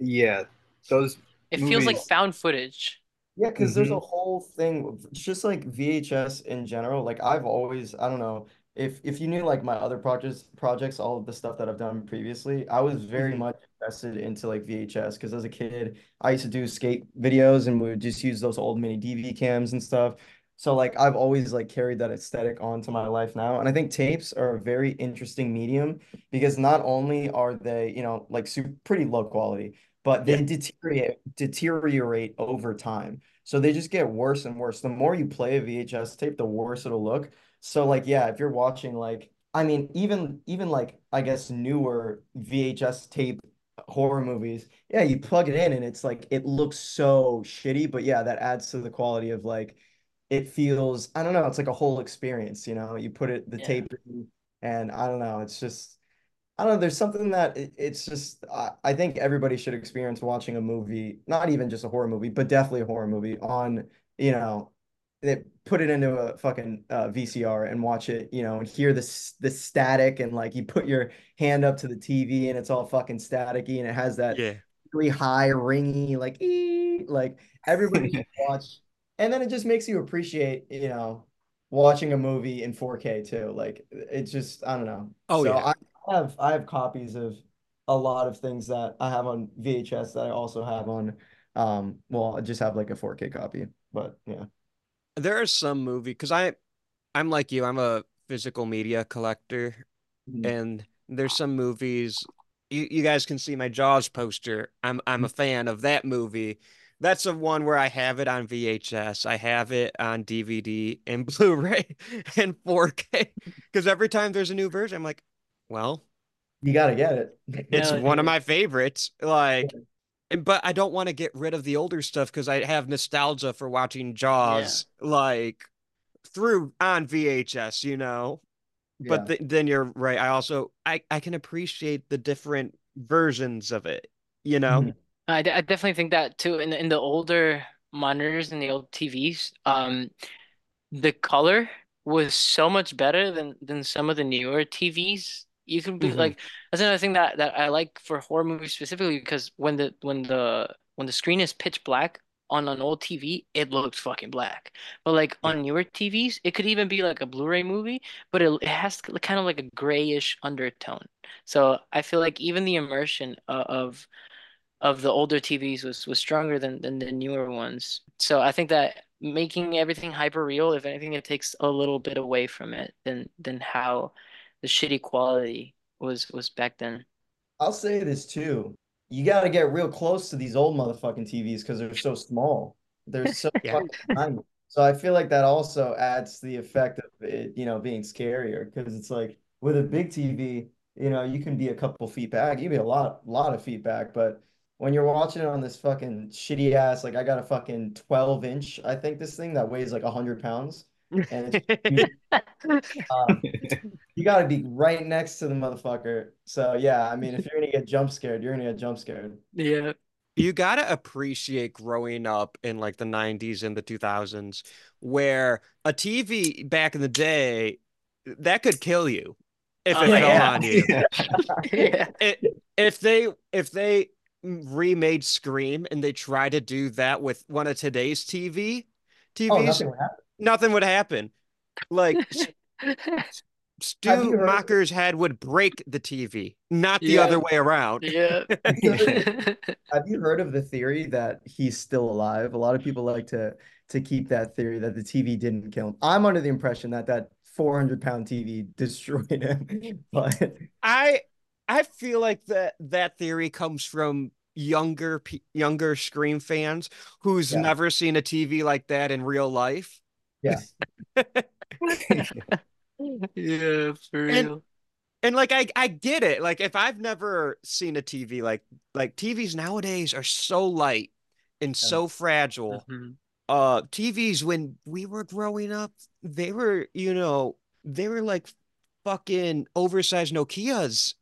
Yeah. 0.00 0.44
Those 0.90 1.18
It 1.50 1.60
feels 1.60 1.86
like 1.86 1.98
found 1.98 2.34
footage. 2.36 3.00
Yeah, 3.36 3.50
because 3.50 3.74
there's 3.74 3.90
a 3.90 3.94
Mhm. 3.94 4.00
whole 4.00 4.40
thing, 4.40 4.98
it's 5.10 5.20
just 5.20 5.44
like 5.44 5.64
VHS 5.64 6.42
in 6.42 6.66
general. 6.66 7.02
Like 7.04 7.22
I've 7.22 7.44
always, 7.46 7.94
I 7.94 8.08
don't 8.08 8.18
know, 8.18 8.46
if 8.76 9.00
if 9.04 9.20
you 9.20 9.28
knew 9.28 9.44
like 9.44 9.64
my 9.64 9.74
other 9.74 9.98
projects, 9.98 10.44
projects, 10.56 11.00
all 11.00 11.16
of 11.18 11.26
the 11.26 11.32
stuff 11.32 11.56
that 11.58 11.68
I've 11.68 11.78
done 11.78 12.02
previously, 12.06 12.68
I 12.68 12.80
was 12.80 13.04
very 13.04 13.32
Mhm. 13.32 13.38
much 13.38 13.56
invested 13.80 14.18
into 14.18 14.46
like 14.48 14.64
VHS 14.66 15.16
because 15.16 15.32
as 15.32 15.44
a 15.44 15.48
kid, 15.48 15.98
I 16.20 16.32
used 16.32 16.44
to 16.44 16.50
do 16.50 16.66
skate 16.66 17.04
videos 17.20 17.66
and 17.66 17.80
we 17.80 17.88
would 17.90 18.00
just 18.00 18.22
use 18.22 18.40
those 18.40 18.58
old 18.58 18.78
mini 18.78 18.96
DV 18.98 19.32
cams 19.32 19.72
and 19.72 19.82
stuff. 19.82 20.16
So 20.60 20.74
like 20.74 21.00
I've 21.00 21.16
always 21.16 21.54
like 21.54 21.70
carried 21.70 22.00
that 22.00 22.10
aesthetic 22.10 22.60
onto 22.60 22.90
my 22.90 23.06
life 23.06 23.34
now. 23.34 23.60
And 23.60 23.66
I 23.68 23.72
think 23.72 23.90
tapes 23.90 24.34
are 24.34 24.56
a 24.56 24.60
very 24.60 24.90
interesting 24.90 25.54
medium 25.54 26.00
because 26.30 26.58
not 26.58 26.82
only 26.84 27.30
are 27.30 27.54
they, 27.54 27.94
you 27.96 28.02
know, 28.02 28.26
like 28.28 28.46
super 28.46 28.74
pretty 28.84 29.06
low 29.06 29.24
quality, 29.24 29.78
but 30.04 30.26
they 30.26 30.42
deteriorate 30.44 31.16
deteriorate 31.34 32.34
over 32.36 32.74
time. 32.74 33.22
So 33.44 33.58
they 33.58 33.72
just 33.72 33.90
get 33.90 34.06
worse 34.06 34.44
and 34.44 34.58
worse. 34.58 34.82
The 34.82 34.90
more 34.90 35.14
you 35.14 35.24
play 35.24 35.56
a 35.56 35.62
VHS 35.62 36.18
tape, 36.18 36.36
the 36.36 36.44
worse 36.44 36.84
it'll 36.84 37.02
look. 37.02 37.30
So 37.60 37.86
like 37.86 38.06
yeah, 38.06 38.26
if 38.28 38.38
you're 38.38 38.50
watching 38.50 38.92
like 38.94 39.30
I 39.54 39.64
mean 39.64 39.88
even 39.94 40.42
even 40.44 40.68
like 40.68 41.00
I 41.10 41.22
guess 41.22 41.48
newer 41.48 42.22
VHS 42.36 43.08
tape 43.08 43.40
horror 43.88 44.20
movies, 44.22 44.68
yeah, 44.90 45.04
you 45.04 45.18
plug 45.20 45.48
it 45.48 45.54
in 45.54 45.72
and 45.72 45.82
it's 45.86 46.04
like 46.04 46.26
it 46.30 46.44
looks 46.44 46.78
so 46.78 47.42
shitty, 47.46 47.90
but 47.90 48.04
yeah, 48.04 48.22
that 48.22 48.38
adds 48.40 48.70
to 48.72 48.78
the 48.78 48.90
quality 48.90 49.30
of 49.30 49.46
like 49.46 49.76
it 50.30 50.48
feels 50.48 51.10
I 51.14 51.22
don't 51.22 51.32
know, 51.34 51.46
it's 51.46 51.58
like 51.58 51.68
a 51.68 51.72
whole 51.72 52.00
experience, 52.00 52.66
you 52.66 52.74
know. 52.74 52.96
You 52.96 53.10
put 53.10 53.30
it 53.30 53.50
the 53.50 53.58
Yeah. 53.58 53.66
tape 53.66 53.92
in 54.06 54.28
and 54.62 54.92
I 54.92 55.06
don't 55.08 55.18
know, 55.20 55.40
it's 55.40 55.60
just 55.60 55.98
I 56.58 56.64
don't 56.64 56.74
know. 56.74 56.80
There's 56.80 56.96
something 56.96 57.30
that 57.30 57.56
it, 57.56 57.72
it's 57.78 58.04
just 58.06 58.44
I, 58.52 58.70
I 58.84 58.94
think 58.94 59.16
everybody 59.18 59.56
should 59.56 59.74
experience 59.74 60.20
watching 60.22 60.56
a 60.56 60.60
movie, 60.60 61.20
not 61.26 61.48
even 61.50 61.70
just 61.70 61.84
a 61.84 61.88
horror 61.88 62.08
movie, 62.08 62.28
but 62.30 62.48
definitely 62.48 62.82
a 62.82 62.86
horror 62.86 63.06
movie 63.06 63.38
on, 63.38 63.88
you 64.18 64.32
know, 64.32 64.70
that 65.22 65.44
put 65.64 65.80
it 65.80 65.90
into 65.90 66.16
a 66.16 66.36
fucking 66.38 66.84
uh, 66.90 67.08
VCR 67.08 67.64
and 67.66 67.82
watch 67.82 68.08
it, 68.10 68.30
you 68.32 68.42
know, 68.42 68.58
and 68.58 68.68
hear 68.68 68.92
this 68.92 69.32
the 69.40 69.50
static 69.50 70.20
and 70.20 70.32
like 70.32 70.54
you 70.54 70.64
put 70.64 70.86
your 70.86 71.10
hand 71.38 71.64
up 71.64 71.76
to 71.78 71.88
the 71.88 71.96
TV 71.96 72.48
and 72.50 72.58
it's 72.58 72.70
all 72.70 72.86
fucking 72.86 73.18
staticky 73.18 73.78
and 73.80 73.88
it 73.88 73.94
has 73.94 74.16
that 74.16 74.38
Yeah. 74.38 74.54
really 74.92 75.08
high 75.10 75.48
ringy 75.48 76.16
like 76.16 76.40
ee, 76.42 77.04
like 77.08 77.38
everybody 77.66 78.10
should 78.10 78.26
watch 78.48 78.64
and 79.20 79.32
then 79.32 79.42
it 79.42 79.50
just 79.50 79.66
makes 79.66 79.88
you 79.88 80.00
appreciate, 80.00 80.66
you 80.70 80.88
know, 80.88 81.24
watching 81.70 82.12
a 82.12 82.18
movie 82.18 82.62
in 82.64 82.72
4K 82.72 83.22
too. 83.22 83.52
Like 83.54 83.86
it's 83.92 84.32
just 84.32 84.66
I 84.66 84.76
don't 84.76 84.86
know. 84.86 85.10
Oh, 85.28 85.44
so 85.44 85.54
yeah. 85.54 85.72
I 86.08 86.14
have 86.14 86.36
I 86.38 86.52
have 86.52 86.66
copies 86.66 87.14
of 87.14 87.36
a 87.88 87.96
lot 87.96 88.26
of 88.26 88.38
things 88.38 88.66
that 88.68 88.96
I 89.00 89.10
have 89.10 89.26
on 89.26 89.48
VHS 89.58 90.14
that 90.14 90.26
I 90.26 90.30
also 90.30 90.64
have 90.64 90.88
on 90.88 91.16
um 91.56 91.96
well 92.10 92.36
I 92.36 92.40
just 92.40 92.60
have 92.60 92.76
like 92.76 92.90
a 92.90 92.96
4K 92.96 93.30
copy. 93.30 93.66
But 93.92 94.18
yeah. 94.26 94.44
There 95.16 95.40
are 95.40 95.46
some 95.46 95.82
movie 95.84 96.12
because 96.12 96.32
I 96.32 96.54
I'm 97.14 97.30
like 97.30 97.52
you, 97.52 97.64
I'm 97.64 97.78
a 97.78 98.04
physical 98.28 98.66
media 98.66 99.04
collector, 99.04 99.86
Mhm. 100.28 100.46
and 100.46 100.86
there's 101.08 101.34
some 101.34 101.56
movies 101.56 102.28
you, 102.70 102.86
you 102.90 103.02
guys 103.02 103.26
can 103.26 103.38
see 103.38 103.56
my 103.56 103.68
Jaws 103.68 104.08
poster. 104.08 104.72
I'm 104.82 105.00
I'm 105.06 105.24
a 105.24 105.28
fan 105.28 105.68
of 105.68 105.82
that 105.82 106.04
movie. 106.04 106.60
That's 107.00 107.24
the 107.24 107.34
one 107.34 107.64
where 107.64 107.78
I 107.78 107.88
have 107.88 108.20
it 108.20 108.28
on 108.28 108.46
VHS. 108.46 109.24
I 109.24 109.36
have 109.36 109.72
it 109.72 109.96
on 109.98 110.22
DVD 110.22 111.00
and 111.06 111.26
Blu-ray 111.38 111.96
and 112.36 112.56
4K. 112.64 113.32
Because 113.72 113.86
every 113.86 114.08
time 114.08 114.32
there's 114.32 114.50
a 114.50 114.54
new 114.54 114.68
version, 114.70 114.96
I'm 114.96 115.04
like, 115.04 115.22
well, 115.68 116.04
You 116.62 116.72
gotta 116.72 116.94
get 116.94 117.12
it. 117.14 117.38
it's 117.72 117.92
Yeah, 117.92 118.00
one 118.00 118.18
of 118.18 118.24
my 118.24 118.40
favorites. 118.40 119.12
Like, 119.22 119.74
but 120.30 120.60
I 120.64 120.72
don't 120.72 120.92
want 120.92 121.08
to 121.08 121.12
get 121.14 121.34
rid 121.34 121.54
of 121.54 121.64
the 121.64 121.76
older 121.76 122.02
stuff 122.02 122.30
because 122.30 122.48
I 122.48 122.64
have 122.64 122.88
nostalgia 122.88 123.52
for 123.52 123.68
watching 123.68 124.14
Jaws 124.14 124.86
like 125.00 125.64
through 126.34 126.72
on 126.80 127.06
VHS, 127.06 127.84
you 127.84 127.96
know. 127.96 128.40
But 129.08 129.26
th 129.26 129.40
then 129.42 129.66
you're 129.66 129.84
right. 129.96 130.18
I 130.18 130.28
also 130.28 130.72
I 130.86 131.02
I 131.10 131.20
can 131.20 131.34
appreciate 131.34 132.08
the 132.08 132.18
different 132.18 132.78
versions 132.96 133.72
of 133.72 133.86
it, 133.86 134.08
you 134.44 134.60
know. 134.60 134.82
Mhm. 134.82 134.94
I, 135.32 135.42
definitely 135.42 135.94
think 135.94 136.10
that 136.12 136.38
too. 136.38 136.58
In 136.58 136.70
the, 136.70 136.78
in 136.80 136.88
the 136.88 136.98
older 136.98 137.64
monitors 137.92 138.52
and 138.52 138.60
the 138.62 138.70
old 138.70 138.90
TVs, 138.92 139.52
um, 139.64 140.10
the 140.92 141.12
color 141.12 141.70
was 142.04 142.34
so 142.34 142.70
much 142.70 142.96
better 142.96 143.30
than 143.32 143.54
than 143.62 143.84
some 143.84 144.10
of 144.10 144.16
the 144.16 144.24
newer 144.24 144.64
TVs. 144.64 145.46
You 145.66 145.82
can 145.82 145.98
be 145.98 146.08
Mhm. 146.08 146.16
like 146.18 146.40
that's 146.72 146.80
another 146.82 146.98
thing 146.98 147.14
that 147.14 147.38
that 147.38 147.58
I 147.58 147.68
like 147.68 148.00
for 148.00 148.20
horror 148.20 148.44
movies 148.44 148.74
specifically 148.74 149.18
because 149.20 149.52
when 149.56 149.76
the 149.76 149.94
when 150.02 150.22
the 150.22 150.74
when 150.96 151.06
the 151.06 151.12
screen 151.12 151.40
is 151.40 151.52
pitch 151.52 151.84
black 151.84 152.20
on 152.50 152.68
an 152.68 152.80
old 152.82 153.00
TV, 153.02 153.46
it 153.54 153.70
looks 153.70 153.98
fucking 154.00 154.30
black. 154.30 154.72
But 155.04 155.12
like 155.12 155.38
on 155.44 155.62
newer 155.62 155.84
TVs, 155.84 156.40
it 156.44 156.52
could 156.54 156.66
even 156.66 156.88
be 156.88 157.02
like 157.02 157.20
a 157.20 157.26
Blu-ray 157.26 157.62
movie, 157.62 158.02
but 158.32 158.42
it, 158.42 158.50
it 158.62 158.68
has 158.68 159.00
kind 159.00 159.38
of 159.40 159.46
like 159.46 159.60
a 159.60 159.70
grayish 159.76 160.36
undertone. 160.42 161.06
So 161.44 161.78
I 161.92 162.02
feel 162.02 162.20
like 162.20 162.40
even 162.40 162.64
the 162.64 162.76
immersion 162.76 163.36
of, 163.48 163.66
of 163.66 164.08
of 164.80 165.02
the 165.02 165.10
older 165.10 165.40
TVs 165.40 165.84
was 165.84 166.06
was 166.06 166.18
stronger 166.18 166.58
than 166.58 166.80
than 166.82 166.98
the 166.98 167.12
newer 167.12 167.50
ones. 167.50 168.02
So 168.18 168.40
I 168.40 168.52
think 168.52 168.70
that 168.70 169.04
making 169.20 169.78
everything 169.78 170.12
hyper 170.12 170.44
real, 170.44 170.72
if 170.72 170.84
anything, 170.86 171.12
it 171.14 171.24
takes 171.24 171.54
a 171.60 171.68
little 171.68 171.98
bit 171.98 172.18
away 172.18 172.46
from 172.46 172.74
it 172.74 172.94
than 173.04 173.28
than 173.38 173.60
how 173.60 174.12
the 174.62 174.68
shitty 174.68 175.00
quality 175.02 175.74
was 176.00 176.28
was 176.30 176.50
back 176.50 176.78
then. 176.78 177.04
I'll 177.58 177.72
say 177.72 178.02
this 178.02 178.26
too. 178.26 178.76
You 179.08 179.24
gotta 179.24 179.50
get 179.50 179.72
real 179.72 179.88
close 179.88 180.30
to 180.30 180.36
these 180.36 180.56
old 180.56 180.76
motherfucking 180.76 181.28
TVs 181.28 181.60
because 181.62 181.78
they're 181.78 181.94
so 181.94 182.14
small. 182.14 182.76
They're 183.06 183.26
so 183.26 183.50
Yeah. 183.62 183.80
fucking 183.80 183.88
tiny. 184.16 184.38
So 184.68 184.82
I 184.82 184.92
feel 184.94 185.12
like 185.12 185.28
that 185.30 185.44
also 185.44 185.94
adds 185.96 186.38
to 186.40 186.46
the 186.46 186.56
effect 186.56 187.00
of 187.00 187.10
it, 187.20 187.56
you 187.56 187.64
know, 187.66 187.78
being 187.80 188.02
scarier 188.02 188.72
because 188.72 188.94
it's 188.94 189.10
like 189.10 189.38
with 189.60 189.76
a 189.76 189.82
big 189.82 190.10
TV, 190.10 190.70
you 190.94 191.10
know, 191.10 191.24
you 191.24 191.42
can 191.42 191.56
be 191.56 191.68
a 191.68 191.74
couple 191.74 192.06
feet 192.08 192.30
back, 192.30 192.58
you 192.58 192.64
can 192.64 192.70
be 192.72 192.76
a 192.76 192.82
lot, 192.84 193.26
lot 193.26 193.52
of 193.54 193.62
feet 193.62 193.82
back, 193.82 194.14
but 194.14 194.42
when 194.80 194.94
you're 194.94 195.04
watching 195.04 195.42
it 195.42 195.48
on 195.48 195.60
this 195.60 195.76
fucking 195.76 196.30
shitty 196.30 196.72
ass, 196.72 197.04
like 197.04 197.14
I 197.14 197.22
got 197.22 197.38
a 197.38 197.42
fucking 197.42 197.94
12 197.94 198.44
inch, 198.46 198.80
I 198.82 198.96
think 198.96 199.18
this 199.18 199.36
thing 199.36 199.52
that 199.54 199.68
weighs 199.68 199.92
like 199.92 200.02
100 200.02 200.40
pounds. 200.42 200.86
And 201.30 201.62
it's 201.68 202.10
um, 203.10 203.42
you 204.14 204.24
got 204.24 204.40
to 204.40 204.48
be 204.48 204.62
right 204.66 205.04
next 205.06 205.38
to 205.40 205.48
the 205.48 205.54
motherfucker. 205.54 206.30
So 206.46 206.74
yeah, 206.74 207.10
I 207.10 207.16
mean, 207.16 207.34
if 207.34 207.44
you're 207.44 207.60
gonna 207.60 207.70
get 207.70 207.86
jump 207.86 208.10
scared, 208.10 208.42
you're 208.42 208.52
gonna 208.52 208.64
get 208.64 208.78
jump 208.78 208.98
scared. 208.98 209.38
Yeah. 209.52 209.92
You 210.36 210.52
gotta 210.54 210.90
appreciate 210.90 211.74
growing 211.74 212.26
up 212.26 212.56
in 212.62 212.78
like 212.78 212.96
the 212.96 213.04
90s 213.04 213.62
and 213.62 213.76
the 213.76 213.82
2000s 213.82 214.62
where 215.00 215.60
a 215.84 215.92
TV 215.92 216.66
back 216.68 216.94
in 216.94 217.00
the 217.02 217.08
day 217.08 217.80
that 218.38 218.62
could 218.62 218.80
kill 218.80 219.08
you 219.08 219.36
if 219.84 220.00
it 220.00 220.08
Oh, 220.08 220.18
fell 220.18 220.18
yeah. 220.28 220.50
on 220.52 220.62
you. 220.62 220.84
Yeah. 221.72 222.08
It, 222.20 222.62
if 222.76 223.00
they 223.00 223.28
if 223.52 223.70
they 223.70 224.10
remade 224.42 225.24
Scream 225.24 225.86
and 225.90 226.02
they 226.02 226.12
try 226.12 226.48
to 226.48 226.60
do 226.60 226.90
that 226.90 227.20
with 227.22 227.44
one 227.48 227.66
of 227.66 227.76
today's 227.76 228.24
TV 228.24 228.86
TVs, 229.36 229.50
Oh, 229.50 229.60
nothing 229.62 229.88
would 229.90 229.98
happen. 229.98 230.16
nothing 230.38 230.72
would 230.72 230.84
happen. 230.84 231.30
Like 231.90 232.16
Stu 233.80 234.08
Have 234.08 234.24
you 234.24 234.32
heard- 234.32 234.46
Macher's 234.46 234.90
head 234.90 235.14
would 235.14 235.38
break 235.40 235.82
the 235.86 236.00
TV, 236.00 236.56
not 236.70 237.00
the 237.00 237.08
Yeah. 237.12 237.22
other 237.22 237.38
way 237.38 237.52
around. 237.54 238.02
Yeah. 238.04 238.44
Have 239.92 240.04
you 240.06 240.20
heard 240.20 240.40
of 240.40 240.52
the 240.52 240.62
theory 240.62 241.06
that 241.06 241.40
he's 241.44 241.78
still 241.78 242.10
alive? 242.10 242.54
A 242.54 242.58
lot 242.58 242.74
of 242.74 242.82
people 242.82 243.04
like 243.04 243.26
to 243.28 243.54
to 243.90 244.00
keep 244.00 244.28
that 244.28 244.54
theory 244.56 244.78
that 244.78 244.94
the 244.94 245.02
TV 245.02 245.38
didn't 245.38 245.70
kill 245.72 245.88
him. 245.88 245.96
I'm 246.00 246.24
under 246.24 246.40
the 246.40 246.48
impression 246.48 246.90
that 246.90 247.06
that 247.06 247.28
400 247.56 248.00
pound 248.00 248.26
TV 248.26 248.66
destroyed 248.76 249.30
him, 249.42 250.04
but 250.12 250.56
I 250.82 251.20
I 251.78 251.82
feel 251.84 252.20
like 252.20 252.44
that 252.46 252.74
that 252.80 253.16
theory 253.18 253.50
comes 253.50 253.84
from 253.84 254.32
younger 254.54 255.20
pe- 255.20 255.40
younger 255.54 255.94
Scream 255.96 256.40
fans 256.40 256.90
who's 257.20 257.52
Yeah. 257.52 257.60
never 257.60 257.90
seen 257.90 258.16
a 258.16 258.22
TV 258.22 258.62
like 258.64 258.88
that 258.88 259.10
in 259.10 259.22
real 259.22 259.48
life. 259.50 260.00
yeah. 260.42 260.60
Yeah, 263.34 263.92
for 264.10 264.26
And- 264.28 264.48
real. 264.48 264.62
And 265.22 265.36
like 265.36 265.52
I 265.52 265.66
I 265.76 265.88
get 265.88 266.22
it. 266.22 266.40
Like 266.42 266.60
if 266.60 266.74
I've 266.74 266.98
never 266.98 267.58
seen 267.62 267.96
a 267.96 268.02
TV 268.02 268.40
like 268.42 268.62
like 268.94 269.16
TVs 269.16 269.54
nowadays 269.54 270.14
are 270.14 270.22
so 270.22 270.66
light 270.66 271.10
and 271.60 271.76
so 271.76 272.08
fragile. 272.08 272.82
Mhm. 272.88 273.16
Uh 273.48 273.82
TVs 273.82 274.42
when 274.42 274.78
we 274.86 275.04
were 275.04 275.24
growing 275.24 275.72
up, 275.72 275.92
they 276.22 276.52
were, 276.52 276.88
you 276.94 277.12
know, 277.12 277.56
they 277.84 278.08
were 278.08 278.22
like 278.22 278.48
fucking 279.04 279.66
oversized 279.76 280.34
Nokias. 280.34 281.14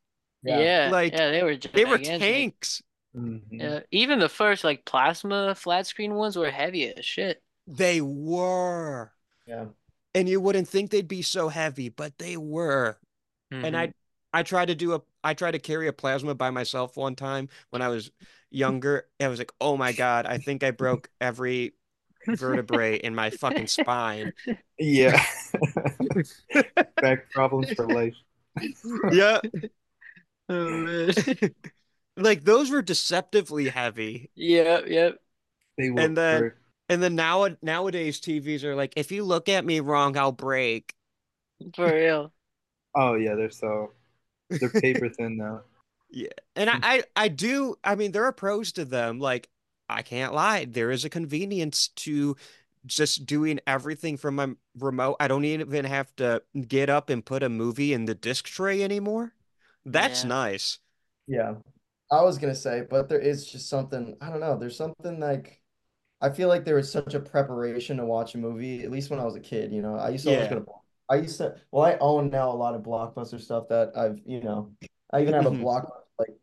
Yeah, 0.43 0.89
Like, 0.93 1.12
yeah, 1.12 1.30
they 1.30 1.43
were 1.43 1.57
They 1.57 1.84
were 1.84 1.99
gigantic. 1.99 2.20
tanks. 2.20 2.82
Mhm. 3.16 3.43
Yeah, 3.51 3.80
even 3.91 4.18
the 4.18 4.28
first 4.28 4.64
like 4.64 4.84
plasma 4.84 5.55
flat 5.55 5.86
screen 5.86 6.14
ones 6.14 6.36
were 6.36 6.51
heavy 6.51 6.95
as 6.95 7.05
shit. 7.05 7.43
They 7.66 8.01
were. 8.01 9.12
Yeah. 9.47 9.66
And 10.14 10.28
you 10.28 10.41
wouldn't 10.41 10.68
think 10.68 10.91
they'd 10.91 11.09
be 11.09 11.22
so 11.22 11.49
heavy, 11.49 11.89
but 11.89 12.16
they 12.18 12.36
were. 12.36 12.99
And 13.51 13.74
Mhm. 13.74 13.78
I 13.78 13.93
I 14.32 14.43
tried 14.43 14.66
to 14.66 14.74
do 14.74 14.95
a 14.95 15.03
I 15.24 15.34
tried 15.34 15.53
to 15.53 15.59
carry 15.59 15.89
a 15.89 15.93
plasma 15.93 16.34
by 16.34 16.51
myself 16.51 16.97
one 16.97 17.16
time 17.16 17.49
when 17.70 17.82
I 17.82 17.89
was 17.89 18.11
younger. 18.51 19.09
I 19.20 19.28
was 19.28 19.39
like, 19.39 19.53
"Oh 19.61 19.76
my 19.76 19.93
God, 19.93 20.26
I 20.26 20.39
think 20.39 20.62
I 20.62 20.70
broke 20.70 21.11
every 21.20 21.74
vertebrae 22.26 22.97
in 22.97 23.14
my 23.14 23.30
fucking 23.30 23.66
spine." 23.68 24.32
Yeah. 24.78 25.22
Back 27.01 27.30
problems 27.30 27.72
for 27.72 27.86
life. 27.86 28.14
Yeah. 29.12 29.41
Oh, 30.51 30.68
man. 30.70 31.11
Like 32.16 32.44
those 32.44 32.70
were 32.70 32.82
deceptively 32.82 33.68
heavy. 33.68 34.30
Yep, 34.34 34.84
yep. 34.88 35.18
They 35.76 35.90
were. 35.90 36.01
And 36.01 36.16
then- 36.16 36.53
And 36.90 37.03
then 37.03 37.14
now 37.14 37.46
nowadays 37.61 38.18
TVs 38.20 38.64
are 38.64 38.74
like, 38.74 38.94
"If 38.96 39.12
you 39.12 39.22
look 39.22 39.49
at 39.49 39.64
me 39.64 39.80
wrong, 39.80 40.16
I'll 40.16 40.32
break." 40.32 40.94
For 41.74 41.92
real. 41.92 42.32
oh 42.94 43.14
yeah, 43.14 43.34
they're 43.34 43.51
so 43.51 43.92
they're 44.51 44.70
paper 44.70 45.09
thin 45.09 45.36
now. 45.36 45.62
Yeah. 46.11 46.28
And 46.57 46.70
I, 46.70 46.78
I 46.82 47.03
I 47.16 47.28
do 47.28 47.76
I 47.84 47.94
mean 47.94 48.12
there 48.12 48.24
are 48.24 48.32
pros 48.32 48.72
to 48.72 48.84
them. 48.84 49.18
Like 49.20 49.49
I 49.88 50.03
can't 50.03 50.34
lie, 50.34 50.64
there 50.64 50.90
is 50.90 51.05
a 51.05 51.11
convenience 51.11 51.88
to 51.88 52.36
just 52.86 53.26
doing 53.26 53.61
everything 53.66 54.16
from 54.16 54.36
my 54.36 54.51
remote. 54.78 55.16
I 55.20 55.28
don't 55.28 55.44
even 55.44 55.84
have 55.84 56.14
to 56.16 56.42
get 56.66 56.88
up 56.90 57.11
and 57.11 57.24
put 57.24 57.42
a 57.42 57.49
movie 57.49 57.92
in 57.92 58.07
the 58.07 58.14
disc 58.14 58.46
tray 58.46 58.82
anymore. 58.82 59.34
That's 59.93 60.24
Yeah. 60.24 60.24
nice. 60.24 60.78
Yeah. 61.26 61.57
I 62.11 62.22
was 62.22 62.39
gonna 62.39 62.55
say, 62.55 62.82
but 62.89 63.09
there 63.09 63.20
is 63.20 63.47
just 63.47 63.68
something, 63.68 64.16
I 64.20 64.30
don't 64.30 64.41
know, 64.41 64.57
there's 64.59 64.76
something 64.76 65.20
like 65.20 65.62
I 66.22 66.30
feel 66.30 66.49
like 66.49 66.64
there 66.64 66.76
was 66.76 66.91
such 66.93 67.14
a 67.14 67.20
preparation 67.20 67.99
to 67.99 68.07
watch 68.07 68.34
a 68.34 68.39
movie, 68.39 68.84
at 68.84 68.91
least 68.93 69.11
when 69.11 69.20
I 69.20 69.24
was 69.24 69.36
a 69.36 69.41
kid, 69.41 69.72
you 69.72 69.82
know. 69.82 69.97
I 69.97 70.11
used 70.11 70.24
to 70.24 70.30
always 70.30 70.49
Yeah. 70.49 70.49
go 70.49 70.57
to 70.61 70.66
I 71.11 71.16
used 71.16 71.39
to 71.39 71.57
well, 71.72 71.84
I 71.84 71.97
own 72.01 72.30
now 72.30 72.51
a 72.51 72.55
lot 72.57 72.74
of 72.76 72.82
Blockbuster 72.82 73.41
stuff 73.41 73.68
that 73.70 73.97
I've, 73.97 74.20
you 74.26 74.43
know, 74.43 74.72
I 75.12 75.22
even 75.22 75.34
have 75.34 75.47
a 75.47 75.51
block 75.53 76.07
like 76.18 76.36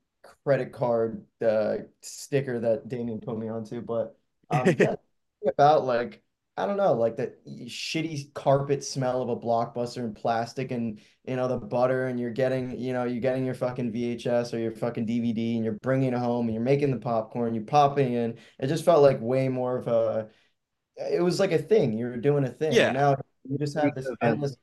credit 0.46 0.74
card 0.74 1.26
uh 1.44 1.78
sticker 2.02 2.60
that 2.62 2.90
Damien 2.90 3.22
put 3.22 3.38
me 3.40 3.50
onto, 3.50 3.82
but 3.82 4.18
um 4.52 4.76
yeah, 4.80 4.96
about 5.48 5.86
like 5.86 6.24
I 6.58 6.66
don't 6.66 6.78
know, 6.78 6.94
like 6.94 7.18
that 7.18 7.46
shitty 7.46 8.34
carpet 8.34 8.82
smell 8.82 9.22
of 9.22 9.28
a 9.28 9.36
Blockbuster 9.36 9.98
and 9.98 10.16
plastic 10.16 10.72
and 10.72 11.02
you 11.26 11.36
know 11.36 11.50
the 11.50 11.58
butter 11.58 12.08
and 12.08 12.18
you're 12.18 12.32
getting 12.32 12.80
you 12.80 12.94
know 12.94 13.04
you're 13.04 13.20
getting 13.20 13.46
your 13.46 13.56
fucking 13.56 13.92
VHS 13.92 14.54
or 14.54 14.60
your 14.60 14.72
fucking 14.72 15.06
DVD 15.06 15.56
and 15.56 15.66
you're 15.66 15.74
bringing 15.82 16.14
it 16.14 16.18
home 16.18 16.46
and 16.46 16.54
you're 16.54 16.64
making 16.64 16.92
the 16.92 16.98
popcorn 16.98 17.54
you're 17.56 17.66
popping 17.66 18.14
in. 18.14 18.38
It 18.58 18.68
just 18.68 18.86
felt 18.86 19.02
like 19.02 19.20
way 19.20 19.50
more 19.50 19.78
of 19.78 19.88
a 19.88 20.30
it 20.96 21.22
was 21.22 21.42
like 21.42 21.52
a 21.52 21.58
thing 21.58 21.92
you 21.98 22.06
were 22.06 22.18
doing 22.18 22.46
a 22.46 22.50
thing. 22.50 22.72
Yeah. 22.72 22.92
Now 22.92 23.18
you 23.44 23.58
just 23.58 23.76
have 23.78 23.94
this 23.94 24.10
endless 24.22 24.56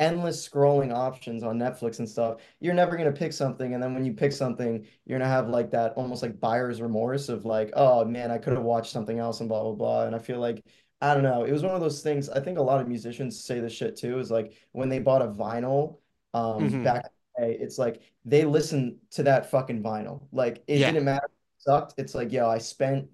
endless 0.00 0.46
scrolling 0.46 0.92
options 0.92 1.44
on 1.44 1.58
Netflix 1.58 2.00
and 2.00 2.08
stuff. 2.08 2.40
You're 2.60 2.74
never 2.74 2.96
going 2.96 3.10
to 3.10 3.18
pick 3.18 3.32
something 3.32 3.72
and 3.74 3.80
then 3.82 3.94
when 3.94 4.04
you 4.04 4.14
pick 4.14 4.32
something 4.32 4.84
you're 5.04 5.18
going 5.18 5.28
to 5.28 5.32
have 5.34 5.48
like 5.48 5.70
that 5.70 5.92
almost 5.92 6.22
like 6.22 6.40
buyer's 6.40 6.82
remorse 6.82 7.28
of 7.28 7.44
like 7.44 7.70
oh 7.74 8.04
man 8.04 8.32
I 8.32 8.38
could 8.38 8.54
have 8.54 8.64
watched 8.64 8.90
something 8.90 9.20
else 9.20 9.38
and 9.38 9.48
blah 9.48 9.62
blah 9.62 9.74
blah. 9.74 10.06
And 10.06 10.14
I 10.16 10.18
feel 10.18 10.40
like 10.40 10.64
I 11.00 11.12
don't 11.14 11.22
know. 11.22 11.44
It 11.44 11.52
was 11.52 11.62
one 11.62 11.74
of 11.74 11.80
those 11.80 12.02
things. 12.02 12.28
I 12.30 12.40
think 12.40 12.58
a 12.58 12.62
lot 12.62 12.80
of 12.80 12.88
musicians 12.88 13.38
say 13.42 13.60
this 13.60 13.72
shit 13.72 13.96
too. 13.96 14.18
Is 14.18 14.30
like 14.30 14.54
when 14.72 14.88
they 14.88 14.98
bought 14.98 15.22
a 15.22 15.26
vinyl, 15.28 15.98
um, 16.32 16.70
Mhm. 16.70 16.84
back 16.84 17.04
in 17.04 17.46
the 17.46 17.54
day, 17.54 17.58
it's 17.60 17.78
like 17.78 18.00
they 18.24 18.44
listened 18.44 18.96
to 19.10 19.22
that 19.24 19.50
fucking 19.50 19.82
vinyl. 19.82 20.26
Like 20.32 20.62
it 20.66 20.78
Yeah. 20.78 20.90
didn't 20.92 21.04
matter. 21.04 21.26
it 21.26 21.62
sucked. 21.62 21.94
It's 21.98 22.14
like, 22.14 22.32
yo, 22.32 22.48
I 22.48 22.58
spent 22.58 23.08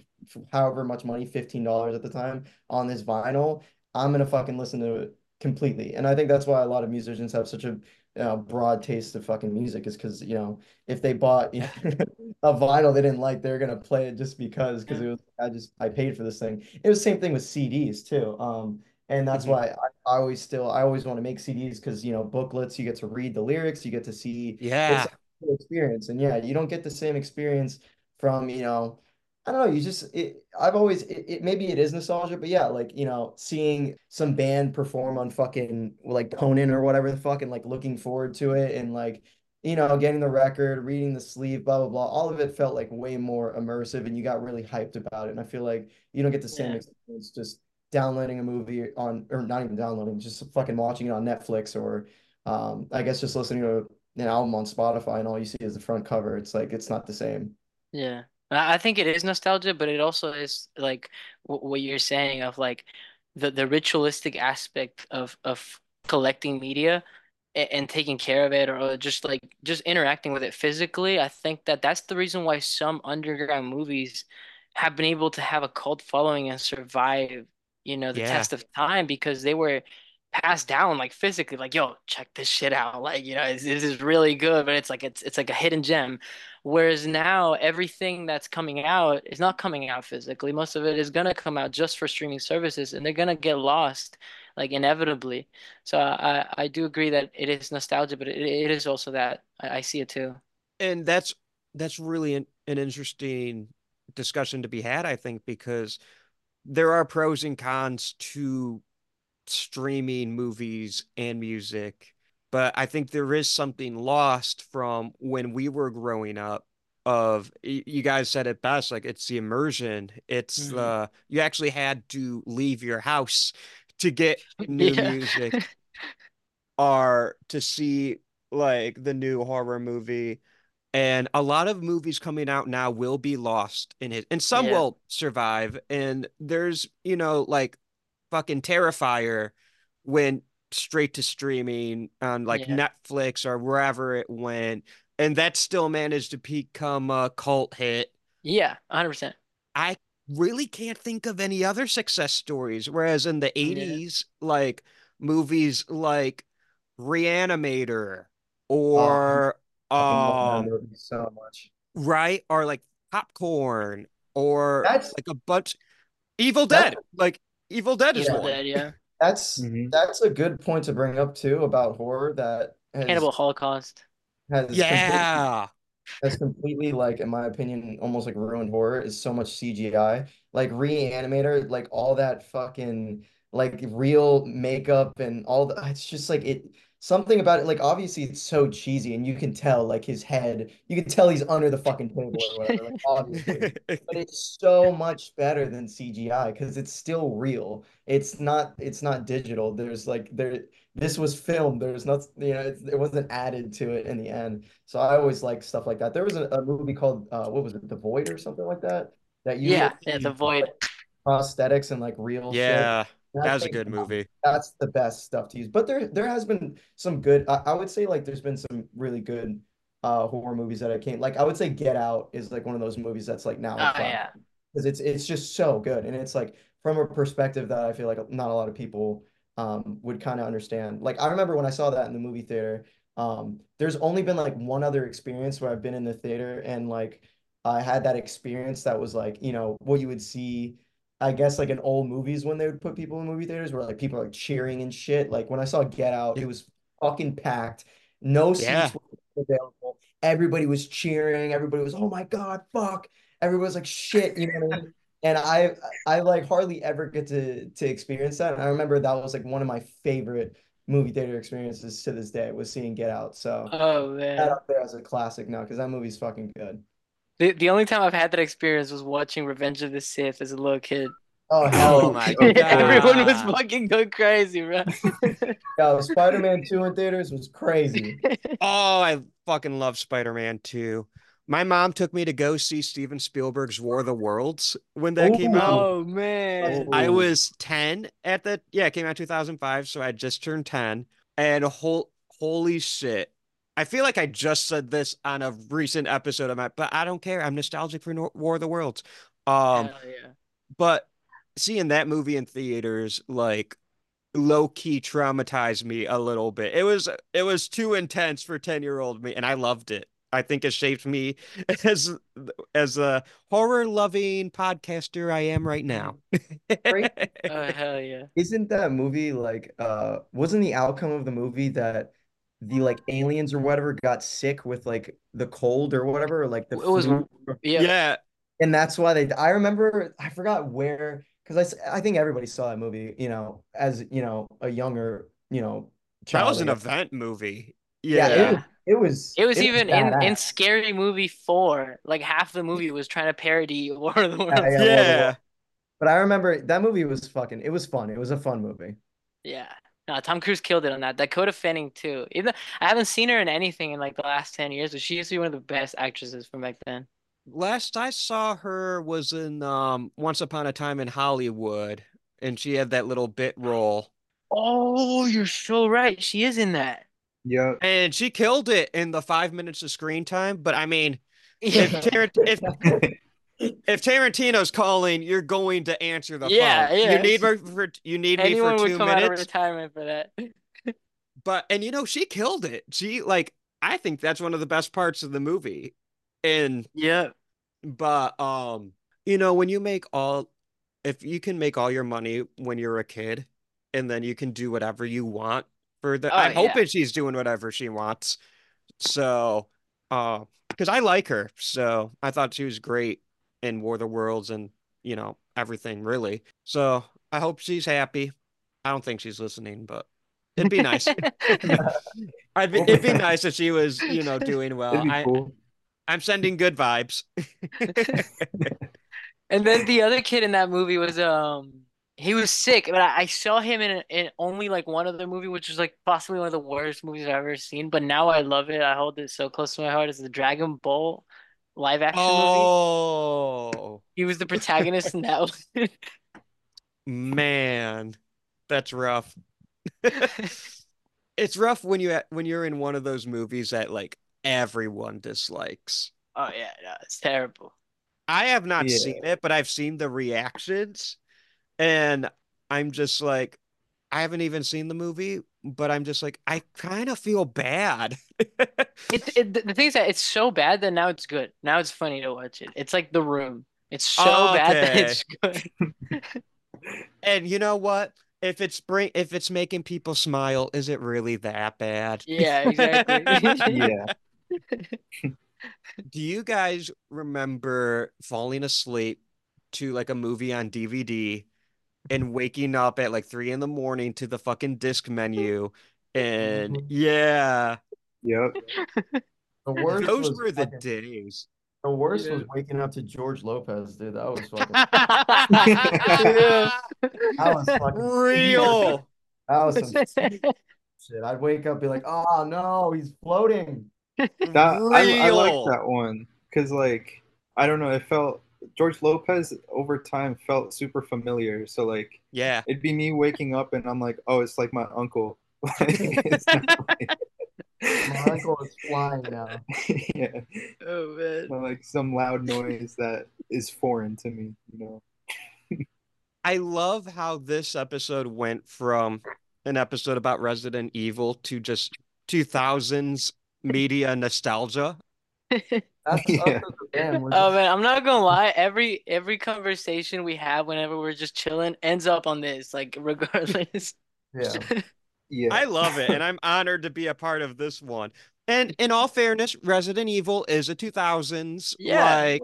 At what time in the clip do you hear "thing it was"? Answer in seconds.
16.38-17.02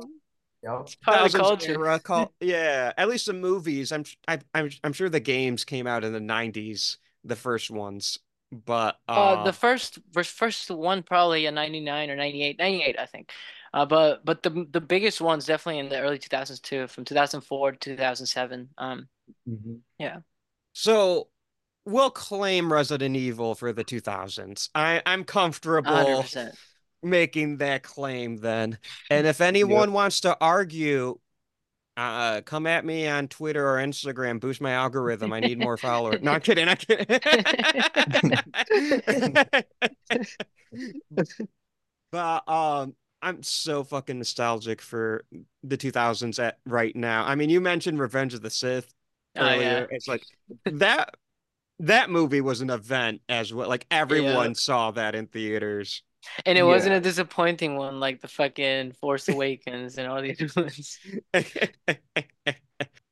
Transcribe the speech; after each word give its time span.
Yep. 0.63 0.89
Part 1.05 1.21
of 1.21 1.33
the 1.33 1.39
2000s 1.39 1.67
culture. 1.67 1.73
era 1.75 2.01
cul- 2.01 2.33
yeah, 2.41 2.93
at 2.97 3.09
least 3.09 3.27
the 3.27 3.33
movies. 3.35 3.93
I'm 3.93 4.05
I, 4.27 4.39
I'm 4.55 4.71
I'm 4.83 4.93
sure 4.93 5.09
the 5.09 5.21
games 5.21 5.65
came 5.65 5.87
out 5.87 6.03
in 6.05 6.13
the 6.13 6.21
90s, 6.21 6.99
the 7.25 7.37
first 7.37 7.71
ones, 7.71 8.19
but 8.51 8.99
Uh, 9.09 9.13
uh, 9.13 9.45
the 9.45 9.53
first 9.53 9.99
first 10.15 10.71
one 10.71 11.03
probably 11.03 11.47
a 11.47 11.51
99 11.51 12.11
or 12.11 12.17
98, 12.17 12.59
98 12.59 12.99
I 12.99 13.07
think. 13.07 13.33
Uh, 13.75 13.85
but 13.85 14.25
but 14.25 14.43
the 14.43 14.67
the 14.71 14.81
biggest 14.81 15.21
ones 15.21 15.45
definitely 15.47 15.81
in 15.81 15.89
the 15.89 16.01
early 16.01 16.19
2000s 16.19 16.61
too, 16.61 16.87
from 16.87 17.05
2004 17.05 17.73
to 17.73 17.79
2007. 17.79 18.71
Um, 18.79 19.09
Mhm. 19.49 19.81
So 20.73 21.29
we'll 21.85 22.11
claim 22.11 22.73
Resident 22.73 23.17
Evil 23.17 23.55
for 23.55 23.73
the 23.73 23.85
2000s. 23.85 24.71
I, 24.75 25.03
I'm 25.05 25.25
comfortable 25.25 25.93
100%. 25.93 26.55
making 27.03 27.59
that 27.59 27.83
claim 27.83 28.37
then. 28.39 28.79
And 29.11 29.27
if 29.27 29.41
anyone 29.41 29.93
wants 29.93 30.21
to 30.21 30.37
argue, 30.41 31.19
uh, 31.99 32.41
come 32.43 32.67
at 32.67 32.85
me 32.85 33.09
on 33.09 33.29
Twitter 33.29 33.69
or 33.69 33.79
Instagram, 33.79 34.41
boost 34.41 34.61
my 34.61 34.73
algorithm. 34.73 35.33
I 35.33 35.41
need 35.41 35.59
more 35.59 35.77
followers. 35.77 36.23
No, 36.23 36.33
I'm 36.33 36.41
kidding. 36.41 36.69
I'm 36.69 36.77
kidding. 36.77 37.07
but 42.13 42.49
um, 42.49 42.95
I'm 43.21 43.43
so 43.43 43.85
fucking 43.85 44.19
nostalgic 44.19 44.81
for 44.81 45.25
the 45.63 45.77
2000s 45.77 46.43
at 46.43 46.59
right 46.67 46.95
now. 46.95 47.25
I 47.25 47.35
mean, 47.35 47.51
you 47.51 47.61
mentioned 47.61 47.99
Revenge 47.99 48.35
of 48.35 48.43
the 48.43 48.51
Sith 48.51 48.93
Oh, 49.39 49.55
yeah. 49.55 49.87
It's 49.91 50.09
like 50.09 50.23
that 50.67 51.15
that 51.81 52.11
movie 52.11 52.41
was 52.41 52.61
an 52.61 52.71
event 52.71 53.23
as 53.29 53.53
well. 53.53 53.69
Like 53.69 53.87
everyone 53.91 54.55
saw 54.55 54.91
that 54.93 55.15
in 55.15 55.27
theaters. 55.27 56.03
And 56.47 56.59
it 56.59 56.63
wasn't 56.63 56.95
a 56.97 57.01
disappointing 57.01 57.77
one 57.77 58.01
like 58.01 58.21
the 58.21 58.29
fucking 58.29 58.93
Force 58.93 59.29
Awakens 59.29 59.99
and 59.99 60.09
all 60.09 60.23
these 60.23 60.55
ones. 60.57 60.99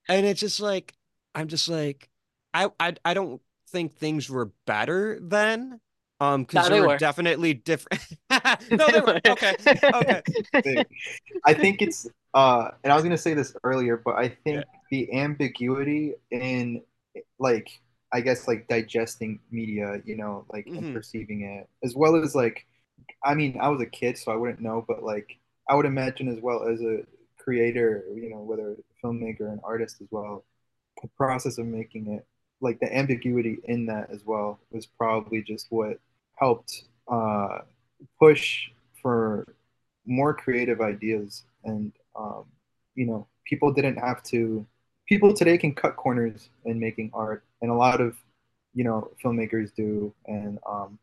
and 0.08 0.26
it's 0.26 0.40
just 0.40 0.60
like 0.60 0.92
I'm 1.34 1.48
just 1.48 1.68
like 1.68 2.08
I 2.54 2.68
I 2.80 2.94
I 3.04 3.14
don't 3.14 3.40
think 3.70 3.94
things 3.94 4.30
were 4.30 4.50
better 4.66 5.18
then. 5.20 5.80
Um, 6.18 6.44
because 6.44 6.64
No, 6.64 6.70
they, 6.70 6.74
they 6.74 6.80
were, 6.80 6.88
were. 6.88 6.98
definitely 6.98 7.52
different. 7.54 8.02
no, 8.78 8.90
they 8.90 9.00
were 9.00 9.20
okay. 9.26 9.54
Okay. 9.92 10.22
I 11.44 11.54
think 11.54 11.82
it's 11.82 12.08
uh 12.34 12.70
and 12.84 12.92
I 12.92 12.96
was 12.96 13.04
gonna 13.04 13.18
say 13.18 13.34
this 13.34 13.54
earlier, 13.64 13.96
but 13.96 14.16
I 14.16 14.28
think 14.28 14.66
the 14.90 15.12
ambiguity 15.20 16.14
in 16.30 16.82
like 17.38 17.68
I 18.12 18.20
guess 18.20 18.48
like 18.48 18.68
digesting 18.68 19.40
media, 19.50 20.00
you 20.04 20.16
know, 20.16 20.46
like 20.52 20.66
Mhm. 20.66 20.76
and 20.76 20.88
perceiving 20.88 21.42
it, 21.42 21.68
as 21.84 21.94
well 21.94 22.16
as 22.16 22.34
like 22.34 22.66
I 23.24 23.34
mean, 23.34 23.58
I 23.60 23.68
was 23.68 23.80
a 23.80 23.86
kid, 23.86 24.18
so 24.18 24.32
I 24.32 24.36
wouldn't 24.36 24.60
know, 24.60 24.84
but 24.86 25.02
like 25.02 25.38
I 25.68 25.74
would 25.74 25.86
imagine 25.86 26.28
as 26.28 26.40
well 26.40 26.68
as 26.68 26.80
a 26.80 27.02
creator, 27.38 28.04
you 28.14 28.30
know, 28.30 28.38
whether 28.38 28.76
filmmaker, 29.02 29.52
an 29.52 29.60
artist 29.64 30.00
as 30.00 30.08
well, 30.10 30.44
the 31.02 31.08
process 31.16 31.58
of 31.58 31.66
making 31.66 32.08
it, 32.12 32.26
like 32.60 32.80
the 32.80 32.94
ambiguity 32.96 33.58
in 33.64 33.86
that 33.86 34.10
as 34.10 34.24
well, 34.24 34.58
was 34.70 34.86
probably 34.86 35.42
just 35.42 35.66
what 35.70 35.98
helped 36.36 36.84
uh, 37.08 37.58
push 38.18 38.70
for 39.02 39.46
more 40.06 40.34
creative 40.34 40.80
ideas 40.80 41.44
and 41.64 41.92
um, 42.18 42.44
you 42.94 43.06
know 43.06 43.26
people 43.44 43.72
didn't 43.72 43.96
have 43.96 44.22
to 44.22 44.64
people 45.06 45.32
today 45.34 45.58
can 45.58 45.74
cut 45.74 45.96
corners 45.96 46.48
in 46.64 46.78
making 46.78 47.10
art 47.12 47.44
and 47.62 47.70
a 47.70 47.74
lot 47.74 48.00
of 48.00 48.16
you 48.74 48.84
know 48.84 49.10
filmmakers 49.22 49.74
do 49.74 50.12
and 50.26 50.58
um, 50.68 50.98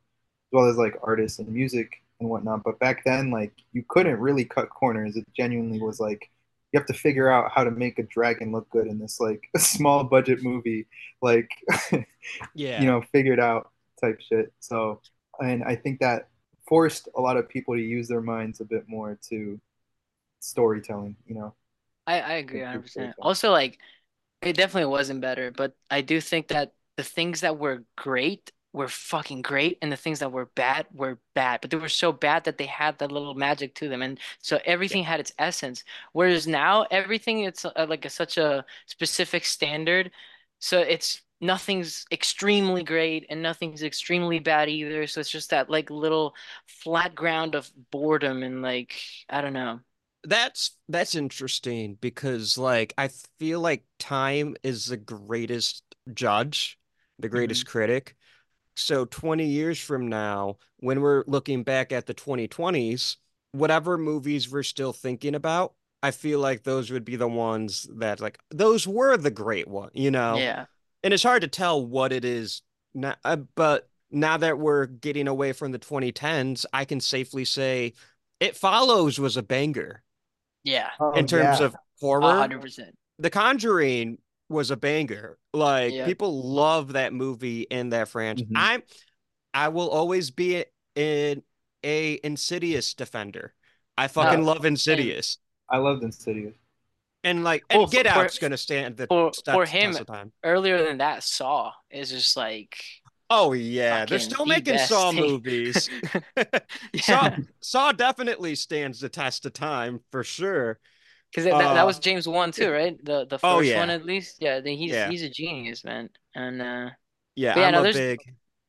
well 0.54 0.68
as 0.68 0.78
like 0.78 0.96
artists 1.04 1.40
and 1.40 1.50
music 1.50 2.02
and 2.20 2.30
whatnot. 2.30 2.64
But 2.64 2.80
back 2.80 3.04
then 3.06 3.32
like 3.32 3.54
you 3.74 3.84
couldn't 3.90 4.20
really 4.20 4.46
cut 4.46 4.70
corners. 4.70 5.18
It 5.18 5.26
genuinely 5.36 5.82
was 5.82 6.00
like 6.00 6.30
you 6.72 6.80
have 6.80 6.88
to 6.88 6.94
figure 6.94 7.30
out 7.30 7.52
how 7.52 7.64
to 7.64 7.72
make 7.72 8.00
a 8.00 8.04
dragon 8.04 8.52
look 8.52 8.70
good 8.70 8.88
in 8.88 9.00
this 9.00 9.20
like 9.20 9.50
small 9.58 10.04
budget 10.06 10.44
movie 10.44 10.88
like 11.22 11.50
Yeah. 12.56 12.82
you 12.82 12.88
know 12.88 13.02
figured 13.12 13.40
out 13.40 13.72
type 14.02 14.22
shit. 14.22 14.54
So 14.60 15.02
and 15.42 15.64
i 15.64 15.76
think 15.76 16.00
that 16.00 16.30
forced 16.68 17.10
a 17.18 17.22
lot 17.22 17.38
of 17.38 17.50
people 17.50 17.76
to 17.76 17.82
use 17.82 18.08
their 18.08 18.22
minds 18.22 18.62
a 18.62 18.66
bit 18.66 18.88
more 18.88 19.18
to 19.30 19.60
storytelling 20.40 21.16
you 21.26 21.36
know? 21.36 21.54
I, 22.06 22.20
I 22.20 22.34
agree 22.34 22.60
100%. 22.60 23.14
Also, 23.20 23.52
like, 23.52 23.80
it 24.42 24.54
definitely 24.54 24.90
wasn't 24.90 25.22
better, 25.22 25.52
but 25.52 25.74
I 25.90 26.02
do 26.02 26.20
think 26.20 26.50
that 26.50 26.74
the 26.98 27.04
things 27.04 27.42
that 27.42 27.58
were 27.58 27.84
great 27.96 28.52
were 28.74 28.88
fucking 28.88 29.42
great, 29.44 29.78
and 29.82 29.92
the 29.92 29.98
things 29.98 30.20
that 30.20 30.32
were 30.32 30.48
bad 30.48 30.88
were 30.94 31.20
bad. 31.36 31.62
But 31.62 31.72
they 31.72 31.78
were 31.78 31.90
so 31.90 32.12
bad 32.12 32.44
that 32.46 32.58
they 32.58 32.66
had 32.66 32.98
that 33.00 33.12
little 33.12 33.36
magic 33.36 33.76
to 33.76 33.90
them, 33.90 34.02
and 34.02 34.20
so 34.40 34.60
everything 34.66 35.04
had 35.04 35.20
its 35.20 35.34
essence. 35.40 35.84
Whereas 36.14 36.48
now, 36.48 36.86
everything 36.92 37.44
it's 37.44 37.66
uh, 37.66 37.86
like 37.88 38.06
a, 38.06 38.10
such 38.10 38.38
a 38.38 38.66
specific 38.88 39.46
standard, 39.46 40.12
so 40.60 40.80
it's 40.80 41.22
nothing's 41.44 42.06
extremely 42.12 42.84
great 42.84 43.26
and 43.30 43.44
nothing's 43.44 43.84
extremely 43.84 44.40
bad 44.40 44.70
either. 44.70 45.06
So 45.06 45.20
it's 45.20 45.30
just 45.30 45.50
that 45.50 45.70
like 45.70 45.90
little 45.90 46.34
flat 46.66 47.14
ground 47.14 47.54
of 47.54 47.70
boredom 47.92 48.42
and 48.44 48.62
like 48.62 48.96
I 49.30 49.42
don't 49.42 49.54
know. 49.54 49.82
That's 50.24 50.78
that's 50.88 51.16
interesting 51.16 51.98
because 52.00 52.58
like 52.58 52.94
I 52.98 53.10
feel 53.40 53.60
like 53.60 53.84
time 54.00 54.56
is 54.64 54.86
the 54.86 54.98
greatest 54.98 55.84
judge, 56.14 56.80
the 57.20 57.30
greatest 57.30 57.66
critic. 57.66 58.16
So 58.76 59.06
20 59.06 59.46
years 59.46 59.80
from 59.80 60.08
now, 60.08 60.58
when 60.78 61.02
we're 61.02 61.24
looking 61.28 61.64
back 61.64 61.92
at 61.92 62.06
the 62.08 62.14
2020s, 62.14 63.18
whatever 63.52 63.98
movies 63.98 64.52
we're 64.52 64.64
still 64.64 64.94
thinking 64.94 65.36
about, 65.36 65.74
I 66.02 66.12
feel 66.12 66.40
like 66.40 66.64
those 66.64 66.92
would 66.92 67.06
be 67.06 67.16
the 67.16 67.28
ones 67.28 67.88
that 67.96 68.20
like 68.20 68.40
those 68.50 68.88
were 68.88 69.16
the 69.16 69.32
great 69.32 69.68
one, 69.68 69.90
you 69.94 70.12
know? 70.12 70.36
Yeah. 70.38 70.66
And 71.04 71.14
it's 71.14 71.24
hard 71.24 71.42
to 71.44 71.48
tell 71.48 71.86
what 71.86 72.12
it 72.12 72.26
is 72.26 72.62
now, 72.94 73.16
uh, 73.24 73.38
but 73.56 73.90
now 74.12 74.38
that 74.38 74.58
we're 74.60 74.86
getting 74.86 75.28
away 75.28 75.54
from 75.54 75.72
the 75.72 75.80
2010s, 75.80 76.66
I 76.74 76.86
can 76.86 77.00
safely 77.00 77.46
say 77.46 77.94
It 78.40 78.56
Follows 78.58 79.20
was 79.20 79.38
a 79.38 79.44
banger 79.44 80.04
Yeah. 80.64 80.90
Oh, 81.00 81.12
in 81.12 81.28
terms 81.28 81.60
yeah. 81.60 81.68
of 81.68 81.76
horror. 82.00 82.22
Hundred 82.22 82.62
percent. 82.62 82.96
The 83.20 83.30
Conjuring 83.30 84.18
was 84.54 84.72
a 84.72 84.78
banger. 84.78 85.38
Like 85.54 85.94
Yeah. 85.94 86.06
people 86.06 86.44
love 86.54 86.94
that 86.94 87.12
movie 87.14 87.68
and 87.70 87.92
that 87.92 88.08
franchise. 88.08 88.48
Mhm. 88.48 88.52
I'm 88.56 88.84
I 89.54 89.68
will 89.70 89.90
always 89.90 90.32
be 90.32 90.64
in 90.96 91.44
a 91.84 92.20
Insidious 92.24 92.94
defender. 92.94 93.54
I 93.98 94.08
fucking 94.08 94.40
Oh, 94.42 94.44
love 94.46 94.66
Insidious. 94.66 95.38
I 95.70 95.78
loved 95.78 96.04
Insidious. 96.04 96.56
And 97.26 97.44
like 97.44 97.64
and 97.70 97.80
Well, 97.80 97.88
Get 97.88 98.08
for- 98.08 98.14
Out's 98.20 98.38
gonna 98.40 98.58
stand 98.58 98.98
the 98.98 99.08
for- 99.08 99.32
st- 99.34 99.54
for 99.54 99.66
test 99.66 99.72
him, 99.76 99.96
of 99.96 100.08
time. 100.08 100.32
Earlier 100.44 100.84
than 100.86 100.98
that, 101.00 101.24
Saw 101.24 101.72
is 101.90 102.10
just 102.10 102.36
like 102.38 102.78
Oh 103.30 103.54
yeah, 103.54 104.06
they're 104.06 104.20
still 104.20 104.46
the 104.46 104.50
making 104.50 104.76
best 104.76 104.90
Saw 104.90 105.12
thing. 105.12 105.22
movies. 105.22 105.90
Saw 107.02 107.30
Saw 107.62 107.92
definitely 107.92 108.56
stands 108.56 109.00
the 109.00 109.10
test 109.10 109.46
of 109.46 109.54
time 109.54 110.02
for 110.12 110.24
sure. 110.24 110.80
Because 111.34 111.46
that, 111.46 111.58
that, 111.58 111.74
that 111.74 111.86
Uh, 111.86 111.88
was 111.88 112.00
James 112.00 112.28
Wan 112.28 112.52
too, 112.52 112.72
right? 112.72 113.04
The 113.04 113.26
the 113.26 113.40
first 113.40 113.44
Oh, 113.44 113.60
yeah. 113.62 113.76
one 113.76 113.90
at 113.90 114.06
least. 114.06 114.38
Yeah, 114.42 114.60
then 114.62 114.78
he's 114.78 115.02
Yeah. 115.02 115.04
he's 115.04 115.24
a 115.24 115.30
genius, 115.30 115.84
man. 115.84 116.10
And 116.36 116.62
uh, 116.62 116.90
Yeah, 117.36 117.56
yeah, 117.56 117.70
I'm 117.70 117.78
no, 117.78 117.84
a 117.84 117.86
big 117.86 118.22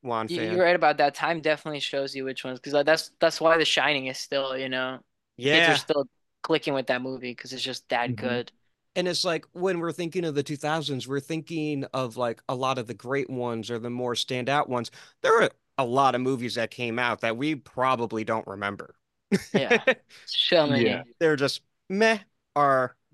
Wan 0.03 0.29
you, 0.29 0.37
fan. 0.37 0.43
you're 0.43 0.65
right 0.65 0.77
about 0.77 0.99
that. 0.99 1.15
Time 1.15 1.41
definitely 1.41 1.81
shows 1.81 2.15
you 2.15 2.25
which 2.25 2.45
ones, 2.45 2.61
because 2.61 2.85
that's 2.85 3.11
that's 3.21 3.41
why 3.41 3.59
The 3.59 3.65
Shining 3.65 4.07
is 4.07 4.19
still, 4.19 4.57
you 4.57 4.69
know, 4.69 5.01
kids 5.47 5.69
Yeah, 5.69 5.77
are 5.77 5.77
still 5.77 6.07
clicking 6.43 6.75
with 6.75 6.87
that 6.89 7.03
movie 7.03 7.33
because 7.33 7.53
it's 7.53 7.63
just 7.63 7.89
that 7.91 8.17
Mhm. 8.17 8.17
good. 8.17 8.53
and 8.97 9.09
it's 9.09 9.25
like 9.25 9.47
when 9.53 9.81
we're 9.81 9.93
thinking 9.93 10.25
of 10.25 10.35
the 10.35 10.43
2000s, 10.43 11.09
we're 11.09 11.21
thinking 11.21 11.85
of 11.95 12.17
like 12.17 12.43
a 12.49 12.55
lot 12.55 12.79
of 12.79 12.87
the 12.87 12.95
great 12.95 13.31
ones 13.31 13.71
or 13.71 13.79
the 13.79 13.91
more 13.91 14.15
standout 14.15 14.69
ones. 14.69 14.91
There 15.23 15.43
are 15.43 15.51
a 15.79 15.85
lot 15.85 16.15
of 16.15 16.21
movies 16.21 16.55
that 16.57 16.71
came 16.71 16.99
out 16.99 17.21
that 17.23 17.37
we 17.37 17.57
probably 17.57 18.25
don't 18.25 18.47
remember. 18.47 18.95
Yeah. 19.53 19.85
So 20.25 20.67
many. 20.67 20.93
Yeah. 20.93 21.05
They're 21.21 21.37
just 21.37 21.63
meh 21.89 22.21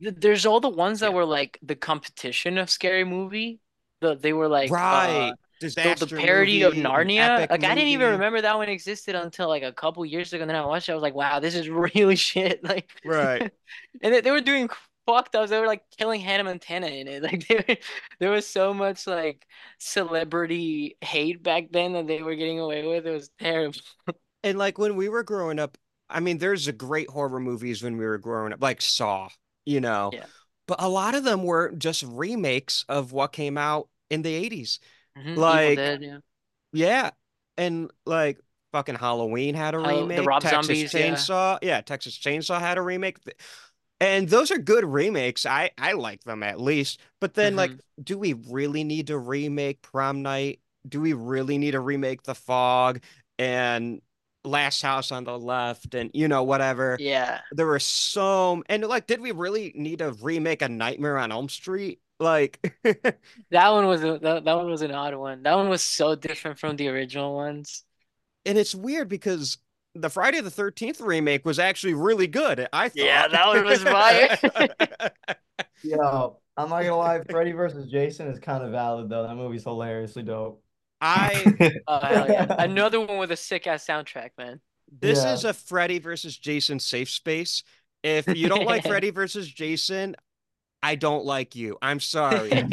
Th- 0.02 0.14
There's 0.16 0.46
all 0.46 0.60
the 0.60 0.68
ones 0.68 1.00
that 1.00 1.12
Yeah. 1.12 1.14
were 1.14 1.24
like 1.24 1.58
the 1.62 1.76
competition 1.76 2.58
of 2.58 2.70
scary 2.70 3.04
movie. 3.04 3.60
The 4.00 4.14
they 4.16 4.32
were 4.32 4.48
like 4.48 4.70
right 4.70 5.32
uh, 5.32 5.34
the, 5.60 5.68
disaster 5.68 6.06
the 6.06 6.16
parody 6.16 6.62
of 6.62 6.74
Narnia. 6.74 7.48
Like 7.50 7.64
I 7.64 7.74
didn't 7.74 7.88
even 7.88 8.12
remember 8.12 8.40
that 8.40 8.56
one 8.56 8.68
existed 8.70 9.14
until 9.14 9.48
like 9.48 9.62
a 9.62 9.72
couple 9.72 10.04
years 10.06 10.32
ago. 10.32 10.42
And 10.42 10.50
then 10.50 10.56
I 10.56 10.64
watched 10.64 10.88
it. 10.88 10.92
I 10.92 10.94
was 10.94 11.02
like, 11.02 11.14
wow, 11.14 11.40
this 11.40 11.54
is 11.54 11.68
really 11.68 12.16
shit. 12.16 12.64
Like 12.64 12.90
Right. 13.04 13.50
and 14.02 14.14
they, 14.14 14.20
they 14.22 14.30
were 14.30 14.40
doing 14.40 14.70
fucked 15.06 15.34
up. 15.34 15.48
They 15.50 15.60
were 15.60 15.66
like 15.66 15.84
killing 15.98 16.20
Hannah 16.20 16.44
Montana 16.44 16.86
in 16.86 17.08
it. 17.08 17.22
Like 17.22 17.46
they 17.46 17.56
were, 17.56 17.76
there 18.20 18.30
was 18.30 18.46
so 18.46 18.72
much 18.72 19.06
like 19.06 19.46
celebrity 19.78 20.96
hate 21.02 21.42
back 21.42 21.64
then 21.70 21.92
that 21.94 22.06
they 22.06 22.22
were 22.22 22.34
getting 22.36 22.60
away 22.60 22.86
with. 22.86 23.06
It 23.06 23.10
was 23.12 23.30
terrible. 23.38 23.78
And 24.42 24.58
like 24.58 24.78
when 24.78 24.96
we 24.96 25.08
were 25.08 25.22
growing 25.22 25.58
up, 25.58 25.76
I 26.10 26.20
mean, 26.20 26.38
there's 26.38 26.68
a 26.68 26.72
great 26.72 27.08
horror 27.08 27.40
movies 27.40 27.82
when 27.82 27.96
we 27.96 28.04
were 28.04 28.18
growing 28.18 28.52
up, 28.52 28.62
like 28.62 28.80
Saw, 28.82 29.28
you 29.64 29.80
know. 29.80 30.10
Yeah. 30.12 30.26
But 30.66 30.82
a 30.82 30.88
lot 30.88 31.14
of 31.14 31.24
them 31.24 31.42
were 31.44 31.72
just 31.72 32.04
remakes 32.04 32.84
of 32.88 33.12
what 33.12 33.32
came 33.32 33.58
out 33.58 33.88
in 34.10 34.22
the 34.22 34.34
80s. 34.34 34.78
Mhm, 35.18 35.36
Like, 35.36 35.76
Dead, 35.76 36.02
yeah. 36.02 36.18
Yeah. 36.72 37.10
And 37.56 37.90
like 38.06 38.38
fucking 38.72 38.94
Halloween 38.94 39.54
had 39.54 39.74
a 39.74 39.78
remake. 39.78 40.24
Rob 40.24 40.42
Texas 40.42 40.90
Zombies. 40.90 40.92
Chainsaw. 40.92 41.58
Yeah, 41.62 41.80
Texas 41.80 42.16
Chainsaw 42.18 42.60
had 42.60 42.78
a 42.78 42.82
remake. 42.82 43.18
And 44.00 44.28
those 44.28 44.50
are 44.50 44.58
good 44.58 44.84
remakes. 44.84 45.44
I 45.44 45.70
I 45.76 45.92
like 45.92 46.24
them 46.24 46.42
at 46.42 46.60
least. 46.60 47.00
But 47.20 47.34
then 47.34 47.56
like, 47.56 47.72
Mm-hmm. 47.72 48.02
do 48.04 48.18
we 48.18 48.32
really 48.48 48.84
need 48.84 49.08
to 49.08 49.18
remake 49.18 49.82
Prom 49.82 50.22
Night? 50.22 50.60
Do 50.88 51.00
we 51.00 51.12
really 51.12 51.58
need 51.58 51.72
to 51.72 51.80
remake 51.80 52.22
The 52.22 52.34
Fog 52.34 53.02
and 53.38 54.00
Last 54.44 54.82
House 54.82 55.12
on 55.12 55.24
the 55.24 55.38
Left 55.38 55.94
and 55.94 56.10
you 56.14 56.28
know 56.28 56.42
whatever? 56.44 56.96
Yeah. 56.98 57.40
There 57.52 57.66
were 57.66 57.78
so 57.80 58.62
and 58.68 58.84
like, 58.84 59.06
did 59.06 59.20
we 59.20 59.32
really 59.32 59.72
need 59.76 59.98
to 60.00 60.12
remake 60.12 60.62
a 60.62 60.68
Nightmare 60.68 61.18
on 61.18 61.32
Elm 61.32 61.48
Street? 61.48 62.00
Like, 62.18 62.60
That 63.50 63.70
one 63.70 63.86
was 63.86 64.02
a, 64.04 64.18
that, 64.18 64.44
that 64.44 64.54
one 64.56 64.70
was 64.70 64.82
an 64.82 64.92
odd 64.92 65.14
one. 65.14 65.42
That 65.42 65.54
one 65.56 65.68
was 65.68 65.82
so 65.82 66.14
different 66.14 66.58
from 66.58 66.76
the 66.76 66.88
original 66.88 67.34
ones. 67.34 67.84
and 68.44 68.58
it's 68.58 68.74
weird 68.74 69.08
because 69.08 69.58
the 69.94 70.10
Friday 70.10 70.40
the 70.40 70.50
13th 70.50 71.00
remake 71.00 71.44
was 71.44 71.58
actually 71.58 71.94
really 71.94 72.26
good, 72.26 72.68
I 72.72 72.88
thought. 72.88 72.96
Yeah, 72.96 73.28
that 73.28 73.46
one 73.48 73.64
was 73.64 73.82
fire. 73.82 74.38
Yo, 75.82 76.40
I'm 76.56 76.68
not 76.68 76.82
gonna 76.82 76.96
lie, 76.96 77.22
Freddy 77.30 77.52
versus 77.52 77.90
Jason 77.90 78.28
is 78.28 78.38
kind 78.38 78.62
of 78.64 78.70
valid 78.72 79.08
though. 79.08 79.22
That 79.26 79.36
movie's 79.36 79.64
hilariously 79.64 80.22
dope. 80.22 80.62
I 81.00 81.80
Oh 81.86 81.98
hell 82.06 82.26
yeah. 82.28 82.54
Another 82.58 83.00
one 83.00 83.18
with 83.18 83.30
a 83.32 83.36
sick 83.36 83.66
ass 83.66 83.86
soundtrack, 83.86 84.30
man. 84.38 84.60
this 85.00 85.22
Yeah. 85.24 85.32
is 85.34 85.44
a 85.44 85.52
Freddy 85.52 85.98
versus 85.98 86.36
Jason 86.36 86.78
safe 86.78 87.10
space. 87.10 87.62
If 88.02 88.26
you 88.36 88.48
don't 88.48 88.64
like 88.66 88.82
Freddy 88.86 89.10
versus 89.10 89.48
Jason, 89.48 90.16
I 90.82 90.94
don't 90.94 91.24
like 91.26 91.54
you. 91.54 91.76
I'm 91.82 92.00
sorry. 92.00 92.50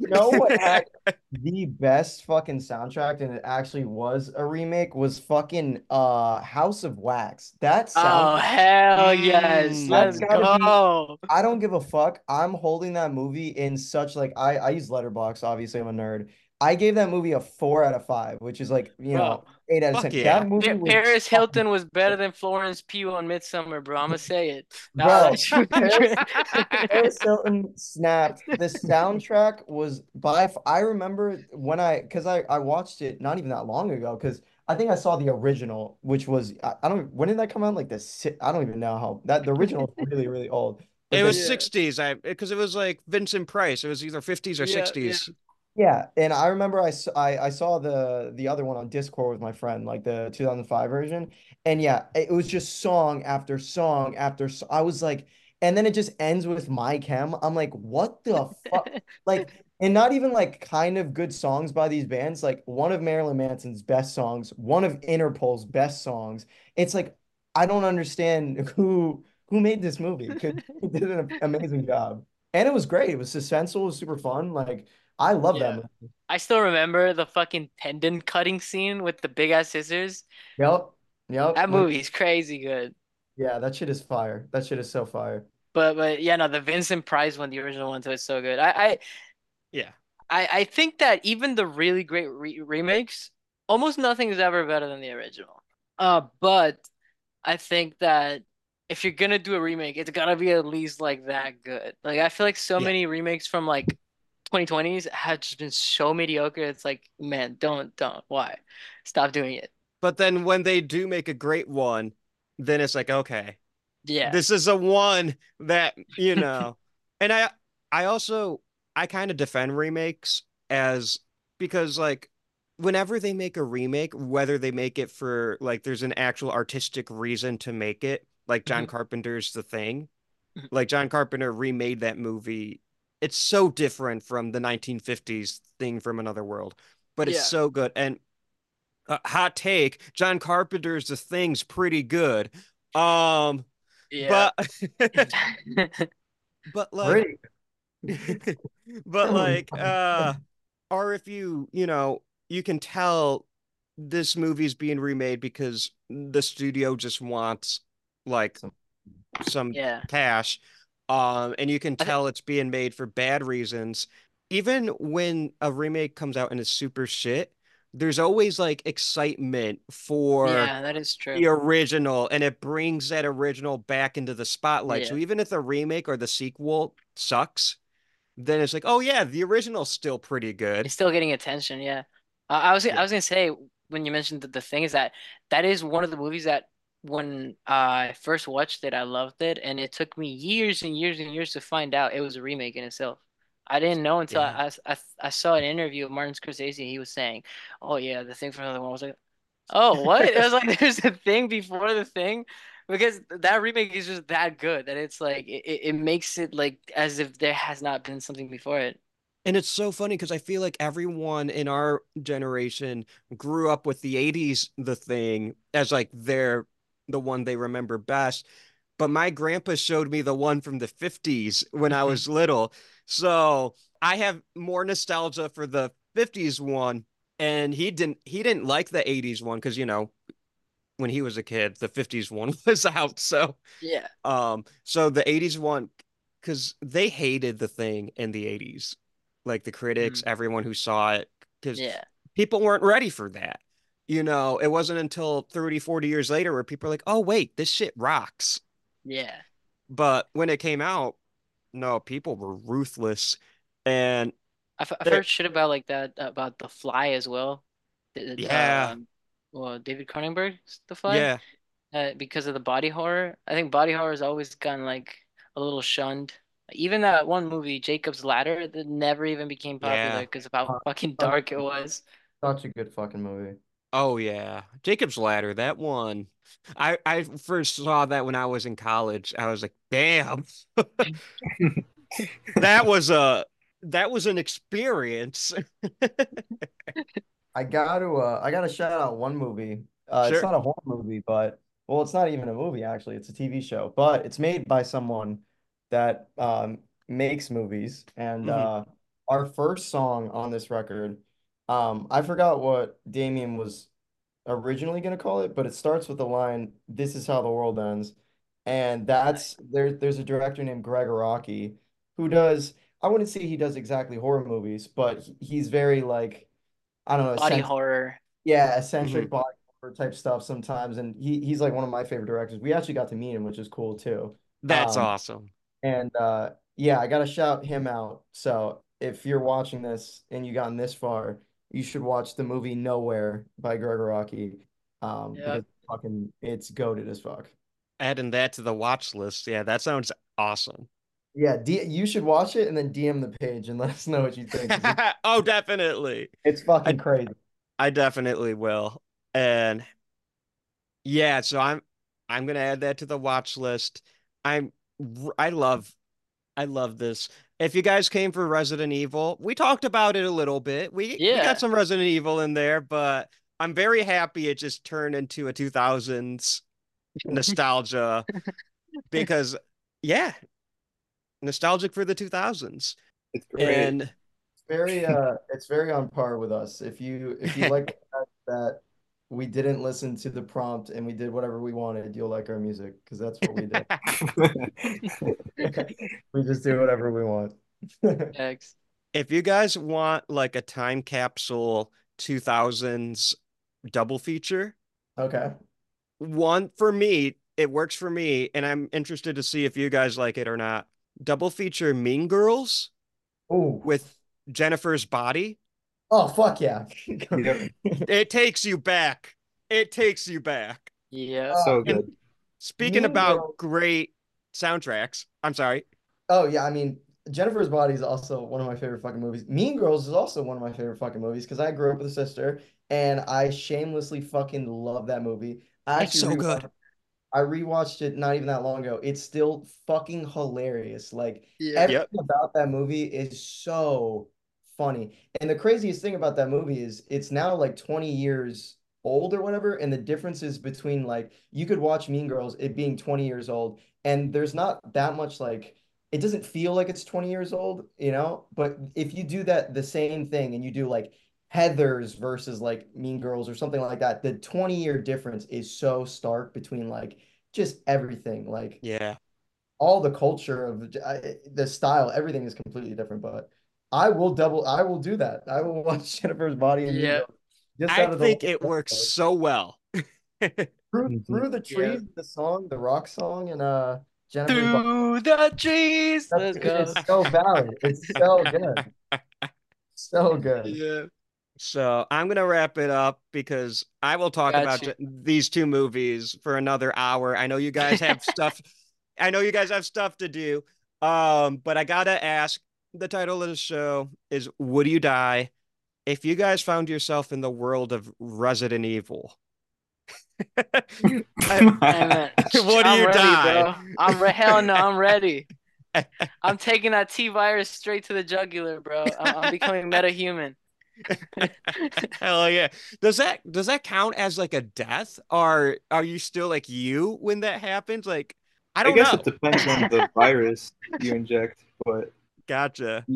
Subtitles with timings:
[0.00, 0.84] You know what had
[1.32, 6.96] the best fucking soundtrack, and it actually was a remake, was fucking uh House of
[6.98, 7.52] Wax.
[7.60, 9.76] That Oh sound hell yes.
[9.80, 9.90] Mm.
[9.90, 11.18] Let's That's be- go.
[11.28, 12.20] I don't give a fuck.
[12.28, 15.42] I'm holding that movie in such like I I use Letterboxd.
[15.44, 16.28] Obviously, I'm a nerd.
[16.60, 19.84] I gave that movie a four out of five, which is like you know eight
[19.84, 20.10] out of ten.
[20.12, 20.40] yeah.
[20.40, 23.96] That movie Pa- was Paris fucking- Hilton was better than Florence Pugh on Midsommar, bro.
[23.96, 24.66] I'm gonna say it.
[24.94, 25.36] Nah, Bro,
[25.70, 28.42] that's- Paris Hilton snapped.
[28.46, 28.56] The
[28.86, 30.52] soundtrack was by.
[30.66, 34.42] I remember when I because I I watched it not even that long ago because
[34.66, 37.64] I think I saw the original, which was I, I don't when did that come
[37.64, 37.74] out?
[37.74, 40.82] Like the I don't even know how that the original is really really old.
[41.10, 41.56] But It the- was Yeah.
[41.56, 41.98] 60s.
[42.02, 43.84] I because it was like Vincent Price.
[43.84, 45.30] It was either 50s or Yeah, 60s.
[45.74, 49.84] Yeah, and I remember I saw the the other one on Discord with my friend,
[49.86, 51.30] like the 2005 version,
[51.64, 55.28] and yeah, it was just song after song after so I was like,
[55.62, 57.34] and then it just ends with My Chem.
[57.42, 58.92] I'm like, what the fuck?
[59.26, 62.42] Like, and not even like kind of good songs by these bands.
[62.42, 66.46] Like one of Marilyn Manson's best songs, one of Interpol's best songs.
[66.76, 67.14] It's like
[67.54, 70.34] I don't understand who who made this movie.
[70.34, 73.10] 'cause He did an amazing job, and it was great.
[73.10, 74.52] It was suspenseful, it was super fun.
[74.52, 74.86] Like.
[75.18, 75.70] I love Yeah.
[75.72, 76.12] that movie.
[76.28, 80.24] I still remember the fucking tendon cutting scene with the big ass scissors.
[80.58, 80.90] Yep.
[81.30, 81.54] Yep.
[81.54, 82.94] That movie's crazy good.
[83.36, 84.48] Yeah, that shit is fire.
[84.52, 85.46] That shit is so fire.
[85.72, 88.58] But but yeah, no, the Vincent Price one, the original one, too, is so good.
[88.58, 88.98] I I
[89.72, 89.90] Yeah.
[90.30, 93.30] I, I think that even the really great re remakes,
[93.68, 95.62] almost nothing is ever better than the original.
[95.98, 96.78] Uh, but
[97.44, 98.42] I think that
[98.88, 101.94] if you're gonna do a remake, it's gotta be at least like that good.
[102.04, 102.86] Like I feel like so Yeah.
[102.86, 103.96] many remakes from like
[104.50, 106.62] 2020s have just been so mediocre.
[106.62, 108.56] It's like, man, don't don't why?
[109.04, 109.72] Stop doing it.
[110.00, 112.12] But then when they do make a great one,
[112.58, 113.56] then it's like, okay,
[114.04, 114.30] Yeah.
[114.30, 116.78] this is a one that, you know.
[117.20, 117.50] and I
[117.92, 118.60] I also
[118.96, 121.18] I kind of defend remakes as
[121.58, 122.30] because like
[122.76, 127.08] whenever they make a remake, whether they make it for like there's an actual artistic
[127.10, 128.88] reason to make it, like John Mhm.
[128.88, 130.08] Carpenter's The Thing.
[130.56, 130.68] Mhm.
[130.70, 132.80] Like John Carpenter remade that movie.
[133.20, 136.74] It's so different from the 1950s thing from another world,
[137.16, 137.42] but it's Yeah.
[137.42, 137.92] so good.
[137.96, 138.18] And
[139.08, 142.50] uh, hot take, John Carpenter's The Thing's pretty good.
[142.94, 143.64] Um,
[144.10, 144.50] Yeah.
[144.50, 144.54] but
[146.72, 147.38] but like
[149.06, 150.34] but like uh
[150.90, 153.46] or if you you know you can tell
[153.98, 157.80] this movie's being remade because the studio just wants
[158.26, 158.72] like Some-
[159.42, 160.02] some Yeah.
[160.08, 160.60] cash
[161.08, 164.06] um and you can tell it's being made for bad reasons
[164.50, 167.52] even when a remake comes out and it's super shit
[167.94, 171.34] there's always like excitement for Yeah, that is true.
[171.34, 175.06] the original and it brings that original back into the spotlight.
[175.06, 177.76] So even if the remake or the sequel sucks,
[178.36, 180.86] then it's like, oh yeah, the original's still pretty good.
[180.86, 182.02] It's still getting attention, yeah.
[182.48, 182.98] Uh, I was Yeah.
[182.98, 183.50] I was gonna say
[183.88, 185.12] when you mentioned the, the thing is that
[185.50, 186.64] that is one of the movies that
[187.02, 191.20] when I first watched it, I loved it, and it took me years and years
[191.20, 193.18] and years to find out it was a remake in itself.
[193.66, 194.54] I didn't know until Yeah.
[194.56, 196.78] I, I, I saw an interview of Martin Scorsese.
[196.78, 197.44] And He was saying,
[197.82, 199.16] "Oh yeah, the thing from another one." I was like,
[199.70, 202.46] "Oh what?" It was like there's a thing before the thing,
[202.88, 206.54] because that remake is just that good that it's like it, it it makes it
[206.54, 209.00] like as if there has not been something before it.
[209.44, 214.00] And it's so funny because I feel like everyone in our generation grew up with
[214.02, 216.66] the 80s the thing as like their
[217.08, 218.46] the one they remember best.
[218.98, 222.72] But my grandpa showed me the one from the 50s when I was little.
[223.06, 227.04] So I have more nostalgia for the 50s one.
[227.38, 230.10] And he didn't he didn't like the 80s one because you know
[230.96, 233.18] when he was a kid, the 50s one was out.
[233.20, 234.08] So Yeah.
[234.24, 235.90] um so the 80s one
[236.40, 238.96] because they hated the thing in the 80s.
[239.44, 241.30] Like the critics, everyone who saw it,
[241.60, 242.02] because Yeah.
[242.34, 243.60] people weren't ready for that.
[244.08, 247.56] You know, it wasn't until 30, 40 years later where people are like, oh, wait,
[247.56, 248.60] this shit rocks.
[249.04, 249.34] Yeah.
[249.90, 251.16] But when it came out,
[251.74, 253.36] no, people were ruthless.
[253.84, 254.32] And
[254.78, 257.64] I've, I've heard shit about like that about The Fly as well.
[258.14, 258.90] The- the, Yeah.
[258.92, 259.06] um,
[259.52, 261.16] well, David Cronenberg's The Fly.
[261.16, 261.38] yeah,
[261.92, 263.36] Uh, because of the body horror.
[263.46, 265.16] I think body horror has always gotten like
[265.56, 266.32] a little shunned.
[266.72, 270.20] Even that one movie, Jacob's Ladder, that never even became popular Yeah.
[270.20, 272.02] because of how Uh, fucking dark it was.
[272.44, 273.58] Such a good fucking movie.
[273.92, 276.26] Oh yeah, Jacob's Ladder, that one.
[276.76, 279.34] I I first saw that when I was in college.
[279.38, 280.44] I was like, damn,
[282.56, 283.44] that was a
[283.82, 285.52] that was an experience.
[287.54, 289.82] I got to uh, I got to shout out one movie.
[290.10, 290.32] Uh, Sure.
[290.32, 293.16] it's not a horror movie, but well, it's not even a movie actually.
[293.16, 295.40] It's a TV show, but it's made by someone
[295.90, 296.78] that um
[297.08, 298.04] makes movies.
[298.16, 298.50] And Mhm.
[298.50, 298.84] uh,
[299.28, 301.18] our first song on this record,
[301.68, 303.88] um, I forgot what Damien was
[304.46, 307.78] originally gonna call it, but it starts with the line, "This is how the world
[307.78, 308.14] ends,"
[308.66, 309.92] and that's there.
[309.92, 311.76] There's a director named Gregg Araki
[312.16, 312.74] who does.
[313.02, 316.48] I wouldn't say he does exactly horror movies, but he's very like.
[317.06, 318.18] I don't know, Body eccentric- horror.
[318.44, 322.26] yeah, eccentric body horror type stuff sometimes, and he he's like one of my favorite
[322.26, 322.60] directors.
[322.60, 324.36] We actually got to meet him, which is cool too.
[324.62, 325.50] That's Um, awesome.
[325.82, 328.24] And uh, yeah, I gotta shout him out.
[328.32, 331.38] So if you're watching this and you gotten this far,
[331.70, 334.58] you should watch the movie Nowhere by Gregg Araki.
[335.02, 335.58] Um, Yeah.
[335.58, 337.50] because fucking it's goated as fuck.
[338.00, 339.46] Adding that to the watch list.
[339.46, 340.88] Yeah, that sounds awesome.
[341.34, 344.22] Yeah, D you should watch it and then DM the page and let us know
[344.22, 344.72] what you think.
[345.24, 346.28] Oh, definitely.
[346.44, 347.28] it's fucking crazy.
[347.78, 349.02] I definitely will.
[349.34, 349.84] And
[351.04, 351.82] yeah, so I'm
[352.28, 354.02] I'm gonna add that to the watch list.
[354.44, 354.72] I'm
[355.38, 355.92] I love
[356.58, 357.28] I love this.
[357.60, 360.92] If you guys came for Resident Evil, we talked about it a little bit.
[360.92, 363.30] We we got some Resident Evil in there, but
[363.60, 366.62] I'm very happy it just turned into a 2000s
[367.24, 368.24] nostalgia
[369.10, 369.56] because
[370.02, 370.32] yeah,
[371.42, 372.96] nostalgic for the 2000s.
[373.34, 373.68] It's great.
[373.68, 374.12] And
[374.68, 376.80] very uh it's very on par with us.
[376.80, 378.80] If you if you like the that
[379.30, 382.58] we didn't listen to the prompt and we did whatever we wanted, you'll like our
[382.58, 383.86] music because that's what we did.
[386.32, 387.52] We just do whatever we want.
[388.36, 388.74] X.
[389.12, 393.34] if you guys want like a time capsule 2000s
[393.90, 394.76] double feature,
[395.18, 395.50] Okay.
[396.18, 400.16] one for me, it works for me, and I'm interested to see if you guys
[400.16, 400.86] like it or not.
[401.22, 402.90] Double feature Mean Girls
[403.50, 404.16] Oh, with
[404.50, 405.58] Jennifer's body.
[406.10, 406.84] Oh fuck yeah.
[407.06, 407.70] Yep.
[407.84, 409.36] It takes you back.
[409.70, 410.92] It takes you back.
[411.10, 411.52] Yeah.
[411.52, 412.12] Uh, so And good.
[412.58, 414.14] speaking Mean about Girls- great
[414.54, 415.84] soundtracks, I'm sorry.
[416.28, 416.98] Oh yeah, I mean
[417.30, 419.46] Jennifer's Body is also one of my favorite fucking movies.
[419.48, 422.06] Mean Girls is also one of my favorite fucking movies because I grew up with
[422.06, 422.60] a sister
[422.90, 425.62] and I shamelessly fucking love that movie.
[425.86, 426.62] I It's actually so good.
[426.62, 426.70] rewatched-
[427.30, 428.98] I rewatched it not even that long ago.
[429.02, 431.12] It's still fucking hilarious.
[431.12, 431.80] Like Yeah.
[431.80, 434.28] everything about that movie is so
[434.78, 435.18] funny.
[435.40, 439.42] And the craziest thing about that movie is it's now like 20 years old or
[439.42, 439.74] whatever.
[439.76, 443.80] And the differences between like you could watch Mean Girls, it being 20 years old,
[444.04, 445.76] and there's not that much like
[446.12, 448.46] it doesn't feel like it's 20 years old, you know?
[448.54, 451.12] But if you do that the same thing and you do like
[451.54, 456.04] Heathers versus like Mean Girls or something like that, the 20 year difference is so
[456.04, 457.18] stark between like
[457.52, 458.46] just everything.
[458.48, 459.16] Like Yeah.
[459.78, 463.22] all the culture of I, the style, everything is completely different.
[463.22, 463.50] But
[463.92, 465.42] I will double, I will do that.
[465.50, 467.20] I will watch Jennifer's Body and Yeah.
[467.80, 469.12] Just I out of the think it works episode.
[469.12, 469.78] so well.
[470.40, 471.76] through through the Yeah.
[471.76, 473.98] trees, the song, the rock song, and uh
[474.30, 474.82] Jennifer's Body.
[474.84, 476.28] Through the trees.
[476.28, 476.76] That's- Let's go.
[476.96, 477.70] It's so valid.
[477.82, 478.92] It's so good.
[480.00, 480.66] So good.
[480.66, 481.02] Yeah.
[481.58, 486.38] So I'm gonna wrap it up because I will talk Got about these two movies
[486.44, 487.36] for another hour.
[487.36, 488.60] I know you guys have stuff.
[489.18, 490.62] I know you guys have stuff to do.
[491.02, 492.60] Um, but I gotta ask.
[492.98, 495.50] The title of the show is "Would You Die?"
[496.06, 499.38] If you guys found yourself in the world of Resident Evil,
[500.58, 500.82] I-
[501.48, 502.30] Hey, man.
[502.54, 503.62] What do I'm you ready, die?
[503.62, 503.74] bro.
[503.98, 505.46] I'm re- hell no, I'm ready.
[506.42, 509.04] I'm taking that T virus straight to the jugular, bro.
[509.18, 510.54] I'm, I'm becoming metahuman.
[512.20, 512.68] Hell yeah.
[513.00, 515.18] Does that does that count as like a death?
[515.30, 518.06] Or are you still like you when that happens?
[518.06, 518.34] Like
[518.74, 519.18] I I don't I guess know.
[519.18, 522.12] it depends on the virus you inject, but
[522.48, 523.06] Gotcha.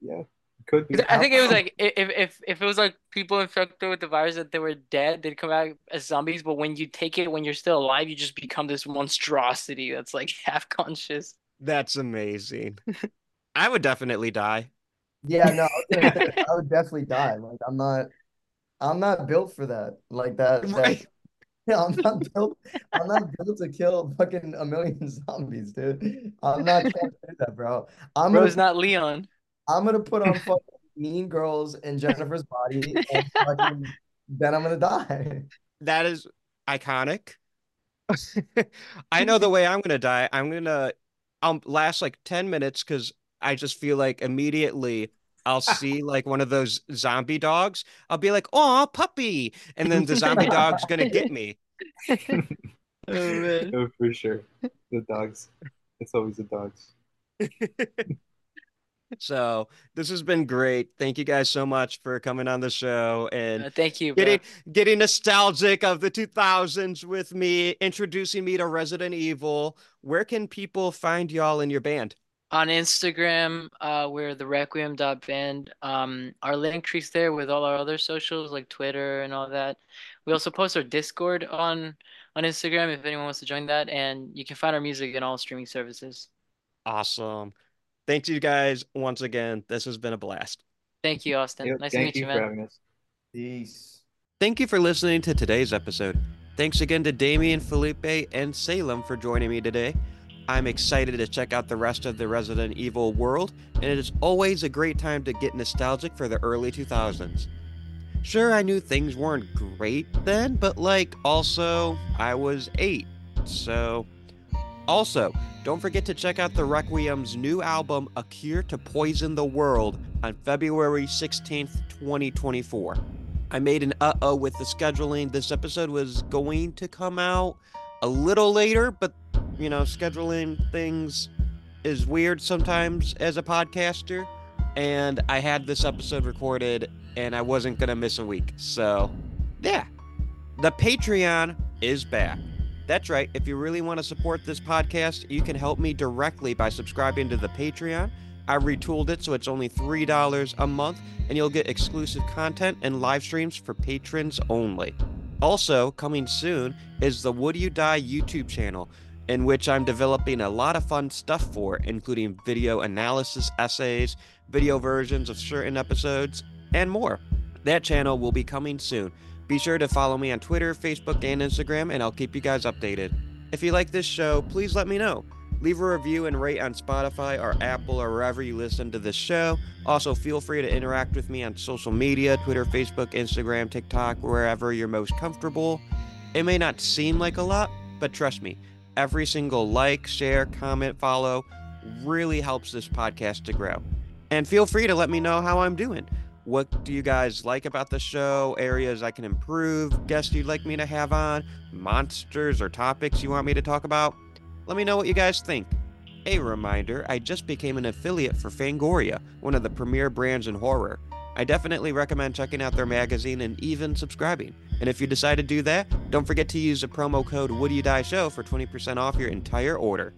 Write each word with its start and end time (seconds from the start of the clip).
yeah, 0.00 0.22
could 0.66 0.88
be. 0.88 0.96
'Cause 0.96 1.04
I 1.08 1.18
think 1.18 1.32
it 1.34 1.40
was 1.40 1.50
like 1.52 1.74
if 1.78 2.10
if 2.10 2.40
if 2.48 2.62
it 2.62 2.64
was 2.64 2.76
like 2.78 2.96
people 3.12 3.38
infected 3.40 3.88
with 3.88 4.00
the 4.00 4.08
virus 4.08 4.34
that 4.34 4.50
they 4.50 4.58
were 4.58 4.74
dead, 4.74 5.22
they'd 5.22 5.36
come 5.36 5.50
out 5.50 5.76
as 5.90 6.06
zombies. 6.06 6.42
But 6.42 6.54
when 6.56 6.74
you 6.76 6.86
take 6.88 7.16
it 7.18 7.30
when 7.30 7.44
you're 7.44 7.54
still 7.54 7.78
alive, 7.78 8.08
you 8.08 8.16
just 8.16 8.34
become 8.34 8.66
this 8.66 8.86
monstrosity 8.86 9.92
that's 9.92 10.14
like 10.14 10.32
half 10.44 10.68
conscious. 10.68 11.36
That's 11.60 11.96
amazing. 11.96 12.78
I 13.54 13.68
would 13.68 13.82
definitely 13.82 14.30
die. 14.30 14.70
Yeah, 15.22 15.50
no, 15.50 15.64
I 15.64 15.66
was 15.66 15.84
gonna 15.92 16.06
say, 16.16 16.22
I 16.48 16.54
would 16.56 16.68
definitely 16.68 17.04
die. 17.06 17.36
Like 17.36 17.58
I'm 17.66 17.76
not 17.76 18.06
I'm 18.80 19.00
not 19.00 19.26
built 19.28 19.54
for 19.56 19.66
that. 19.66 19.98
Like 20.10 20.38
that, 20.38 20.74
that 20.76 20.98
Right. 20.98 21.06
Yeah, 21.70 21.84
I'm 21.84 21.94
not 21.96 22.32
built 22.34 22.58
I'm 22.92 23.06
not 23.06 23.30
built 23.36 23.58
to 23.58 23.68
kill 23.68 24.12
fucking 24.18 24.54
a 24.58 24.64
million 24.64 25.08
zombies, 25.26 25.72
dude. 25.72 26.32
I'm 26.42 26.64
not 26.64 26.82
trying 26.82 26.92
to 26.92 27.16
do 27.28 27.34
that, 27.38 27.54
bro. 27.54 27.86
I'm 28.16 28.32
Bro's 28.32 28.56
gonna 28.56 28.68
not 28.68 28.76
Leon. 28.76 29.28
I'm 29.68 29.84
gonna 29.84 30.00
put 30.00 30.22
on 30.22 30.34
fucking 30.40 30.64
Mean 30.96 31.28
Girls 31.28 31.76
and 31.76 31.98
Jennifer's 31.98 32.42
Body 32.42 32.94
and 33.12 33.24
fucking 33.32 33.86
then 34.28 34.54
I'm 34.54 34.62
gonna 34.64 34.76
die. 34.76 35.44
That 35.80 36.06
is 36.06 36.26
iconic. 36.68 37.34
I 39.12 39.24
know 39.24 39.38
the 39.38 39.48
way 39.48 39.64
I'm 39.64 39.80
gonna 39.80 39.98
die. 39.98 40.28
I'm 40.32 40.50
gonna 40.50 40.92
I'll 41.40 41.60
last 41.64 42.02
like 42.02 42.18
10 42.24 42.50
minutes 42.50 42.82
because 42.82 43.12
I 43.40 43.54
just 43.54 43.78
feel 43.78 43.96
like 43.96 44.22
immediately 44.22 45.12
I'll 45.46 45.60
see 45.60 46.02
like 46.02 46.26
one 46.26 46.40
of 46.40 46.48
those 46.50 46.80
zombie 46.92 47.38
dogs. 47.38 47.84
I'll 48.08 48.18
be 48.18 48.30
like, 48.30 48.46
oh, 48.52 48.88
puppy. 48.92 49.54
And 49.76 49.90
then 49.90 50.04
the 50.04 50.16
zombie 50.16 50.46
dog's 50.46 50.84
gonna 50.84 51.08
get 51.10 51.30
me. 51.32 51.58
Oh 53.08 53.40
man. 53.40 53.72
Oh, 53.74 53.88
for 53.98 54.12
sure. 54.14 54.42
The 54.92 55.00
dogs. 55.08 55.48
It's 55.98 56.14
always 56.14 56.36
the 56.36 56.44
dogs. 56.44 56.94
So 59.18 59.66
this 59.96 60.08
has 60.10 60.22
been 60.22 60.46
great. 60.46 60.90
Thank 60.96 61.18
you 61.18 61.24
guys 61.24 61.50
so 61.50 61.66
much 61.66 62.00
for 62.02 62.20
coming 62.20 62.46
on 62.46 62.60
the 62.60 62.70
show 62.70 63.28
and 63.32 63.64
Uh, 63.64 63.70
thank 63.70 64.00
you, 64.00 64.14
bro. 64.14 64.24
getting 64.24 64.40
getting 64.70 64.98
nostalgic 65.00 65.82
of 65.82 66.00
the 66.00 66.12
2000s 66.12 67.04
with 67.04 67.34
me, 67.34 67.70
introducing 67.80 68.44
me 68.44 68.56
to 68.56 68.66
Resident 68.66 69.12
Evil. 69.12 69.76
Where 70.02 70.24
can 70.24 70.46
people 70.46 70.92
find 70.92 71.32
y'all 71.32 71.60
in 71.60 71.70
your 71.70 71.80
band? 71.80 72.14
On 72.52 72.66
Instagram, 72.66 73.68
uh, 73.80 74.08
we're 74.10 74.34
the 74.34 74.46
Requiem.band. 74.46 75.72
Um, 75.82 76.34
our 76.42 76.54
Linktree's 76.54 77.10
there 77.10 77.32
with 77.32 77.48
all 77.48 77.62
our 77.62 77.76
other 77.76 77.96
socials 77.96 78.50
like 78.50 78.68
Twitter 78.68 79.22
and 79.22 79.32
all 79.32 79.48
that. 79.48 79.76
We 80.26 80.32
also 80.32 80.50
post 80.50 80.76
our 80.76 80.82
Discord 80.82 81.44
on 81.44 81.94
on 82.36 82.44
Instagram 82.44 82.92
if 82.92 83.04
anyone 83.04 83.24
wants 83.24 83.40
to 83.40 83.44
join 83.44 83.66
that, 83.66 83.88
and 83.88 84.30
you 84.34 84.44
can 84.44 84.56
find 84.56 84.74
our 84.74 84.80
music 84.80 85.14
in 85.14 85.22
all 85.22 85.38
streaming 85.38 85.66
services. 85.66 86.28
Awesome. 86.86 87.52
Thank 88.06 88.26
you 88.28 88.40
guys 88.40 88.84
once 88.94 89.20
again. 89.20 89.62
This 89.68 89.84
has 89.84 89.96
been 89.96 90.12
a 90.12 90.18
blast. 90.18 90.64
Thank 91.02 91.24
you, 91.26 91.36
Austin. 91.36 91.66
Yep, 91.68 91.80
nice 91.80 91.92
to 91.92 91.98
meet 91.98 92.16
you 92.16 92.22
you, 92.22 92.26
for 92.26 92.34
man. 92.34 92.42
having 92.42 92.64
us. 92.64 92.78
Peace. 93.32 94.00
Thank 94.40 94.58
you 94.58 94.66
for 94.66 94.80
listening 94.80 95.20
to 95.22 95.34
today's 95.34 95.72
episode. 95.72 96.18
Thanks 96.56 96.80
again 96.80 97.04
to 97.04 97.12
Damien, 97.12 97.60
Felipe, 97.60 98.28
and 98.32 98.54
Salem 98.54 99.02
for 99.04 99.16
joining 99.16 99.50
me 99.50 99.60
today. 99.60 99.94
I'm 100.48 100.66
excited 100.66 101.16
to 101.16 101.26
check 101.26 101.52
out 101.52 101.68
the 101.68 101.76
rest 101.76 102.06
of 102.06 102.18
the 102.18 102.26
Resident 102.26 102.76
Evil 102.76 103.12
world, 103.12 103.52
and 103.74 103.84
it 103.84 103.98
is 103.98 104.12
always 104.20 104.62
a 104.62 104.68
great 104.68 104.98
time 104.98 105.22
to 105.24 105.32
get 105.32 105.54
nostalgic 105.54 106.16
for 106.16 106.28
the 106.28 106.42
early 106.42 106.72
2000s. 106.72 107.46
Sure, 108.22 108.52
I 108.52 108.62
knew 108.62 108.80
things 108.80 109.16
weren't 109.16 109.52
great 109.54 110.06
then, 110.24 110.56
but 110.56 110.76
like, 110.76 111.14
also, 111.24 111.96
I 112.18 112.34
was 112.34 112.70
eight. 112.78 113.06
So, 113.44 114.06
also, 114.86 115.32
don't 115.64 115.80
forget 115.80 116.04
to 116.06 116.14
check 116.14 116.38
out 116.38 116.54
the 116.54 116.64
Requiem's 116.64 117.36
new 117.36 117.62
album, 117.62 118.08
A 118.16 118.24
Cure 118.24 118.62
to 118.64 118.76
Poison 118.76 119.34
the 119.34 119.44
World, 119.44 119.98
on 120.22 120.34
February 120.44 121.04
16th, 121.04 121.82
2024. 121.88 122.96
I 123.52 123.58
made 123.58 123.82
an 123.82 123.94
uh 124.00 124.12
oh 124.22 124.36
with 124.36 124.56
the 124.58 124.64
scheduling. 124.64 125.32
This 125.32 125.50
episode 125.50 125.90
was 125.90 126.22
going 126.22 126.72
to 126.74 126.86
come 126.86 127.18
out 127.18 127.56
a 128.02 128.06
little 128.06 128.52
later, 128.52 128.90
but 128.90 129.12
you 129.60 129.68
know, 129.70 129.82
scheduling 129.82 130.58
things 130.72 131.28
is 131.84 132.06
weird 132.06 132.40
sometimes 132.40 133.14
as 133.20 133.36
a 133.36 133.42
podcaster. 133.42 134.26
And 134.76 135.20
I 135.28 135.40
had 135.40 135.66
this 135.66 135.84
episode 135.84 136.24
recorded 136.24 136.90
and 137.16 137.36
I 137.36 137.42
wasn't 137.42 137.78
going 137.78 137.88
to 137.88 137.94
miss 137.94 138.18
a 138.18 138.24
week. 138.24 138.54
So, 138.56 139.10
yeah. 139.60 139.84
The 140.62 140.72
Patreon 140.72 141.56
is 141.80 142.04
back. 142.04 142.38
That's 142.86 143.08
right. 143.08 143.30
If 143.34 143.46
you 143.46 143.56
really 143.56 143.82
want 143.82 143.98
to 143.98 144.04
support 144.04 144.44
this 144.44 144.60
podcast, 144.60 145.30
you 145.30 145.42
can 145.42 145.56
help 145.56 145.78
me 145.78 145.94
directly 145.94 146.54
by 146.54 146.68
subscribing 146.70 147.28
to 147.28 147.36
the 147.36 147.48
Patreon. 147.48 148.10
I 148.48 148.56
retooled 148.56 149.10
it 149.10 149.22
so 149.22 149.32
it's 149.32 149.46
only 149.46 149.68
$3 149.68 150.54
a 150.58 150.66
month, 150.66 150.98
and 151.28 151.36
you'll 151.36 151.50
get 151.50 151.68
exclusive 151.68 152.22
content 152.26 152.78
and 152.82 153.00
live 153.00 153.22
streams 153.22 153.54
for 153.54 153.74
patrons 153.74 154.40
only. 154.50 154.94
Also, 155.40 155.92
coming 155.92 156.26
soon 156.26 156.74
is 157.00 157.22
the 157.22 157.32
Would 157.32 157.56
You 157.56 157.70
Die 157.70 158.00
YouTube 158.00 158.48
channel, 158.48 158.90
in 159.30 159.44
which 159.44 159.68
I'm 159.68 159.84
developing 159.84 160.40
a 160.40 160.50
lot 160.50 160.74
of 160.74 160.84
fun 160.84 161.08
stuff 161.08 161.54
for, 161.54 161.76
including 161.84 162.36
video 162.44 162.80
analysis 162.80 163.48
essays, 163.60 164.16
video 164.48 164.80
versions 164.80 165.30
of 165.30 165.38
certain 165.38 165.76
episodes, 165.76 166.42
and 166.74 166.90
more. 166.90 167.20
That 167.62 167.84
channel 167.84 168.18
will 168.18 168.32
be 168.32 168.42
coming 168.42 168.80
soon. 168.80 169.12
Be 169.46 169.56
sure 169.56 169.78
to 169.78 169.86
follow 169.86 170.18
me 170.18 170.32
on 170.32 170.40
Twitter, 170.40 170.74
Facebook, 170.74 171.22
and 171.22 171.40
Instagram, 171.42 171.92
and 171.94 172.02
I'll 172.02 172.10
keep 172.10 172.34
you 172.34 172.40
guys 172.40 172.64
updated. 172.64 173.14
If 173.52 173.62
you 173.62 173.70
like 173.70 173.92
this 173.92 174.04
show, 174.04 174.42
please 174.42 174.74
let 174.74 174.88
me 174.88 174.98
know. 174.98 175.24
Leave 175.60 175.80
a 175.80 175.96
review 175.96 176.26
and 176.26 176.40
rate 176.40 176.58
on 176.58 176.74
Spotify 176.74 177.40
or 177.40 177.54
Apple 177.62 178.02
or 178.02 178.10
wherever 178.10 178.42
you 178.42 178.56
listen 178.56 178.90
to 178.90 178.98
this 178.98 179.14
show. 179.14 179.56
Also, 179.86 180.12
feel 180.12 180.40
free 180.40 180.60
to 180.60 180.68
interact 180.68 181.14
with 181.14 181.30
me 181.30 181.44
on 181.44 181.56
social 181.56 181.92
media 181.92 182.36
Twitter, 182.38 182.64
Facebook, 182.64 183.12
Instagram, 183.12 183.70
TikTok, 183.70 184.18
wherever 184.24 184.72
you're 184.72 184.88
most 184.88 185.16
comfortable. 185.18 185.80
It 186.34 186.42
may 186.42 186.58
not 186.58 186.80
seem 186.80 187.20
like 187.20 187.36
a 187.36 187.42
lot, 187.42 187.70
but 188.00 188.12
trust 188.12 188.42
me, 188.42 188.56
every 189.00 189.24
single 189.24 189.70
like, 189.70 190.06
share, 190.06 190.44
comment, 190.44 190.98
follow 190.98 191.42
really 192.02 192.38
helps 192.38 192.70
this 192.70 192.86
podcast 192.86 193.44
to 193.44 193.52
grow. 193.54 193.82
And 194.30 194.46
feel 194.46 194.66
free 194.66 194.86
to 194.86 194.94
let 194.94 195.08
me 195.08 195.20
know 195.20 195.40
how 195.40 195.58
I'm 195.60 195.74
doing. 195.74 196.06
What 196.44 196.84
do 196.84 196.92
you 196.92 197.00
guys 197.00 197.46
like 197.46 197.64
about 197.64 197.88
the 197.88 197.98
show? 197.98 198.54
Areas 198.58 199.02
I 199.02 199.10
can 199.10 199.24
improve? 199.24 200.06
Guests 200.06 200.34
you'd 200.34 200.44
like 200.44 200.66
me 200.66 200.76
to 200.76 200.84
have 200.84 201.14
on? 201.14 201.42
Monsters 201.72 202.60
or 202.60 202.68
topics 202.68 203.22
you 203.22 203.30
want 203.30 203.46
me 203.46 203.54
to 203.54 203.62
talk 203.62 203.84
about? 203.84 204.14
Let 204.66 204.76
me 204.76 204.84
know 204.84 204.98
what 204.98 205.06
you 205.06 205.14
guys 205.14 205.40
think. 205.40 205.66
A 206.26 206.38
reminder 206.38 207.06
I 207.08 207.18
just 207.18 207.46
became 207.46 207.78
an 207.78 207.86
affiliate 207.86 208.36
for 208.36 208.50
Fangoria, 208.50 209.22
one 209.40 209.54
of 209.54 209.62
the 209.62 209.70
premier 209.70 210.10
brands 210.10 210.46
in 210.46 210.54
horror. 210.54 211.00
I 211.40 211.44
definitely 211.44 211.92
recommend 211.92 212.34
checking 212.34 212.60
out 212.60 212.76
their 212.76 212.84
magazine 212.84 213.40
and 213.40 213.58
even 213.64 213.96
subscribing. 213.96 214.54
And 214.78 214.90
if 214.90 215.00
you 215.00 215.06
decide 215.06 215.36
to 215.36 215.42
do 215.42 215.62
that, 215.62 215.86
don't 216.10 216.26
forget 216.26 216.50
to 216.50 216.58
use 216.58 216.82
the 216.82 216.86
promo 216.86 217.24
code 217.24 217.50
Would 217.50 217.72
You 217.72 217.80
Die 217.80 218.02
Show 218.02 218.28
for 218.28 218.42
20% 218.42 218.98
off 218.98 219.16
your 219.16 219.30
entire 219.30 219.78
order. 219.78 220.12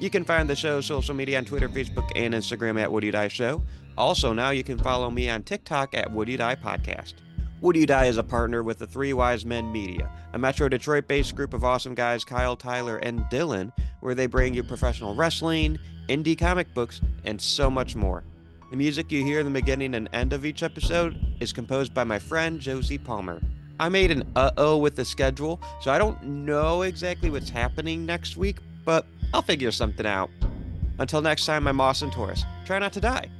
You 0.00 0.10
can 0.10 0.24
find 0.24 0.50
the 0.50 0.56
show's 0.56 0.84
social 0.84 1.14
media 1.14 1.38
on 1.38 1.44
Twitter, 1.44 1.68
Facebook, 1.68 2.10
and 2.16 2.34
Instagram 2.34 2.82
at 2.82 2.90
Would 2.90 3.04
You 3.04 3.12
Die 3.12 3.28
Show. 3.28 3.62
Also, 3.96 4.32
now 4.32 4.50
you 4.50 4.64
can 4.64 4.76
follow 4.76 5.08
me 5.08 5.30
on 5.30 5.44
TikTok 5.44 5.94
at 5.94 6.10
Would 6.10 6.28
You 6.28 6.36
Die 6.36 6.56
Podcast. 6.56 7.14
Would 7.60 7.76
You 7.76 7.86
Die 7.86 8.06
is 8.06 8.18
a 8.18 8.24
partner 8.24 8.64
with 8.64 8.80
the 8.80 8.88
Three 8.88 9.12
Y's 9.12 9.44
Men 9.44 9.70
Media, 9.70 10.10
a 10.32 10.38
Metro 10.38 10.68
Detroit 10.68 11.06
based 11.06 11.36
group 11.36 11.54
of 11.54 11.62
awesome 11.62 11.94
guys, 11.94 12.24
Kyle, 12.24 12.56
Tyler, 12.56 12.96
and 12.96 13.20
Dylan, 13.30 13.70
where 14.00 14.16
they 14.16 14.26
bring 14.26 14.52
you 14.52 14.64
professional 14.64 15.14
wrestling, 15.14 15.78
indie 16.08 16.36
comic 16.36 16.74
books, 16.74 17.00
and 17.24 17.40
so 17.40 17.70
much 17.70 17.94
more. 17.94 18.24
The 18.70 18.76
music 18.76 19.12
you 19.12 19.22
hear 19.24 19.38
in 19.38 19.46
the 19.46 19.52
beginning 19.52 19.94
and 19.94 20.08
end 20.12 20.32
of 20.32 20.44
each 20.44 20.64
episode 20.64 21.16
is 21.38 21.52
composed 21.52 21.94
by 21.94 22.02
my 22.02 22.18
friend 22.18 22.58
Josie 22.58 22.98
Palmer. 22.98 23.40
I 23.78 23.88
made 23.88 24.10
an 24.10 24.24
uh 24.34 24.50
oh 24.56 24.76
with 24.76 24.96
the 24.96 25.04
schedule, 25.04 25.60
so 25.80 25.92
I 25.92 25.98
don't 25.98 26.20
know 26.24 26.82
exactly 26.82 27.30
what's 27.30 27.48
happening 27.48 28.04
next 28.04 28.36
week, 28.36 28.56
but 28.84 29.06
I'll 29.32 29.42
figure 29.42 29.70
something 29.70 30.04
out. 30.04 30.30
Until 30.98 31.22
next 31.22 31.46
time, 31.46 31.68
I'm 31.68 31.80
Austin 31.80 32.10
Torres. 32.10 32.44
Try 32.64 32.80
not 32.80 32.92
to 32.94 33.00
die. 33.00 33.30